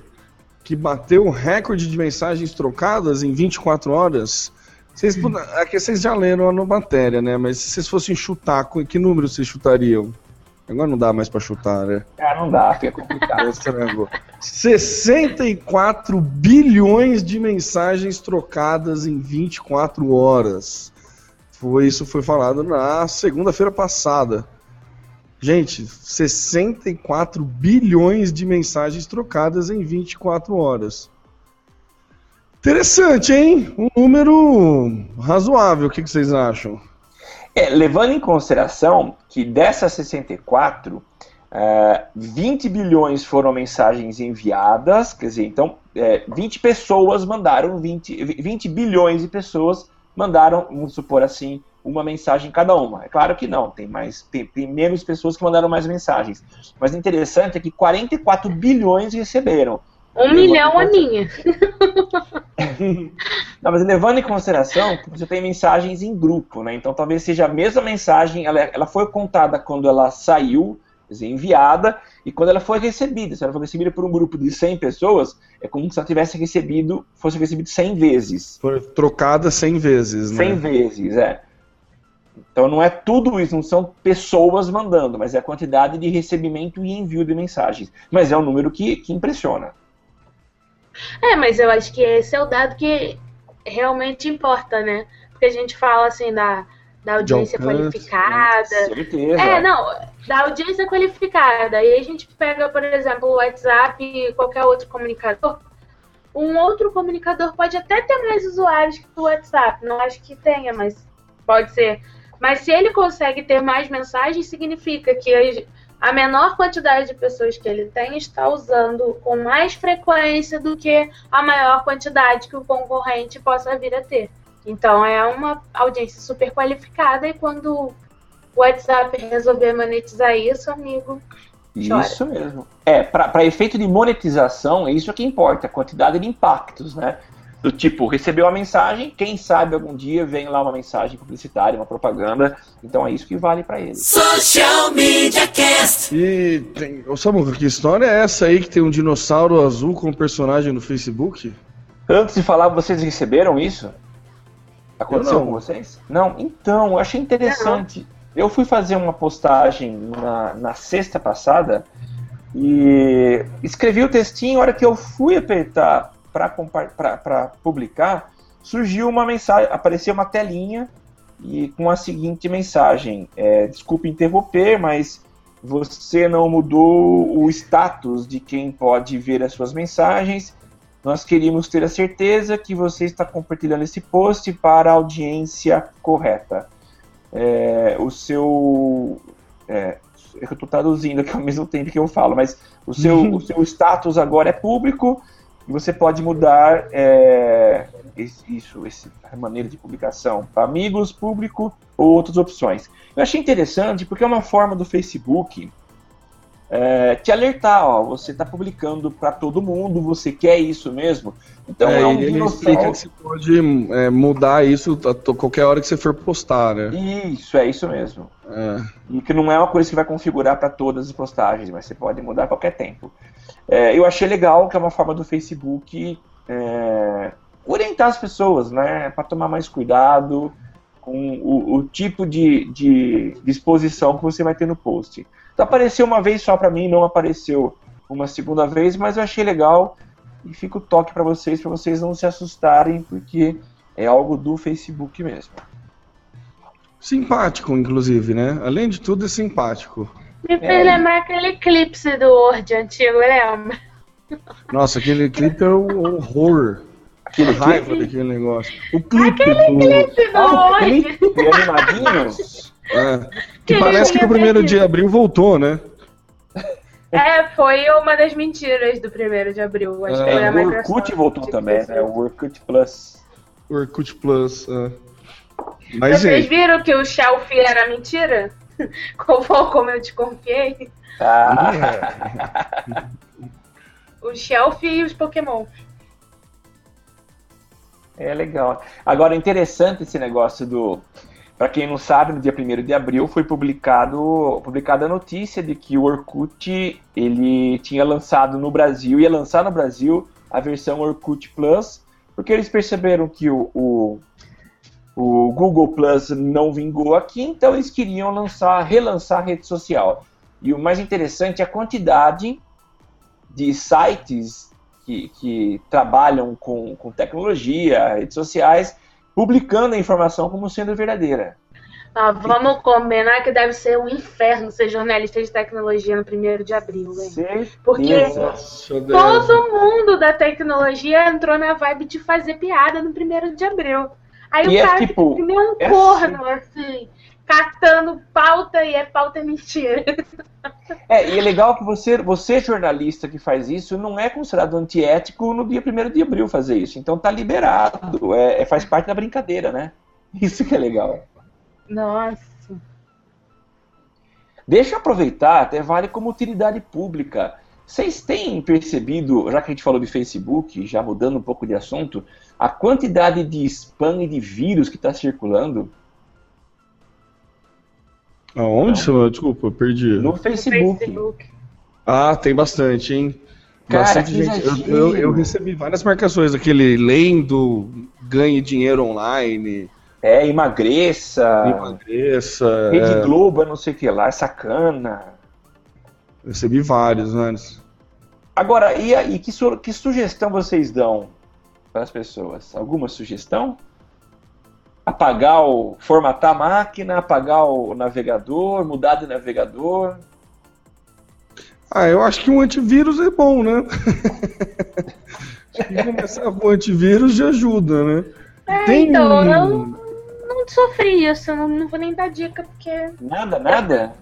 que 0.66 0.76
bateu 0.76 1.28
o 1.28 1.30
recorde 1.30 1.88
de 1.88 1.96
mensagens 1.96 2.52
trocadas 2.52 3.22
em 3.22 3.32
24 3.32 3.92
horas? 3.92 4.52
Vocês, 4.94 5.16
é 5.58 5.66
que 5.66 5.80
vocês 5.80 6.02
já 6.02 6.16
leram 6.16 6.50
a 6.50 6.66
matéria, 6.66 7.22
né? 7.22 7.38
Mas 7.38 7.60
se 7.60 7.70
vocês 7.70 7.88
fossem 7.88 8.16
chutar, 8.16 8.68
que 8.90 8.98
número 8.98 9.30
vocês 9.30 9.48
chutariam? 9.48 10.12
Agora 10.68 10.88
não 10.88 10.98
dá 10.98 11.14
mais 11.14 11.30
pra 11.30 11.40
chutar, 11.40 11.86
né? 11.86 12.04
Ah, 12.20 12.36
não 12.40 12.50
dá, 12.50 12.74
fica 12.74 12.92
complicado. 12.92 13.46
Estragou. 13.50 14.10
64 14.40 16.20
bilhões 16.20 17.24
de 17.24 17.40
mensagens 17.40 18.20
trocadas 18.20 19.06
em 19.06 19.20
24 19.20 20.12
horas. 20.12 20.92
Foi 21.52 21.86
isso 21.86 22.08
foi 22.08 22.24
falado 22.24 22.64
na 22.64 23.08
segunda-feira 23.08 23.72
passada. 23.72 24.48
Gente, 25.40 25.86
64 25.86 27.44
bilhões 27.44 28.32
de 28.32 28.46
mensagens 28.46 29.06
trocadas 29.06 29.70
em 29.70 29.84
24 29.84 30.56
horas. 30.56 31.10
Interessante, 32.58 33.32
hein? 33.32 33.76
Um 33.78 33.90
número 33.96 35.06
razoável. 35.20 35.88
O 35.88 35.90
que 35.90 36.02
vocês 36.02 36.34
acham? 36.34 36.82
É, 37.54 37.70
levando 37.70 38.12
em 38.12 38.20
consideração 38.20 39.16
que 39.30 39.46
dessas 39.46 39.94
64, 39.94 41.02
é, 41.52 42.06
20 42.16 42.68
bilhões 42.68 43.24
foram 43.24 43.54
mensagens 43.54 44.20
enviadas, 44.20 45.14
quer 45.14 45.28
dizer, 45.28 45.46
então 45.46 45.78
é, 45.96 46.26
20 46.28 46.60
pessoas 46.60 47.24
mandaram, 47.24 47.78
20, 47.78 48.26
20 48.42 48.68
bilhões 48.68 49.22
de 49.22 49.28
pessoas 49.28 49.90
mandaram, 50.16 50.66
vamos 50.70 50.94
supor 50.94 51.24
assim, 51.24 51.64
uma 51.86 52.04
mensagem 52.04 52.50
cada 52.50 52.76
uma. 52.76 53.06
É 53.06 53.08
claro 53.08 53.36
que 53.36 53.48
não, 53.48 53.70
tem 53.70 53.88
mais, 53.88 54.24
tem, 54.24 54.46
tem 54.46 54.68
menos 54.68 55.04
pessoas 55.04 55.38
que 55.38 55.44
mandaram 55.44 55.70
mais 55.70 55.86
mensagens. 55.86 56.44
Mas 56.80 56.94
o 56.94 56.98
interessante 56.98 57.58
é 57.58 57.62
que 57.62 57.70
44 57.70 58.50
bilhões 58.50 59.14
receberam. 59.14 59.80
Um 60.18 60.34
milhão 60.34 60.80
a 60.80 60.86
minha. 60.86 61.30
Não, 63.62 63.72
mas 63.72 63.86
levando 63.86 64.18
em 64.18 64.24
consideração 64.24 64.96
que 64.98 65.10
você 65.10 65.26
tem 65.26 65.42
mensagens 65.42 66.02
em 66.02 66.16
grupo, 66.16 66.64
né? 66.64 66.74
Então 66.74 66.94
talvez 66.94 67.22
seja 67.24 67.46
a 67.46 67.50
mesma 67.50 67.82
mensagem, 67.82 68.46
ela, 68.46 68.62
ela 68.62 68.88
foi 68.88 69.12
contada 69.12 69.60
quando 69.60 69.90
ela 69.90 70.10
saiu, 70.12 70.80
dizer, 71.10 71.28
enviada, 71.28 71.98
e 72.26 72.32
quando 72.32 72.50
ela 72.50 72.62
foi 72.62 72.80
recebida. 72.80 73.36
Se 73.36 73.44
ela 73.44 73.52
foi 73.52 73.64
recebida 73.64 73.92
por 73.92 74.06
um 74.06 74.12
grupo 74.12 74.38
de 74.38 74.50
100 74.52 74.78
pessoas, 74.78 75.38
é 75.62 75.68
como 75.68 75.92
se 75.92 76.00
ela 76.00 76.08
tivesse 76.08 76.38
recebido, 76.38 77.06
fosse 77.16 77.38
recebido 77.38 77.68
100 77.68 77.96
vezes. 77.96 78.58
Foi 78.62 78.80
trocada 78.80 79.52
100 79.52 79.80
vezes, 79.80 80.32
né? 80.32 80.46
100 80.46 80.56
vezes, 80.56 81.18
é. 81.18 81.42
Então 82.52 82.68
não 82.68 82.82
é 82.82 82.90
tudo 82.90 83.40
isso, 83.40 83.56
não 83.56 83.64
são 83.64 83.94
pessoas 84.04 84.70
mandando, 84.70 85.18
mas 85.18 85.36
é 85.36 85.40
a 85.40 85.42
quantidade 85.42 85.98
de 85.98 86.10
recebimento 86.10 86.84
e 86.84 86.92
envio 86.92 87.26
de 87.26 87.34
mensagens. 87.34 87.92
Mas 88.12 88.32
é 88.32 88.38
um 88.38 88.42
número 88.42 88.72
que, 88.72 88.98
que 88.98 89.14
impressiona. 89.14 89.74
É, 91.22 91.36
mas 91.36 91.60
eu 91.60 91.70
acho 91.70 91.94
que 91.94 92.02
esse 92.02 92.36
é 92.36 92.42
o 92.42 92.46
dado 92.46 92.76
que 92.76 93.18
realmente 93.66 94.30
importa, 94.30 94.82
né? 94.82 95.06
Porque 95.32 95.46
a 95.46 95.52
gente 95.52 95.76
fala 95.78 96.08
assim 96.08 96.34
da, 96.34 96.66
da 97.04 97.16
audiência 97.16 97.60
alcance, 97.60 97.78
qualificada. 97.78 98.66
Certeza. 98.66 99.42
É, 99.42 99.62
não, 99.62 99.86
da 100.28 100.42
audiência 100.42 100.88
qualificada. 100.88 101.82
E 101.84 101.94
aí 101.94 102.00
a 102.00 102.04
gente 102.04 102.28
pega, 102.28 102.70
por 102.70 102.84
exemplo, 102.84 103.30
o 103.30 103.36
WhatsApp 103.36 104.04
e 104.04 104.34
qualquer 104.34 104.64
outro 104.64 104.88
comunicador. 104.88 105.60
Um 106.34 106.58
outro 106.58 106.92
comunicador 106.92 107.56
pode 107.56 107.78
até 107.78 108.02
ter 108.02 108.18
mais 108.24 108.46
usuários 108.46 108.98
que 108.98 109.08
o 109.16 109.24
WhatsApp. 109.24 109.86
Não 109.86 110.00
acho 110.02 110.22
que 110.22 110.36
tenha, 110.36 110.74
mas 110.74 111.06
pode 111.46 111.72
ser. 111.74 112.02
Mas 112.40 112.60
se 112.60 112.72
ele 112.72 112.92
consegue 112.92 113.44
ter 113.44 113.62
mais 113.62 113.90
mensagens, 113.90 114.48
significa 114.48 115.16
que 115.16 115.66
a 116.00 116.14
menor 116.14 116.56
quantidade 116.56 117.08
de 117.08 117.14
pessoas 117.14 117.58
que 117.58 117.68
ele 117.68 117.86
tem 117.86 118.18
está 118.18 118.48
usando 118.50 119.18
com 119.24 119.38
mais 119.38 119.74
frequência 119.74 120.60
do 120.60 120.76
que 120.76 121.10
a 121.32 121.42
maior 121.42 121.84
quantidade 121.84 122.48
que 122.48 122.56
o 122.56 122.64
concorrente 122.64 123.40
possa 123.40 123.78
vir 123.78 123.96
a 123.96 124.02
ter. 124.02 124.30
Então 124.66 125.06
é 125.06 125.26
uma 125.26 125.62
audiência 125.74 126.20
super 126.20 126.52
qualificada 126.52 127.28
e 127.28 127.34
quando 127.34 127.74
o 127.74 127.94
WhatsApp 128.56 129.18
resolver 129.26 129.74
monetizar 129.74 130.36
isso, 130.36 130.72
amigo, 130.72 131.22
chora. 131.88 132.06
Isso 132.06 132.26
mesmo. 132.26 132.68
É, 132.86 133.04
para 133.04 133.44
efeito 133.44 133.78
de 133.78 133.88
monetização, 133.88 134.88
é 134.88 134.92
isso 134.92 135.14
que 135.14 135.24
importa, 135.24 135.68
a 135.68 135.70
quantidade 135.70 136.20
de 136.20 136.28
impactos, 136.28 136.96
né? 136.96 137.18
Do 137.66 137.72
tipo, 137.72 138.06
recebeu 138.06 138.46
uma 138.46 138.52
mensagem, 138.52 139.10
quem 139.10 139.36
sabe 139.38 139.74
algum 139.74 139.96
dia 139.96 140.24
vem 140.24 140.48
lá 140.48 140.62
uma 140.62 140.72
mensagem 140.72 141.18
publicitária, 141.18 141.80
uma 141.80 141.86
propaganda, 141.88 142.56
então 142.84 143.08
é 143.08 143.12
isso 143.12 143.26
que 143.26 143.36
vale 143.36 143.64
para 143.64 143.80
ele. 143.80 143.96
Social 143.96 144.92
Media 144.92 145.48
Cast. 145.48 146.16
E 146.16 146.60
tem. 146.76 147.04
Ô 147.08 147.18
Samuca, 147.18 147.52
que 147.54 147.66
história 147.66 148.06
é 148.06 148.24
essa 148.24 148.46
aí 148.46 148.60
que 148.60 148.70
tem 148.70 148.84
um 148.84 148.92
dinossauro 148.92 149.66
azul 149.66 149.96
como 149.96 150.16
personagem 150.16 150.72
no 150.72 150.80
Facebook? 150.80 151.52
Antes 152.08 152.36
de 152.36 152.44
falar, 152.44 152.68
vocês 152.68 153.02
receberam 153.02 153.58
isso? 153.58 153.90
Aconteceu 155.00 155.44
com 155.44 155.52
vocês? 155.52 156.00
Não? 156.08 156.36
Então, 156.38 156.90
eu 156.90 157.00
achei 157.00 157.20
interessante. 157.20 158.06
Eu 158.36 158.48
fui 158.48 158.64
fazer 158.64 158.96
uma 158.96 159.12
postagem 159.12 159.98
na, 160.22 160.54
na 160.54 160.74
sexta 160.76 161.20
passada 161.20 161.84
e 162.54 163.44
escrevi 163.64 164.04
o 164.04 164.08
textinho. 164.08 164.60
A 164.60 164.62
hora 164.62 164.74
que 164.74 164.86
eu 164.86 164.96
fui 164.96 165.36
apertar 165.36 166.14
para 166.36 167.52
publicar, 167.64 168.34
surgiu 168.62 169.08
uma 169.08 169.26
mensagem, 169.26 169.70
apareceu 169.72 170.14
uma 170.14 170.26
telinha 170.26 170.90
e 171.42 171.70
com 171.70 171.90
a 171.90 171.96
seguinte 171.96 172.50
mensagem: 172.50 173.30
é, 173.38 173.68
Desculpe 173.68 174.10
interromper, 174.10 174.78
mas 174.78 175.24
você 175.64 176.28
não 176.28 176.50
mudou 176.50 177.40
o 177.40 177.50
status 177.50 178.28
de 178.28 178.40
quem 178.40 178.72
pode 178.72 179.18
ver 179.18 179.42
as 179.42 179.54
suas 179.54 179.74
mensagens. 179.74 180.54
Nós 181.04 181.24
queríamos 181.24 181.68
ter 181.68 181.84
a 181.84 181.88
certeza 181.88 182.58
que 182.58 182.76
você 182.76 183.06
está 183.06 183.24
compartilhando 183.24 183.84
esse 183.84 184.02
post 184.02 184.52
para 184.54 184.92
a 184.92 184.94
audiência 184.94 185.88
correta. 186.02 186.68
É, 187.32 187.96
o 188.00 188.10
seu. 188.10 189.22
É, 189.68 189.98
eu 190.36 190.50
estou 190.52 190.68
traduzindo 190.68 191.22
aqui 191.22 191.32
ao 191.32 191.42
mesmo 191.42 191.66
tempo 191.66 191.92
que 191.92 192.00
eu 192.00 192.08
falo, 192.08 192.36
mas 192.36 192.58
o 192.86 192.94
seu, 192.94 193.36
o 193.36 193.40
seu 193.40 193.64
status 193.64 194.18
agora 194.18 194.50
é 194.50 194.54
público 194.54 195.22
e 195.68 195.72
você 195.72 195.92
pode 195.92 196.22
mudar 196.22 196.88
é, 196.92 197.88
isso, 198.48 198.86
esse, 198.86 199.12
a 199.32 199.36
maneira 199.36 199.68
de 199.68 199.78
publicação 199.78 200.48
para 200.54 200.64
amigos, 200.64 201.12
público 201.12 201.74
ou 201.98 202.14
outras 202.14 202.38
opções. 202.38 202.90
Eu 203.16 203.24
achei 203.24 203.40
interessante 203.40 204.06
porque 204.06 204.24
é 204.24 204.28
uma 204.28 204.42
forma 204.42 204.76
do 204.76 204.86
Facebook 204.86 205.72
é, 206.70 207.16
te 207.16 207.32
alertar, 207.32 207.86
ó, 207.86 208.04
você 208.04 208.32
está 208.32 208.44
publicando 208.44 209.12
para 209.12 209.32
todo 209.32 209.62
mundo, 209.62 210.02
você 210.02 210.32
quer 210.32 210.58
isso 210.58 210.92
mesmo. 210.92 211.34
Então 211.68 211.90
é, 211.90 212.02
É, 212.02 212.06
um 212.06 212.20
ele, 212.20 212.44
explica 212.44 212.92
que 212.92 212.98
você 212.98 213.10
pode 213.22 213.60
é, 213.94 214.10
mudar 214.10 214.66
isso 214.66 215.00
a 215.06 215.34
qualquer 215.34 215.66
hora 215.66 215.80
que 215.80 215.88
você 215.88 215.98
for 215.98 216.14
postar, 216.14 216.76
né? 216.76 216.90
Isso, 217.28 217.56
é 217.58 217.68
isso 217.68 217.88
mesmo. 217.88 218.30
É. 218.50 218.82
E 219.10 219.22
que 219.22 219.34
não 219.34 219.52
é 219.52 219.58
uma 219.58 219.68
coisa 219.68 219.90
que 219.90 219.96
vai 219.96 220.06
configurar 220.06 220.58
para 220.58 220.70
todas 220.70 221.08
as 221.08 221.12
postagens, 221.12 221.70
mas 221.70 221.86
você 221.86 221.94
pode 221.94 222.22
mudar 222.22 222.46
a 222.46 222.48
qualquer 222.48 222.72
tempo. 222.72 223.12
É, 223.68 223.98
eu 223.98 224.06
achei 224.06 224.28
legal 224.28 224.68
que 224.68 224.76
é 224.76 224.80
uma 224.80 224.92
forma 224.92 225.14
do 225.14 225.24
Facebook 225.24 226.20
é, 226.48 227.32
orientar 227.66 228.08
as 228.08 228.18
pessoas, 228.18 228.72
né, 228.72 229.10
para 229.10 229.24
tomar 229.24 229.48
mais 229.48 229.68
cuidado 229.68 230.52
com 231.02 231.38
o, 231.38 231.76
o 231.76 231.84
tipo 231.84 232.26
de, 232.26 232.66
de 232.66 233.38
disposição 233.44 234.18
que 234.18 234.24
você 234.24 234.44
vai 234.44 234.56
ter 234.56 234.66
no 234.66 234.76
post. 234.76 235.26
Apareceu 235.58 236.06
uma 236.06 236.22
vez 236.22 236.42
só 236.42 236.58
para 236.58 236.70
mim, 236.70 236.88
não 236.88 237.04
apareceu 237.04 237.78
uma 238.10 238.28
segunda 238.28 238.68
vez, 238.68 238.96
mas 238.96 239.18
eu 239.18 239.24
achei 239.24 239.44
legal 239.44 239.98
e 240.46 240.54
fica 240.54 240.78
o 240.78 240.82
toque 240.82 241.14
para 241.14 241.24
vocês, 241.24 241.62
para 241.62 241.72
vocês 241.72 242.02
não 242.02 242.14
se 242.14 242.26
assustarem, 242.26 243.02
porque 243.02 243.56
é 243.98 244.06
algo 244.06 244.38
do 244.38 244.58
Facebook 244.58 245.24
mesmo. 245.24 245.54
Simpático, 247.00 247.74
inclusive, 247.74 248.34
né? 248.34 248.60
Além 248.64 248.90
de 248.90 249.00
tudo, 249.00 249.26
é 249.26 249.28
simpático. 249.28 250.10
Me 250.48 250.60
fez 250.60 250.86
lembrar 250.86 251.20
aquele 251.20 251.48
eclipse 251.50 252.18
do 252.18 252.26
Word 252.26 252.74
antigo, 252.74 253.18
lembra? 253.18 253.78
Nossa, 254.72 255.00
aquele 255.00 255.30
clipe 255.30 255.64
é 255.64 255.70
um 255.70 256.00
horror. 256.00 256.82
Aquele 257.26 257.52
raiva 257.52 257.96
daquele 257.96 258.24
negócio. 258.24 258.74
O 258.94 259.02
clipe 259.02 259.44
do. 259.44 259.52
Eclipse 259.52 260.32
do 260.32 260.40
Word! 260.40 261.20
E 261.36 261.48
animadinhos? 261.48 262.75
É, 262.92 263.18
que 263.66 263.74
Que 263.74 263.80
parece 263.80 264.12
que 264.12 264.18
no 264.20 264.24
ele 264.26 264.34
primeiro 264.34 264.64
de 264.64 264.80
abril 264.80 265.10
voltou, 265.10 265.58
né? 265.60 265.80
É, 267.12 267.48
foi 267.50 267.90
uma 267.92 268.16
das 268.16 268.34
mentiras 268.34 269.00
do 269.00 269.10
primeiro 269.10 269.54
de 269.54 269.62
abril. 269.62 270.06
Acho 270.06 270.18
que 270.24 270.32
foi 270.32 270.42
É, 270.42 270.48
a 270.48 270.52
o. 270.52 270.68
Orkut 270.68 271.16
voltou 271.16 271.46
que 271.46 271.52
também, 271.52 271.86
né? 271.88 272.02
O 272.02 272.18
Orkut 272.20 272.60
Plus. 272.62 273.24
Orkut 273.70 274.16
Plus. 274.16 274.68
é. 274.68 274.92
Mas, 275.94 276.20
Vocês 276.22 276.44
gente, 276.46 276.50
viram 276.50 276.84
que 276.84 276.94
o 276.94 277.06
Shelfie 277.06 277.60
era 277.60 277.88
mentira? 277.88 278.52
Como, 279.18 279.72
como 279.72 279.90
eu 279.90 280.02
desconfiei? 280.02 280.92
Ah, 281.22 281.72
O 284.22 284.36
Shelfie 284.36 285.00
e 285.00 285.04
os 285.04 285.14
Pokémon. 285.14 285.66
é 288.18 288.34
legal. 288.34 288.84
Agora, 289.06 289.34
interessante 289.36 290.04
esse 290.04 290.20
negócio 290.20 290.66
do. 290.66 291.00
Para 291.58 291.70
quem 291.70 291.88
não 291.88 291.98
sabe, 291.98 292.34
no 292.34 292.42
dia 292.42 292.54
1 292.54 292.84
de 292.84 292.94
abril 292.94 293.28
foi 293.28 293.44
publicado, 293.44 294.60
publicada 294.62 295.06
a 295.06 295.10
notícia 295.10 295.64
de 295.64 295.74
que 295.74 295.98
o 295.98 296.04
Orkut 296.04 297.02
ele 297.16 297.80
tinha 297.80 298.04
lançado 298.04 298.58
no 298.58 298.70
Brasil, 298.70 299.22
ia 299.22 299.30
lançar 299.30 299.64
no 299.64 299.72
Brasil 299.72 300.28
a 300.52 300.60
versão 300.60 301.00
Orkut 301.00 301.50
Plus, 301.50 302.04
porque 302.36 302.52
eles 302.52 302.68
perceberam 302.68 303.30
que 303.30 303.50
o, 303.50 303.72
o, 303.74 304.20
o 305.16 305.52
Google 305.54 305.90
Plus 305.90 306.30
não 306.32 306.74
vingou 306.74 307.16
aqui, 307.16 307.42
então 307.42 307.74
eles 307.74 307.90
queriam 307.90 308.32
lançar, 308.32 308.82
relançar 308.84 309.40
a 309.40 309.46
rede 309.46 309.66
social. 309.66 310.26
E 310.62 310.74
o 310.74 310.80
mais 310.80 311.00
interessante 311.00 311.62
é 311.62 311.66
a 311.66 311.68
quantidade 311.68 312.60
de 313.50 313.74
sites 313.74 314.72
que, 315.06 315.30
que 315.30 315.82
trabalham 315.90 316.54
com, 316.54 316.98
com 316.98 317.12
tecnologia, 317.12 318.16
redes 318.16 318.34
sociais, 318.34 318.98
publicando 319.36 319.94
a 319.94 319.98
informação 319.98 320.50
como 320.50 320.70
sendo 320.70 320.96
verdadeira. 320.96 321.58
Ah, 322.18 322.32
vamos 322.32 322.82
combinar 322.82 323.44
que 323.44 323.52
deve 323.52 323.74
ser 323.74 324.00
um 324.00 324.08
inferno 324.08 324.72
ser 324.72 324.88
jornalista 324.88 325.44
de 325.44 325.52
tecnologia 325.52 326.16
no 326.16 326.22
1 326.22 326.64
de 326.64 326.74
abril, 326.74 327.12
hein? 327.12 327.30
Certeza. 327.30 327.78
Porque 327.84 328.28
nossa, 328.30 329.02
Deus. 329.02 329.22
todo 329.22 329.70
mundo 329.70 330.18
da 330.18 330.32
tecnologia 330.32 331.28
entrou 331.28 331.58
na 331.58 331.74
vibe 331.74 332.06
de 332.06 332.20
fazer 332.20 332.54
piada 332.54 333.02
no 333.02 333.10
1 333.10 333.56
de 333.56 333.66
abril. 333.66 334.10
Aí 334.50 334.66
E 334.66 334.70
o 334.70 334.78
é 334.78 334.82
cara 334.86 335.00
tipo, 335.00 335.36
fica 335.36 335.42
que 335.42 335.46
nem 335.46 335.60
um 335.60 335.76
é 335.78 335.90
corno, 335.90 336.46
assim, 336.46 337.10
catando 337.46 338.22
pauta 338.34 338.82
e 338.86 338.96
é 338.96 339.04
pauta 339.04 339.44
mentira. 339.44 340.06
É, 341.10 341.30
e 341.30 341.40
é 341.40 341.42
legal 341.42 341.76
que 341.76 341.84
você, 341.84 342.18
você, 342.18 342.60
jornalista 342.60 343.28
que 343.28 343.40
faz 343.40 343.70
isso, 343.70 343.98
não 343.98 344.20
é 344.20 344.30
considerado 344.30 344.78
antiético 344.78 345.54
no 345.54 345.68
dia 345.68 345.84
1 345.86 346.12
de 346.12 346.22
abril 346.22 346.48
fazer 346.48 346.78
isso. 346.78 347.00
Então 347.00 347.18
tá 347.18 347.32
liberado, 347.32 348.34
é, 348.36 348.62
é- 348.62 348.66
faz 348.66 348.86
parte 348.86 349.08
da 349.08 349.14
brincadeira, 349.14 349.72
né? 349.72 349.92
Isso 350.40 350.66
que 350.66 350.76
é 350.76 350.78
legal. 350.78 351.26
Nossa. 351.88 352.44
Deixa 354.68 354.96
eu 354.96 355.00
aproveitar, 355.00 355.62
até 355.62 355.82
vale 355.82 356.08
como 356.08 356.30
utilidade 356.30 356.82
pública. 356.82 357.56
Vocês 357.86 358.20
têm 358.22 358.62
percebido, 358.62 359.50
já 359.52 359.62
que 359.62 359.72
a 359.72 359.74
gente 359.74 359.84
falou 359.84 360.00
de 360.00 360.08
Facebook, 360.08 360.86
já 360.88 361.04
mudando 361.04 361.38
um 361.38 361.42
pouco 361.42 361.68
de 361.68 361.76
assunto, 361.76 362.26
a 362.58 362.68
quantidade 362.68 363.44
de 363.44 363.64
spam 363.66 364.24
e 364.24 364.28
de 364.28 364.40
vírus 364.40 364.90
que 364.90 364.96
está 364.96 365.14
circulando 365.14 365.90
Aonde, 368.56 369.00
Samuel? 369.02 369.30
Desculpa, 369.30 369.68
eu 369.68 369.72
perdi. 369.72 370.08
no 370.20 370.36
Facebook? 370.38 371.00
Facebook. 371.00 371.46
Ah, 372.06 372.36
tem 372.36 372.54
bastante, 372.56 373.14
hein? 373.14 373.36
Cara, 373.90 374.04
Bastante 374.04 374.32
gente. 374.44 374.66
Eu, 374.90 374.98
eu- 375.10 375.18
eu 375.18 375.32
recebi 375.32 375.74
várias 375.76 376.04
marcações, 376.04 376.56
aquele 376.56 376.98
lendo, 376.98 377.88
ganhe 378.24 378.62
dinheiro 378.62 379.04
online, 379.04 379.90
É, 380.22 380.48
emagreça, 380.48 381.46
emagreça. 381.68 382.90
Rede 382.92 383.12
é, 383.12 383.22
Globo, 383.22 383.62
é 383.62 383.66
não 383.66 383.76
sei 383.76 383.94
o 383.94 383.96
que 383.96 384.10
lá, 384.10 384.28
é 384.28 384.32
sacana. 384.32 385.24
recebi 386.46 386.82
vários, 386.82 387.34
né? 387.34 387.54
Agora, 388.56 388.94
e 388.96 389.14
aí, 389.14 389.38
que, 389.38 389.52
su- 389.52 389.78
que 389.78 389.92
sugestão 389.92 390.50
vocês 390.50 390.90
dão 390.92 391.28
para 391.92 392.02
as 392.04 392.10
pessoas? 392.12 392.76
Alguma 392.76 393.08
sugestão? 393.08 393.78
Apagar 395.06 395.62
o. 395.64 395.96
formatar 396.00 396.52
a 396.52 396.54
máquina, 396.58 397.18
apagar 397.18 397.64
o 397.66 397.94
navegador, 397.94 398.84
mudar 398.86 399.16
de 399.16 399.28
navegador. 399.28 400.16
Ah, 401.92 402.08
eu 402.08 402.22
acho 402.24 402.42
que 402.42 402.50
um 402.50 402.60
antivírus 402.60 403.20
é 403.20 403.30
bom, 403.30 403.62
né? 403.64 403.86
acho 405.78 405.88
que 405.88 406.04
começar 406.04 406.52
com 406.52 406.70
antivírus 406.70 407.36
já 407.36 407.50
ajuda, 407.50 408.04
né? 408.04 408.26
É, 408.68 408.86
Tem 408.86 409.10
então, 409.10 409.28
um- 409.32 409.52
eu 409.52 409.98
não 410.48 410.68
sofri 410.68 411.26
isso, 411.28 411.56
não, 411.56 411.68
não 411.68 411.88
vou 411.88 412.00
nem 412.00 412.14
dar 412.14 412.30
dica, 412.30 412.64
porque 412.64 413.12
Nada, 413.22 413.60
nada? 413.60 414.14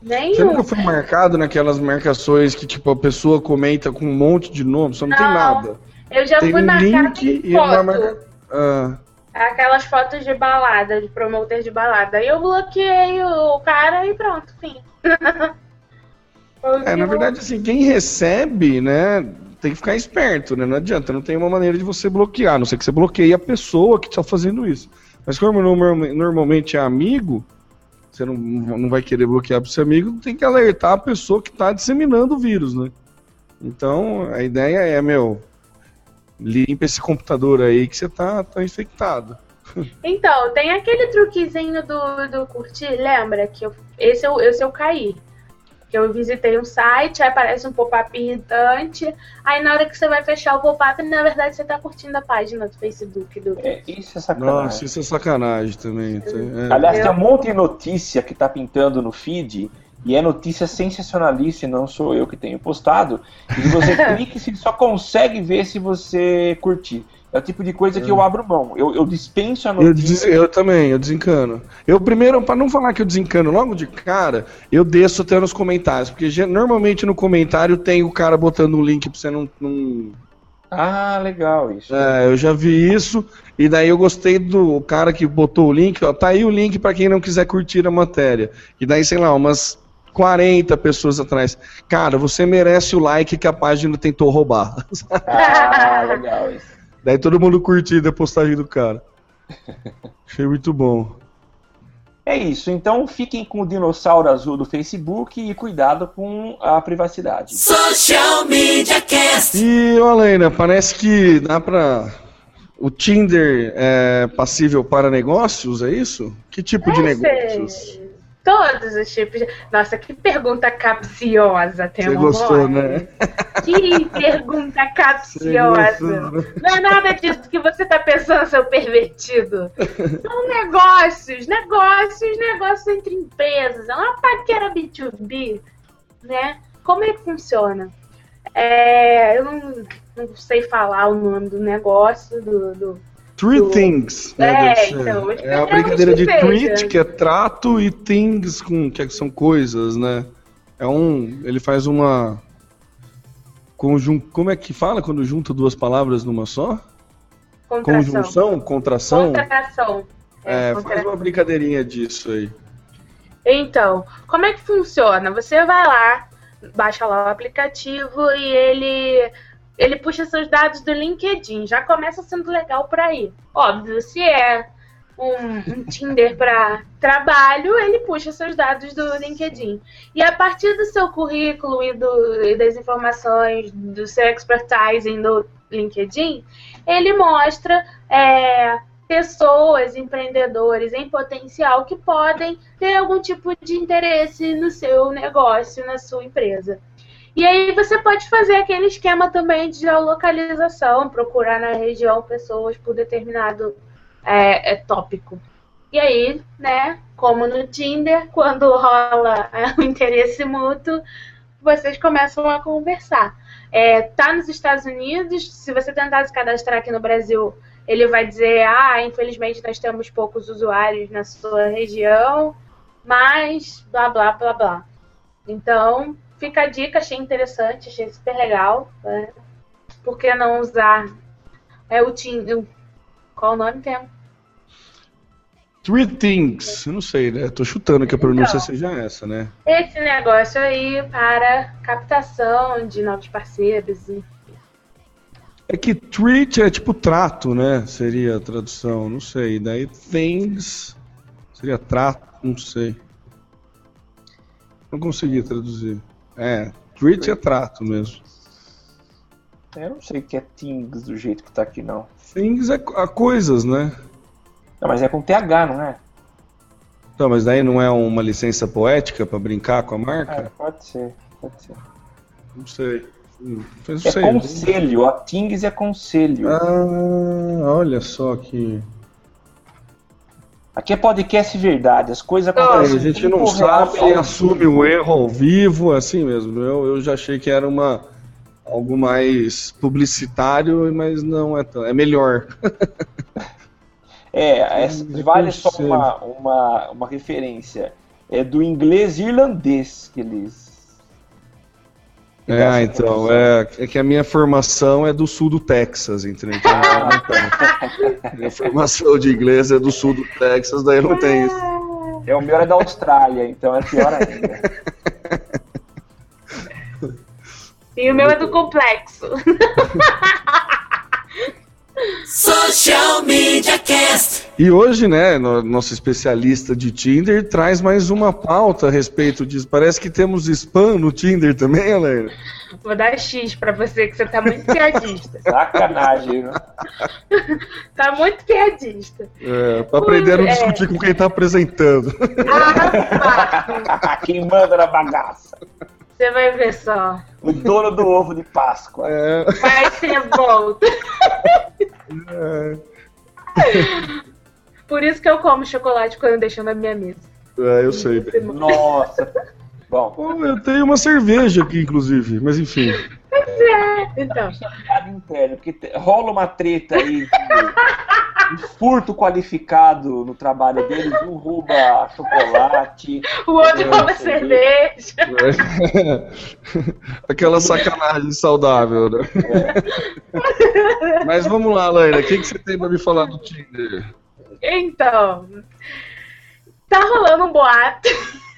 nem 0.00 0.32
Você 0.34 0.44
nunca 0.44 0.62
foi 0.62 0.78
marcado 0.82 1.36
naquelas 1.36 1.78
marcações 1.80 2.54
que, 2.54 2.64
tipo, 2.66 2.88
a 2.90 2.96
pessoa 2.96 3.40
comenta 3.40 3.90
com 3.90 4.04
um 4.06 4.14
monte 4.14 4.52
de 4.52 4.62
nome, 4.62 4.94
só 4.94 5.04
não, 5.06 5.16
tem 5.16 5.26
Não. 5.26 5.34
nada. 5.34 5.76
Eu 6.10 6.26
já 6.26 6.38
Tem 6.38 6.52
fui 6.52 6.62
um 6.62 6.66
marcada 6.66 7.08
link 7.08 7.22
em 7.44 7.48
e 7.50 7.56
ela 7.56 7.68
foto. 7.74 7.86
marca- 7.86 8.18
Ah, 8.52 8.96
Aquelas 9.32 9.84
fotos 9.84 10.24
de 10.24 10.34
balada, 10.34 11.00
de 11.00 11.08
promoter 11.08 11.62
de 11.62 11.70
balada. 11.70 12.18
Aí 12.18 12.26
eu 12.26 12.40
bloqueei 12.40 13.22
o 13.22 13.60
cara 13.60 14.06
e 14.06 14.14
pronto, 14.14 14.52
fim. 14.60 14.76
É, 16.84 16.94
na 16.94 17.06
verdade, 17.06 17.38
assim, 17.38 17.62
quem 17.62 17.84
recebe, 17.84 18.82
né, 18.82 19.26
tem 19.60 19.70
que 19.70 19.78
ficar 19.78 19.96
esperto, 19.96 20.56
né? 20.56 20.66
Não 20.66 20.76
adianta, 20.76 21.12
não 21.12 21.22
tem 21.22 21.36
uma 21.36 21.48
maneira 21.48 21.76
de 21.76 21.84
você 21.84 22.08
bloquear, 22.08 22.54
a 22.54 22.58
não 22.58 22.66
sei 22.66 22.76
que 22.76 22.84
você 22.84 22.92
bloqueie 22.92 23.32
a 23.32 23.38
pessoa 23.38 23.98
que 23.98 24.08
está 24.08 24.22
fazendo 24.22 24.66
isso. 24.66 24.90
Mas 25.24 25.38
como 25.38 25.60
normalmente 25.62 26.76
é 26.76 26.80
amigo, 26.80 27.44
você 28.10 28.24
não, 28.24 28.34
não 28.34 28.88
vai 28.88 29.02
querer 29.02 29.26
bloquear 29.26 29.60
para 29.60 29.70
seu 29.70 29.82
amigo, 29.82 30.18
tem 30.20 30.34
que 30.34 30.44
alertar 30.44 30.92
a 30.92 30.98
pessoa 30.98 31.42
que 31.42 31.50
está 31.50 31.72
disseminando 31.72 32.34
o 32.34 32.38
vírus, 32.38 32.74
né? 32.74 32.90
Então, 33.62 34.28
a 34.32 34.42
ideia 34.42 34.78
é, 34.78 35.00
meu, 35.02 35.40
limpa 36.40 36.84
esse 36.84 37.00
computador 37.00 37.62
aí 37.62 37.86
que 37.86 37.96
você 37.96 38.08
tá, 38.08 38.42
tá 38.42 38.62
infectado. 38.62 39.36
Então, 40.02 40.52
tem 40.52 40.72
aquele 40.72 41.08
truquezinho 41.08 41.86
do, 41.86 42.28
do 42.28 42.46
curtir, 42.46 42.90
lembra? 42.96 43.46
Que 43.46 43.66
eu, 43.66 43.74
esse, 43.98 44.26
eu, 44.26 44.40
esse 44.40 44.64
eu 44.64 44.72
caí. 44.72 45.14
Que 45.88 45.98
eu 45.98 46.12
visitei 46.12 46.58
um 46.58 46.64
site, 46.64 47.22
aí 47.22 47.28
aparece 47.28 47.66
um 47.66 47.72
pop-up 47.72 48.16
irritante, 48.16 49.12
aí 49.44 49.60
na 49.60 49.74
hora 49.74 49.86
que 49.86 49.98
você 49.98 50.08
vai 50.08 50.22
fechar 50.22 50.54
o 50.54 50.60
pop-up, 50.60 51.02
na 51.02 51.22
verdade 51.22 51.56
você 51.56 51.64
tá 51.64 51.78
curtindo 51.80 52.16
a 52.16 52.22
página 52.22 52.68
do 52.68 52.78
Facebook. 52.78 53.40
Do... 53.40 53.58
É, 53.58 53.82
isso 53.88 54.16
é 54.16 54.20
sacanagem. 54.20 54.64
Nossa, 54.64 54.84
isso 54.84 55.00
é 55.00 55.02
sacanagem 55.02 55.76
também. 55.76 56.16
É. 56.16 56.72
Aliás, 56.72 57.00
tem 57.00 57.10
um 57.10 57.14
monte 57.14 57.46
de 57.46 57.54
notícia 57.54 58.22
que 58.22 58.34
tá 58.34 58.48
pintando 58.48 59.02
no 59.02 59.10
feed 59.10 59.68
e 60.04 60.16
é 60.16 60.22
notícia 60.22 60.66
sensacionalista, 60.66 61.66
e 61.66 61.68
não 61.68 61.86
sou 61.86 62.14
eu 62.14 62.26
que 62.26 62.36
tenho 62.36 62.58
postado, 62.58 63.20
e 63.56 63.60
você 63.68 63.96
clica 64.16 64.38
e 64.38 64.56
só 64.56 64.72
consegue 64.72 65.40
ver 65.40 65.66
se 65.66 65.78
você 65.78 66.56
curtir. 66.60 67.04
É 67.32 67.38
o 67.38 67.42
tipo 67.42 67.62
de 67.62 67.72
coisa 67.72 68.00
que 68.00 68.10
eu 68.10 68.20
é. 68.20 68.24
abro 68.24 68.46
mão. 68.46 68.72
Eu, 68.76 68.92
eu 68.94 69.06
dispenso 69.06 69.68
a 69.68 69.72
notícia. 69.72 69.88
Eu, 69.88 69.94
des, 69.94 70.24
eu 70.24 70.48
também, 70.48 70.90
eu 70.90 70.98
desencano. 70.98 71.62
Eu 71.86 72.00
primeiro, 72.00 72.42
para 72.42 72.56
não 72.56 72.68
falar 72.68 72.92
que 72.92 73.02
eu 73.02 73.06
desencano 73.06 73.52
logo 73.52 73.74
de 73.74 73.86
cara, 73.86 74.46
eu 74.70 74.84
desço 74.84 75.22
até 75.22 75.38
nos 75.38 75.52
comentários. 75.52 76.10
Porque 76.10 76.44
normalmente 76.44 77.06
no 77.06 77.14
comentário 77.14 77.76
tem 77.76 78.02
o 78.02 78.10
cara 78.10 78.36
botando 78.36 78.74
um 78.74 78.82
link 78.82 79.08
pra 79.08 79.18
você 79.18 79.30
não. 79.30 79.48
não... 79.60 80.10
Ah, 80.68 81.20
legal 81.22 81.70
isso. 81.72 81.94
É, 81.94 82.26
eu 82.26 82.36
já 82.36 82.52
vi 82.52 82.92
isso. 82.92 83.24
E 83.56 83.68
daí 83.68 83.88
eu 83.88 83.98
gostei 83.98 84.36
do 84.36 84.80
cara 84.80 85.12
que 85.12 85.24
botou 85.24 85.68
o 85.68 85.72
link, 85.72 86.04
ó. 86.04 86.12
Tá 86.12 86.28
aí 86.28 86.44
o 86.44 86.50
link 86.50 86.80
para 86.80 86.94
quem 86.94 87.08
não 87.08 87.20
quiser 87.20 87.44
curtir 87.44 87.86
a 87.86 87.92
matéria. 87.92 88.50
E 88.80 88.86
daí, 88.86 89.04
sei 89.04 89.18
lá, 89.18 89.32
umas 89.32 89.78
40 90.12 90.76
pessoas 90.76 91.20
atrás. 91.20 91.56
Cara, 91.88 92.18
você 92.18 92.44
merece 92.44 92.96
o 92.96 92.98
like 92.98 93.36
que 93.36 93.46
a 93.46 93.52
página 93.52 93.96
tentou 93.96 94.30
roubar. 94.30 94.86
Ah, 95.26 96.02
legal 96.08 96.50
isso. 96.50 96.66
Daí 97.02 97.18
todo 97.18 97.40
mundo 97.40 97.60
curtiu 97.60 98.02
a 98.06 98.12
postagem 98.12 98.56
do 98.56 98.66
cara. 98.66 99.02
Achei 100.26 100.46
muito 100.46 100.72
bom. 100.72 101.16
É 102.24 102.36
isso, 102.36 102.70
então 102.70 103.08
fiquem 103.08 103.44
com 103.44 103.62
o 103.62 103.66
dinossauro 103.66 104.28
azul 104.28 104.56
do 104.56 104.64
Facebook 104.64 105.40
e 105.40 105.54
cuidado 105.54 106.06
com 106.06 106.56
a 106.60 106.80
privacidade. 106.80 107.56
Social 107.56 108.44
Media 108.44 109.00
Cast. 109.00 109.56
E, 109.56 109.96
Helena, 109.96 110.50
parece 110.50 110.94
que 110.94 111.40
dá 111.40 111.58
pra. 111.58 112.12
O 112.78 112.90
Tinder 112.90 113.72
é 113.74 114.26
passível 114.28 114.84
para 114.84 115.10
negócios, 115.10 115.82
é 115.82 115.90
isso? 115.90 116.34
Que 116.50 116.62
tipo 116.62 116.90
é 116.90 116.92
de 116.92 117.02
negócios? 117.02 117.99
Todos 118.42 118.94
os 118.94 119.12
tipos. 119.12 119.42
Nossa, 119.70 119.98
que 119.98 120.14
pergunta 120.14 120.70
capciosa, 120.70 121.88
tem 121.88 122.06
Você 122.06 122.14
gostou, 122.14 122.68
né? 122.68 123.06
Que 123.64 124.06
pergunta 124.06 124.86
capciosa. 124.96 126.30
Né? 126.30 126.44
Não 126.62 126.76
é 126.76 126.80
nada 126.80 127.12
disso 127.12 127.48
que 127.50 127.58
você 127.58 127.84
tá 127.84 127.98
pensando, 127.98 128.46
seu 128.46 128.64
pervertido. 128.64 129.70
São 130.22 130.48
negócios, 130.48 131.46
negócios, 131.46 132.38
negócios 132.38 132.86
entre 132.86 133.14
empresas. 133.14 133.88
É 133.88 133.94
uma 133.94 134.16
paquera 134.20 134.72
B2B, 134.72 135.60
né? 136.22 136.58
Como 136.82 137.04
é 137.04 137.12
que 137.12 137.22
funciona? 137.22 137.90
É, 138.54 139.38
eu 139.38 139.44
não, 139.44 139.84
não 140.16 140.34
sei 140.34 140.62
falar 140.62 141.08
o 141.08 141.14
nome 141.14 141.50
do 141.50 141.60
negócio, 141.60 142.42
do, 142.42 142.74
do 142.74 143.09
Three 143.40 143.58
do... 143.58 143.70
Things. 143.70 144.34
Né, 144.36 144.74
é, 144.74 144.90
então, 144.90 145.30
é 145.32 145.54
a 145.54 145.64
brincadeira 145.64 146.14
de 146.14 146.26
treat, 146.26 146.86
que 146.86 146.98
é 146.98 147.04
trato, 147.04 147.80
e 147.80 147.90
things, 147.90 148.60
com, 148.60 148.90
que 148.90 149.08
são 149.08 149.30
coisas, 149.30 149.96
né? 149.96 150.26
É 150.78 150.86
um. 150.86 151.40
Ele 151.42 151.58
faz 151.58 151.86
uma. 151.86 152.38
Conjun... 153.78 154.20
Como 154.20 154.50
é 154.50 154.56
que 154.56 154.74
fala 154.74 155.00
quando 155.00 155.24
junta 155.24 155.54
duas 155.54 155.74
palavras 155.74 156.22
numa 156.22 156.44
só? 156.44 156.78
Contração. 157.66 157.94
Conjunção? 157.94 158.60
Contração? 158.60 159.32
Contração. 159.32 160.04
É, 160.44 160.72
é 160.72 160.80
faz 160.82 161.02
uma 161.02 161.16
brincadeirinha 161.16 161.82
disso 161.82 162.30
aí. 162.30 162.50
Então, 163.46 164.04
como 164.26 164.44
é 164.44 164.52
que 164.52 164.60
funciona? 164.60 165.30
Você 165.30 165.64
vai 165.64 165.86
lá, 165.86 166.28
baixa 166.74 167.06
lá 167.06 167.24
o 167.24 167.28
aplicativo 167.28 168.30
e 168.32 168.44
ele 168.44 169.32
ele 169.80 169.96
puxa 169.96 170.26
seus 170.26 170.46
dados 170.46 170.82
do 170.82 170.92
LinkedIn. 170.92 171.66
Já 171.66 171.80
começa 171.80 172.22
sendo 172.22 172.50
legal 172.50 172.86
por 172.86 173.00
aí. 173.00 173.32
Óbvio, 173.54 174.02
se 174.02 174.22
é 174.22 174.68
um, 175.18 175.72
um 175.72 175.84
Tinder 175.84 176.36
para 176.36 176.82
trabalho, 177.00 177.78
ele 177.78 178.00
puxa 178.00 178.30
seus 178.30 178.54
dados 178.54 178.92
do 178.92 179.16
LinkedIn. 179.16 179.80
E 180.14 180.22
a 180.22 180.32
partir 180.32 180.76
do 180.76 180.84
seu 180.84 181.08
currículo 181.08 181.82
e, 181.82 181.94
do, 181.94 182.42
e 182.44 182.56
das 182.56 182.76
informações 182.76 183.72
do 183.72 184.06
seu 184.06 184.26
expertise 184.26 185.16
no 185.16 185.46
LinkedIn, 185.70 186.44
ele 186.86 187.14
mostra 187.14 187.82
é, 188.10 188.80
pessoas, 189.08 189.96
empreendedores 189.96 190.92
em 190.92 191.08
potencial 191.08 191.86
que 191.86 191.96
podem 191.96 192.58
ter 192.78 192.96
algum 192.96 193.18
tipo 193.18 193.56
de 193.62 193.76
interesse 193.76 194.54
no 194.54 194.70
seu 194.70 195.10
negócio, 195.10 195.86
na 195.86 195.96
sua 195.96 196.22
empresa. 196.22 196.78
E 197.34 197.46
aí 197.46 197.72
você 197.72 197.98
pode 197.98 198.28
fazer 198.28 198.56
aquele 198.56 198.86
esquema 198.86 199.30
também 199.30 199.70
de 199.70 199.78
geolocalização, 199.78 201.08
procurar 201.08 201.60
na 201.60 201.72
região 201.72 202.22
pessoas 202.22 202.76
por 202.76 202.94
determinado 202.94 203.74
é, 204.24 204.72
é, 204.72 204.76
tópico. 204.76 205.38
E 205.92 205.98
aí, 205.98 206.42
né, 206.58 207.00
como 207.16 207.46
no 207.46 207.66
Tinder, 207.66 208.28
quando 208.28 208.70
rola 208.76 209.48
é, 209.52 209.80
o 209.80 209.82
interesse 209.82 210.44
mútuo, 210.44 211.02
vocês 211.60 211.98
começam 211.98 212.48
a 212.48 212.62
conversar. 212.62 213.36
É, 213.72 214.02
tá 214.02 214.32
nos 214.32 214.48
Estados 214.48 214.84
Unidos, 214.84 215.52
se 215.52 215.72
você 215.72 215.92
tentar 215.92 216.24
se 216.24 216.32
cadastrar 216.32 216.78
aqui 216.78 216.90
no 216.90 217.00
Brasil, 217.00 217.54
ele 217.86 218.06
vai 218.08 218.26
dizer, 218.26 218.64
ah, 218.66 219.02
infelizmente 219.04 219.62
nós 219.64 219.78
temos 219.78 220.10
poucos 220.10 220.48
usuários 220.48 221.10
na 221.10 221.24
sua 221.24 221.66
região, 221.66 222.54
mas 223.04 223.80
blá 223.90 224.08
blá 224.08 224.32
blá 224.32 224.52
blá. 224.52 224.84
Então, 225.46 226.16
Fica 226.40 226.62
a 226.62 226.66
dica, 226.66 226.98
achei 226.98 227.18
interessante, 227.18 227.90
achei 227.90 228.08
super 228.08 228.34
legal. 228.34 228.90
Né? 229.04 229.28
Por 230.02 230.16
que 230.16 230.34
não 230.34 230.58
usar 230.58 231.06
é, 231.88 232.02
o 232.02 232.10
Tinder? 232.12 232.64
Qual 233.36 233.52
o 233.52 233.56
nome 233.56 233.82
tem? 233.82 233.98
Three 235.82 236.06
Things, 236.06 236.86
eu 236.86 236.94
não 236.94 237.00
sei, 237.00 237.30
né? 237.30 237.48
Tô 237.48 237.64
chutando 237.64 238.06
que 238.06 238.14
a 238.14 238.18
pronúncia 238.18 238.56
então, 238.56 238.60
seja 238.60 238.92
essa, 238.92 239.26
né? 239.26 239.48
Esse 239.66 239.98
negócio 239.98 240.60
aí 240.60 241.02
para 241.10 241.74
captação 241.82 242.86
de 242.86 243.02
novos 243.02 243.28
parceiros. 243.28 244.08
E... 244.08 244.22
É 245.68 245.76
que 245.76 245.94
treat 245.94 246.60
é 246.60 246.70
tipo 246.70 246.92
trato, 246.92 247.54
né? 247.54 247.86
Seria 247.86 248.36
a 248.36 248.40
tradução, 248.40 249.08
não 249.08 249.20
sei. 249.20 249.58
Daí 249.58 249.86
things 249.86 250.96
seria 251.54 251.78
trato, 251.78 252.28
não 252.42 252.56
sei. 252.56 252.94
Não 254.92 254.98
consegui 254.98 255.42
traduzir. 255.42 256.00
É, 256.40 256.72
treat 256.98 257.30
é 257.30 257.36
trato 257.36 257.84
mesmo. 257.84 258.22
Eu 259.76 259.90
não 259.90 260.00
sei 260.00 260.20
o 260.20 260.22
que 260.22 260.38
é 260.38 260.40
things 260.56 261.02
do 261.02 261.14
jeito 261.14 261.44
que 261.44 261.52
tá 261.52 261.60
aqui, 261.62 261.82
não. 261.82 262.06
Things 262.32 262.70
é 262.70 262.76
a 262.96 263.06
coisas, 263.06 263.62
né? 263.62 263.94
Não, 264.80 264.88
mas 264.88 265.02
é 265.02 265.08
com 265.08 265.20
TH, 265.20 265.66
não 265.66 265.82
é? 265.82 265.96
Então, 267.14 267.28
mas 267.28 267.44
daí 267.44 267.62
não 267.62 267.80
é 267.80 267.90
uma 267.90 268.22
licença 268.22 268.66
poética 268.66 269.26
para 269.26 269.38
brincar 269.38 269.82
com 269.82 269.96
a 269.96 269.98
marca? 269.98 270.32
É, 270.32 270.50
pode 270.56 270.82
ser, 270.82 271.14
pode 271.38 271.62
ser. 271.62 271.76
Não 272.56 272.66
sei. 272.66 273.06
Não 273.38 273.64
é 273.88 273.98
sei. 273.98 274.22
conselho, 274.22 275.06
a 275.06 275.12
Things 275.12 275.62
é 275.62 275.70
conselho. 275.70 276.48
Ah, 276.48 277.74
olha 277.74 278.00
só 278.00 278.34
que. 278.36 278.82
Aqui 280.74 280.92
é 280.92 280.96
podcast 280.96 281.58
verdade, 281.58 282.12
as 282.12 282.22
coisas 282.22 282.48
acontecem. 282.48 282.96
a 282.96 283.00
gente 283.00 283.28
não 283.28 283.44
sabe 283.46 283.98
e 283.98 284.14
assume 284.14 284.66
o 284.66 284.84
erro 284.84 285.12
ao 285.12 285.28
vivo, 285.28 285.92
assim 285.92 286.24
mesmo. 286.24 286.60
Eu, 286.60 286.86
eu 286.86 287.00
já 287.00 287.14
achei 287.14 287.40
que 287.40 287.50
era 287.50 287.66
uma 287.66 288.02
algo 288.64 288.96
mais 288.96 289.72
publicitário, 289.72 290.94
mas 290.94 291.22
não 291.24 291.58
é 291.58 291.64
tão. 291.64 291.84
É 291.84 291.92
melhor. 291.92 292.46
é, 294.32 294.58
é 294.86 294.88
vale 295.24 295.50
só 295.50 295.70
uma, 295.80 296.16
uma, 296.16 296.90
uma 296.90 297.08
referência. 297.08 297.92
É 298.30 298.44
do 298.44 298.62
inglês 298.62 299.18
irlandês 299.18 300.08
que 300.14 300.20
eles. 300.20 300.69
É, 302.52 302.82
então, 302.82 303.30
é, 303.30 303.68
é 303.78 303.86
que 303.86 303.98
a 303.98 304.02
minha 304.02 304.24
formação 304.24 305.06
é 305.06 305.12
do 305.12 305.26
sul 305.26 305.48
do 305.48 305.60
Texas, 305.60 306.24
entendeu? 306.24 306.58
Então, 306.58 306.72
a 306.72 308.34
minha 308.36 308.50
formação 308.50 309.18
de 309.18 309.32
inglês 309.32 309.70
é 309.70 309.78
do 309.78 309.92
sul 309.92 310.14
do 310.14 310.24
Texas, 310.38 310.82
daí 310.82 311.00
não 311.00 311.16
tem 311.16 311.46
isso. 311.46 311.56
É, 312.26 312.34
o 312.34 312.40
meu 312.40 312.56
é 312.56 312.66
da 312.66 312.74
Austrália, 312.74 313.48
então 313.48 313.74
é 313.74 313.82
pior 313.82 314.12
ainda. 314.12 314.60
E 317.96 318.10
o 318.10 318.14
meu 318.14 318.30
é 318.30 318.36
do 318.36 318.48
complexo. 318.48 319.26
Social 322.26 323.22
Media 323.22 323.78
Cast. 323.78 324.48
E 324.58 324.70
hoje, 324.70 325.06
né, 325.08 325.38
no- 325.38 325.62
nosso 325.62 325.92
especialista 325.92 326.74
de 326.76 326.90
Tinder 326.90 327.48
traz 327.48 327.80
mais 327.80 328.10
uma 328.10 328.32
pauta 328.32 328.88
a 328.88 328.90
respeito 328.90 329.44
disso. 329.44 329.66
Parece 329.68 330.00
que 330.00 330.08
temos 330.10 330.48
spam 330.48 330.98
no 330.98 331.10
Tinder 331.12 331.54
também, 331.54 331.90
Helena. 331.90 332.30
Vou 332.84 332.94
dar 332.94 333.18
X 333.18 333.54
pra 333.56 333.72
você, 333.72 334.06
que 334.08 334.16
você 334.16 334.26
tá 334.26 334.40
muito 334.40 334.64
piadista. 334.64 335.40
Sacanagem, 335.44 336.42
né? 336.44 336.52
Tá 337.96 338.12
muito 338.12 338.44
piadista. 338.44 339.28
É, 339.40 339.82
pra 339.82 339.98
aprender 339.98 340.32
a 340.34 340.36
não 340.38 340.46
É. 340.46 340.52
discutir 340.52 340.88
com 340.88 340.98
quem 340.98 341.12
tá 341.14 341.26
apresentando. 341.26 342.14
Ah, 342.48 344.16
Quem 344.24 344.40
manda 344.46 344.76
na 344.76 344.86
bagaça? 344.86 345.58
Você 346.20 346.30
vai 346.32 346.50
ver 346.52 346.74
só. 346.74 347.18
O 347.40 347.50
dono 347.50 347.90
do 347.92 348.06
ovo 348.06 348.34
de 348.34 348.42
Páscoa. 348.42 349.08
É, 349.08 349.44
Vai 349.44 349.90
ser 349.92 350.20
volta. 350.36 350.86
é, 352.28 352.76
Por 354.86 355.02
isso 355.02 355.22
que 355.22 355.28
eu 355.30 355.38
como 355.38 355.64
chocolate 355.64 356.18
quando 356.18 356.38
deixo 356.40 356.62
na 356.62 356.74
minha 356.74 356.94
mesa. 356.94 357.18
é, 357.58 357.86
eu 357.86 357.92
sei. 357.92 358.20
Nossa. 358.42 359.32
Bom, 359.88 360.10
Bom, 360.14 360.44
eu 360.44 360.60
tenho 360.62 360.84
uma 360.84 360.96
cerveja 360.98 361.62
aqui, 361.62 361.80
inclusive, 361.80 362.38
mas 362.40 362.58
enfim. 362.58 362.92
Então, 364.16 364.50
piada 364.86 365.08
interna, 365.08 365.56
porque 365.56 365.72
te- 365.72 365.90
rola 365.96 366.30
uma 366.30 366.46
treta 366.46 366.96
aí 366.96 367.26
de 368.56 368.62
furto 368.78 369.14
qualificado 369.14 370.24
no 370.24 370.34
trabalho 370.34 370.86
deles, 370.88 371.12
um 371.22 371.34
rouba 371.34 372.08
chocolate. 372.16 373.20
o 373.46 373.52
outro 373.52 373.82
É, 373.82 373.84
rouba 373.84 374.14
cerveja. 374.14 375.14
cerveja. 375.14 376.28
Aquela 377.28 377.60
sacanagem 377.60 378.32
saudável, 378.32 379.08
né? 379.10 379.18
Mas 381.26 381.46
vamos 381.46 381.74
lá, 381.74 381.88
Laila, 381.90 382.18
o 382.18 382.22
que, 382.22 382.38
que 382.38 382.44
você 382.46 382.58
tem 382.58 382.78
pra 382.78 382.88
me 382.88 382.98
falar 382.98 383.26
do 383.26 383.38
Tinder? 383.38 384.04
Então, 384.62 385.48
tá 386.88 387.00
rolando 387.00 387.44
um 387.44 387.52
boato 387.52 388.08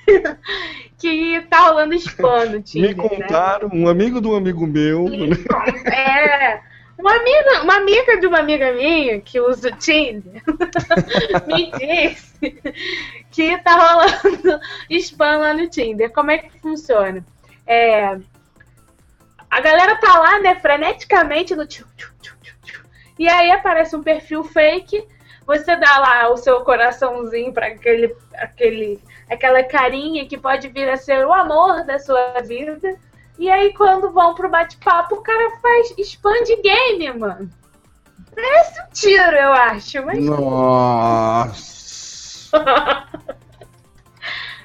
que 0.98 1.40
tá 1.50 1.68
rolando 1.68 1.94
spam 1.94 2.46
no 2.46 2.52
Me 2.52 2.62
Tinder, 2.62 2.96
né? 2.96 3.08
contaram, 3.08 3.68
um 3.72 3.88
amigo 3.88 4.20
de 4.20 4.26
um 4.28 4.34
amigo 4.36 4.66
meu. 4.66 5.04
né? 5.08 5.36
É. 5.92 6.71
Uma 6.98 7.14
amiga, 7.16 7.62
uma 7.62 7.76
amiga 7.76 8.20
de 8.20 8.26
uma 8.26 8.38
amiga 8.38 8.72
minha 8.72 9.20
que 9.20 9.40
usa 9.40 9.68
o 9.68 9.76
Tinder 9.76 10.42
me 11.46 11.70
disse 11.72 12.32
que 13.30 13.58
tá 13.58 13.74
rolando 13.74 14.60
spam 14.90 15.38
lá 15.38 15.54
no 15.54 15.68
Tinder. 15.68 16.12
Como 16.12 16.30
é 16.30 16.38
que 16.38 16.60
funciona? 16.60 17.24
É, 17.66 18.18
a 19.52 19.60
galera 19.60 19.96
tá 19.96 20.18
lá, 20.18 20.38
né, 20.40 20.54
freneticamente 20.54 21.54
no 21.54 21.66
tchu, 21.66 21.86
tchu, 21.96 22.12
tchu, 22.20 22.36
tchu, 22.40 22.84
e 23.18 23.28
aí 23.28 23.50
aparece 23.50 23.94
um 23.94 24.02
perfil 24.02 24.42
fake. 24.44 25.06
Você 25.46 25.76
dá 25.76 25.98
lá 25.98 26.30
o 26.30 26.36
seu 26.36 26.60
coraçãozinho 26.62 27.52
para 27.52 27.66
aquele, 27.66 28.16
aquele, 28.34 29.00
aquela 29.28 29.62
carinha 29.64 30.26
que 30.26 30.38
pode 30.38 30.68
vir 30.68 30.88
a 30.88 30.96
ser 30.96 31.26
o 31.26 31.32
amor 31.32 31.84
da 31.84 31.98
sua 31.98 32.40
vida. 32.40 32.96
E 33.38 33.48
aí, 33.50 33.72
quando 33.74 34.12
vão 34.12 34.34
pro 34.34 34.50
bate-papo, 34.50 35.14
o 35.16 35.22
cara 35.22 35.56
faz 35.60 35.94
de 35.96 36.04
game, 36.62 37.18
mano. 37.18 37.50
Parece 38.34 38.80
um 38.80 38.84
tiro, 38.92 39.36
eu 39.36 39.52
acho. 39.52 40.04
Mas... 40.04 40.24
Nossa. 40.24 41.72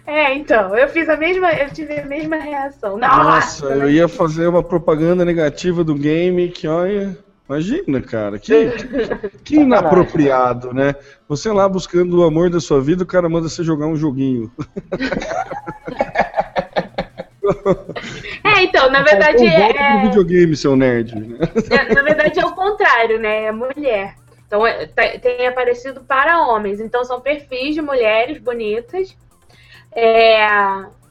É, 0.08 0.34
então, 0.36 0.74
eu 0.74 0.88
fiz 0.88 1.10
a 1.10 1.18
mesma. 1.18 1.52
Eu 1.52 1.70
tive 1.70 2.00
a 2.00 2.06
mesma 2.06 2.38
reação. 2.38 2.98
Nossa, 2.98 3.66
Nossa! 3.66 3.66
eu 3.66 3.92
ia 3.92 4.08
fazer 4.08 4.48
uma 4.48 4.64
propaganda 4.64 5.26
negativa 5.26 5.84
do 5.84 5.94
game 5.94 6.48
que, 6.48 6.66
olha. 6.66 7.18
Imagina, 7.50 8.02
cara, 8.02 8.38
que, 8.38 8.72
que 9.44 9.56
inapropriado, 9.60 10.74
né? 10.74 10.96
Você 11.30 11.50
lá 11.52 11.68
buscando 11.68 12.20
o 12.20 12.24
amor 12.24 12.50
da 12.50 12.60
sua 12.60 12.82
vida, 12.82 13.04
o 13.04 13.08
cara 13.08 13.30
manda 13.30 13.48
você 13.48 13.64
jogar 13.64 13.88
um 13.88 13.96
joguinho. 13.96 14.52
É, 18.44 18.64
então, 18.64 18.90
na 18.90 19.02
verdade 19.02 19.38
pro 19.38 19.46
é, 19.48 20.02
videogame, 20.04 20.56
seu 20.56 20.76
nerd. 20.76 21.16
né? 21.16 21.38
é- 21.70 21.94
na 21.94 22.02
verdade 22.02 22.40
é 22.40 22.46
o 22.46 22.54
contrário, 22.54 23.20
né? 23.20 23.46
É 23.46 23.52
mulher. 23.52 24.16
Então 24.46 24.66
é- 24.66 24.86
tá- 24.88 25.18
tem 25.22 25.48
aparecido 25.48 26.02
para 26.02 26.42
homens. 26.48 26.80
Então 26.80 27.04
são 27.04 27.20
perfis 27.22 27.76
de 27.76 27.82
mulheres 27.82 28.38
bonitas. 28.40 29.16
é, 29.92 30.46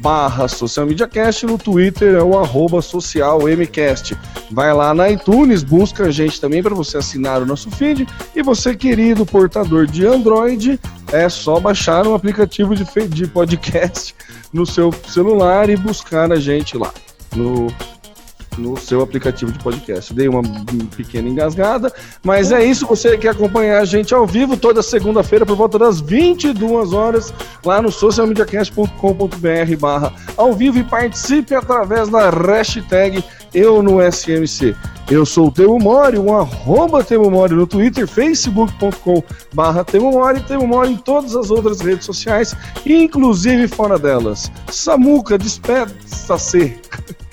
barra 0.00 0.48
socialmediacast, 0.48 1.46
no 1.46 1.58
Twitter 1.58 2.14
é 2.14 2.22
o 2.22 2.38
arroba 2.38 2.80
socialmcast. 2.80 4.16
Vai 4.50 4.72
lá 4.72 4.94
na 4.94 5.10
iTunes, 5.10 5.62
busca 5.62 6.04
a 6.04 6.10
gente 6.10 6.40
também 6.40 6.62
para 6.62 6.74
você 6.74 6.98
assinar 6.98 7.42
o 7.42 7.46
nosso 7.46 7.70
feed. 7.70 8.06
E 8.34 8.42
você, 8.42 8.74
querido 8.74 9.26
portador 9.26 9.86
de 9.86 10.06
Android, 10.06 10.80
é 11.12 11.28
só 11.28 11.60
baixar 11.60 12.06
um 12.06 12.14
aplicativo 12.14 12.74
de, 12.74 12.84
de 13.08 13.26
podcast 13.26 14.14
no 14.52 14.64
seu 14.64 14.92
celular 15.06 15.68
e 15.68 15.76
buscar 15.76 16.32
a 16.32 16.36
gente 16.36 16.76
lá 16.76 16.92
no, 17.36 17.68
no 18.60 18.76
seu 18.76 19.00
aplicativo 19.00 19.50
de 19.50 19.58
podcast. 19.58 20.12
Dei 20.12 20.28
uma 20.28 20.42
pequena 20.96 21.28
engasgada, 21.28 21.92
mas 22.22 22.52
é 22.52 22.64
isso. 22.64 22.86
Você 22.86 23.16
quer 23.16 23.30
acompanhar 23.30 23.80
a 23.80 23.84
gente 23.84 24.14
ao 24.14 24.26
vivo 24.26 24.56
toda 24.56 24.82
segunda-feira 24.82 25.46
por 25.46 25.56
volta 25.56 25.78
das 25.78 26.00
22 26.00 26.92
horas 26.92 27.32
lá 27.64 27.80
no 27.80 27.90
socialmediacast.com.br 27.90 29.76
barra 29.78 30.12
ao 30.36 30.52
vivo 30.52 30.78
e 30.78 30.84
participe 30.84 31.54
através 31.54 32.08
da 32.08 32.30
hashtag 32.30 33.24
eu 33.52 33.82
no 33.82 34.00
SMC. 34.00 34.76
Eu 35.10 35.26
sou 35.26 35.48
o 35.48 35.50
Temo 35.50 35.76
Mori, 35.78 36.18
um 36.18 36.36
arroba 36.36 37.02
Temo 37.02 37.28
Mori 37.30 37.54
no 37.54 37.66
Twitter, 37.66 38.06
facebook.com 38.06 39.22
barra 39.52 39.82
Temo 39.82 40.12
Mori, 40.12 40.40
Temo 40.40 40.68
Mori 40.68 40.92
em 40.92 40.96
todas 40.96 41.34
as 41.34 41.50
outras 41.50 41.80
redes 41.80 42.04
sociais, 42.06 42.54
inclusive 42.86 43.66
fora 43.66 43.98
delas. 43.98 44.50
Samuca, 44.70 45.36
despeça-se. 45.36 46.78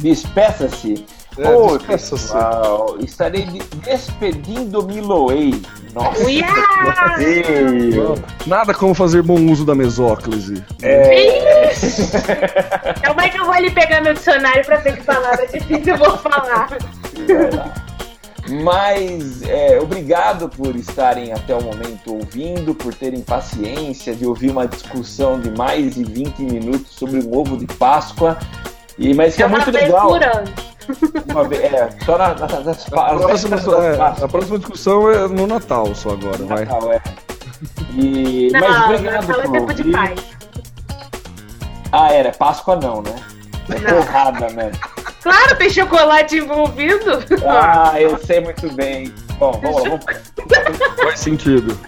Despeça-se. 0.00 1.04
É, 1.38 1.42
despeça-se. 1.78 1.86
pessoal. 2.26 2.96
Estarei 3.00 3.44
de- 3.44 3.58
despedindo 3.84 4.82
Miloei. 4.82 5.62
Nossa. 5.94 6.24
Nada 8.46 8.74
como 8.74 8.94
fazer 8.94 9.22
bom 9.22 9.38
uso 9.50 9.64
da 9.64 9.74
mesóclise. 9.74 10.62
É, 10.82 11.70
Como 13.06 13.20
é 13.20 13.28
que 13.28 13.38
eu 13.38 13.44
vou 13.44 13.54
ali 13.54 13.70
pegar 13.70 14.00
meu 14.00 14.14
dicionário 14.14 14.64
pra 14.64 14.76
ver 14.76 14.96
que 14.96 15.04
palavra 15.04 15.46
difícil 15.46 15.94
eu 15.94 15.98
vou 15.98 16.16
falar? 16.18 16.68
Mas 18.64 19.42
é, 19.42 19.78
obrigado 19.80 20.48
por 20.48 20.74
estarem 20.74 21.32
até 21.32 21.54
o 21.54 21.62
momento 21.62 22.14
ouvindo, 22.14 22.74
por 22.74 22.92
terem 22.92 23.20
paciência 23.20 24.14
de 24.14 24.26
ouvir 24.26 24.50
uma 24.50 24.66
discussão 24.66 25.38
de 25.40 25.50
mais 25.52 25.94
de 25.94 26.02
20 26.04 26.40
minutos 26.42 26.92
sobre 26.96 27.20
o 27.20 27.36
ovo 27.38 27.56
de 27.56 27.66
Páscoa. 27.66 28.36
E, 29.00 29.14
mas 29.14 29.34
que 29.34 29.42
é, 29.42 29.46
É 29.46 29.48
muito 29.48 29.72
vez 29.72 29.84
legal. 29.86 30.10
Uma 31.30 31.44
vez- 31.48 31.62
é, 31.72 31.88
só 32.04 32.18
na, 32.18 32.34
na, 32.34 32.46
nas, 32.46 32.64
nas, 32.66 32.92
A 32.92 33.14
próxima, 33.16 33.56
das 33.56 33.66
é, 33.66 34.00
a 34.24 34.28
próxima 34.28 34.58
discussão 34.58 35.10
é 35.10 35.26
no 35.26 35.46
Natal 35.46 35.94
só 35.94 36.10
agora, 36.10 36.36
vai. 36.44 36.64
Natal, 36.66 36.92
é. 36.92 37.00
E, 37.94 38.50
Não, 38.52 38.60
mas 38.60 38.84
obrigado 38.84 39.26
Natal 39.26 39.40
é 39.40 39.44
por 39.44 39.52
tempo 39.52 39.74
de 39.74 39.82
ouvir. 39.82 39.92
paz. 39.92 40.20
Ah, 41.92 42.12
era 42.12 42.30
Páscoa 42.32 42.76
não, 42.76 43.02
né? 43.02 43.14
É 43.70 43.78
Não. 43.78 44.02
porrada, 44.02 44.48
né? 44.50 44.70
Claro, 45.22 45.56
tem 45.56 45.70
chocolate 45.70 46.36
envolvido. 46.38 47.22
Ah, 47.46 47.92
eu 48.00 48.18
sei 48.18 48.40
muito 48.40 48.70
bem. 48.74 49.12
Bom, 49.38 49.52
vamos 49.62 49.82
lá, 49.82 49.88
vamos. 49.90 50.04
Faz 51.02 51.20
sentido. 51.20 51.78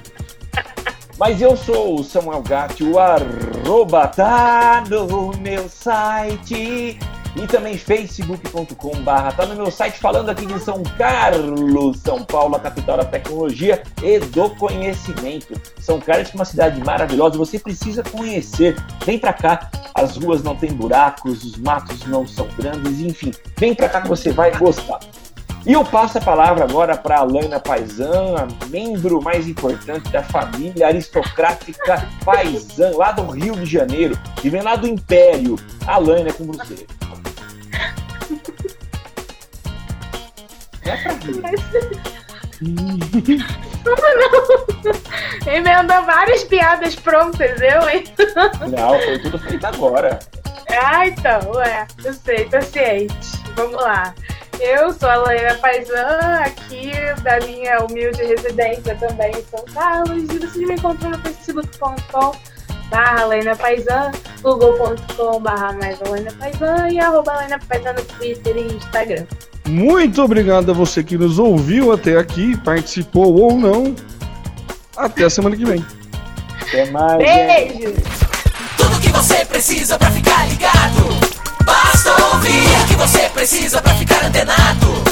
Mas 1.25 1.41
eu 1.41 1.57
sou 1.57 2.01
o 2.01 2.03
Samuel 2.03 2.43
Gatti, 2.43 2.83
o 2.83 2.99
arroba 2.99 4.09
tá 4.09 4.83
no 4.91 5.31
meu 5.39 5.69
site 5.69 6.99
e 7.37 7.47
também 7.47 7.79
facebook.com 7.79 8.91
barra 9.05 9.31
tá 9.31 9.47
no 9.47 9.55
meu 9.55 9.71
site 9.71 10.01
falando 10.01 10.31
aqui 10.31 10.45
de 10.45 10.59
São 10.59 10.83
Carlos, 10.99 11.99
São 11.99 12.25
Paulo, 12.25 12.57
a 12.57 12.59
capital 12.59 12.97
da 12.97 13.05
tecnologia 13.05 13.85
e 14.03 14.19
do 14.19 14.51
conhecimento. 14.57 15.55
São 15.79 16.01
Carlos 16.01 16.29
é 16.29 16.35
uma 16.35 16.45
cidade 16.45 16.85
maravilhosa, 16.85 17.39
você 17.39 17.57
precisa 17.57 18.03
conhecer. 18.03 18.75
Vem 19.07 19.17
pra 19.17 19.33
cá, 19.33 19.71
as 19.95 20.17
ruas 20.17 20.43
não 20.43 20.57
têm 20.57 20.73
buracos, 20.73 21.45
os 21.45 21.57
matos 21.57 22.05
não 22.07 22.27
são 22.27 22.49
grandes, 22.59 22.99
enfim, 22.99 23.31
vem 23.57 23.77
pra 23.77 23.89
cá 23.89 24.01
que 24.01 24.09
você 24.09 24.33
vai 24.33 24.51
gostar. 24.59 24.99
E 25.65 25.75
eu 25.75 25.85
passo 25.85 26.19
a 26.19 26.21
palavra 26.21 26.65
agora 26.65 26.97
para 26.97 27.19
a 27.19 27.23
Laina 27.23 27.61
Paisan, 27.61 28.35
a 28.37 28.67
membro 28.67 29.23
mais 29.23 29.47
importante 29.47 30.11
da 30.11 30.23
família 30.23 30.89
aristocrática 30.89 32.09
Paisan, 32.25 32.97
lá 32.97 33.13
do 33.13 33.23
Rio 33.31 33.55
de 33.55 33.67
Janeiro, 33.67 34.19
que 34.41 34.51
vem 34.51 34.61
lá 34.61 34.75
do 34.75 34.89
Império. 34.89 35.57
A 35.87 35.99
Laina 35.99 36.31
é 36.31 36.33
com 36.33 36.47
você. 36.47 36.85
É 40.85 40.97
pra 40.97 42.22
rir. 42.63 43.45
Emendou 45.47 46.03
várias 46.05 46.45
piadas 46.45 46.95
prontas, 46.95 47.61
eu, 47.61 47.89
hein? 47.89 48.05
Não, 48.71 48.99
foi 49.01 49.19
tudo 49.19 49.39
feito 49.39 49.67
agora. 49.67 50.19
Ah, 50.69 51.07
então, 51.07 51.61
é. 51.61 51.87
Eu 52.05 52.15
sei, 52.15 52.45
tô 52.47 52.61
ciente. 52.63 53.15
Vamos 53.55 53.75
lá. 53.75 54.15
Eu 54.61 54.93
sou 54.93 55.09
a 55.09 55.17
Laina 55.17 55.55
Paisan, 55.57 56.41
aqui 56.45 56.93
da 57.23 57.41
minha 57.41 57.85
humilde 57.85 58.23
residência 58.23 58.95
também 58.95 59.33
em 59.33 59.45
São 59.45 59.65
Carlos. 59.75 60.23
E 60.23 60.39
vocês 60.39 60.69
me 60.69 60.75
encontram 60.75 61.11
no 61.11 61.19
facebook.com 61.19 62.33
barra 62.93 63.25
Laina 63.25 63.57
Paisan, 63.57 64.13
google.com 64.43 65.41
barra 65.41 65.73
mais 65.73 65.99
Laina 66.01 66.31
Paisan 66.39 66.89
e 66.91 67.01
arroba 67.01 67.33
Laina 67.33 67.59
Paisan 67.67 67.95
no 67.95 68.03
Twitter 68.03 68.55
e 68.57 68.75
Instagram. 68.75 69.25
Muito 69.67 70.23
obrigado 70.23 70.71
a 70.71 70.75
você 70.75 71.03
que 71.03 71.17
nos 71.17 71.39
ouviu 71.39 71.93
até 71.93 72.19
aqui, 72.19 72.57
participou 72.59 73.35
ou 73.41 73.57
não. 73.57 73.95
Até 74.95 75.25
a 75.25 75.31
semana 75.31 75.57
que 75.57 75.65
vem. 75.65 75.85
Até 76.61 76.91
mais. 76.91 77.19
gente. 77.19 77.79
Beijo! 77.79 77.95
Tudo 78.77 79.01
que 79.01 79.09
você 79.09 79.45
precisa 79.47 79.99
pra 79.99 80.11
ficar 80.11 80.47
ligado. 80.49 81.33
Basta 81.65 82.11
ouvir 82.35 82.67
o 82.83 82.89
que 82.89 82.95
você 82.97 83.29
precisa 83.31 83.81
pra 83.81 83.95
ficar 83.95 84.23
antenado. 84.25 85.12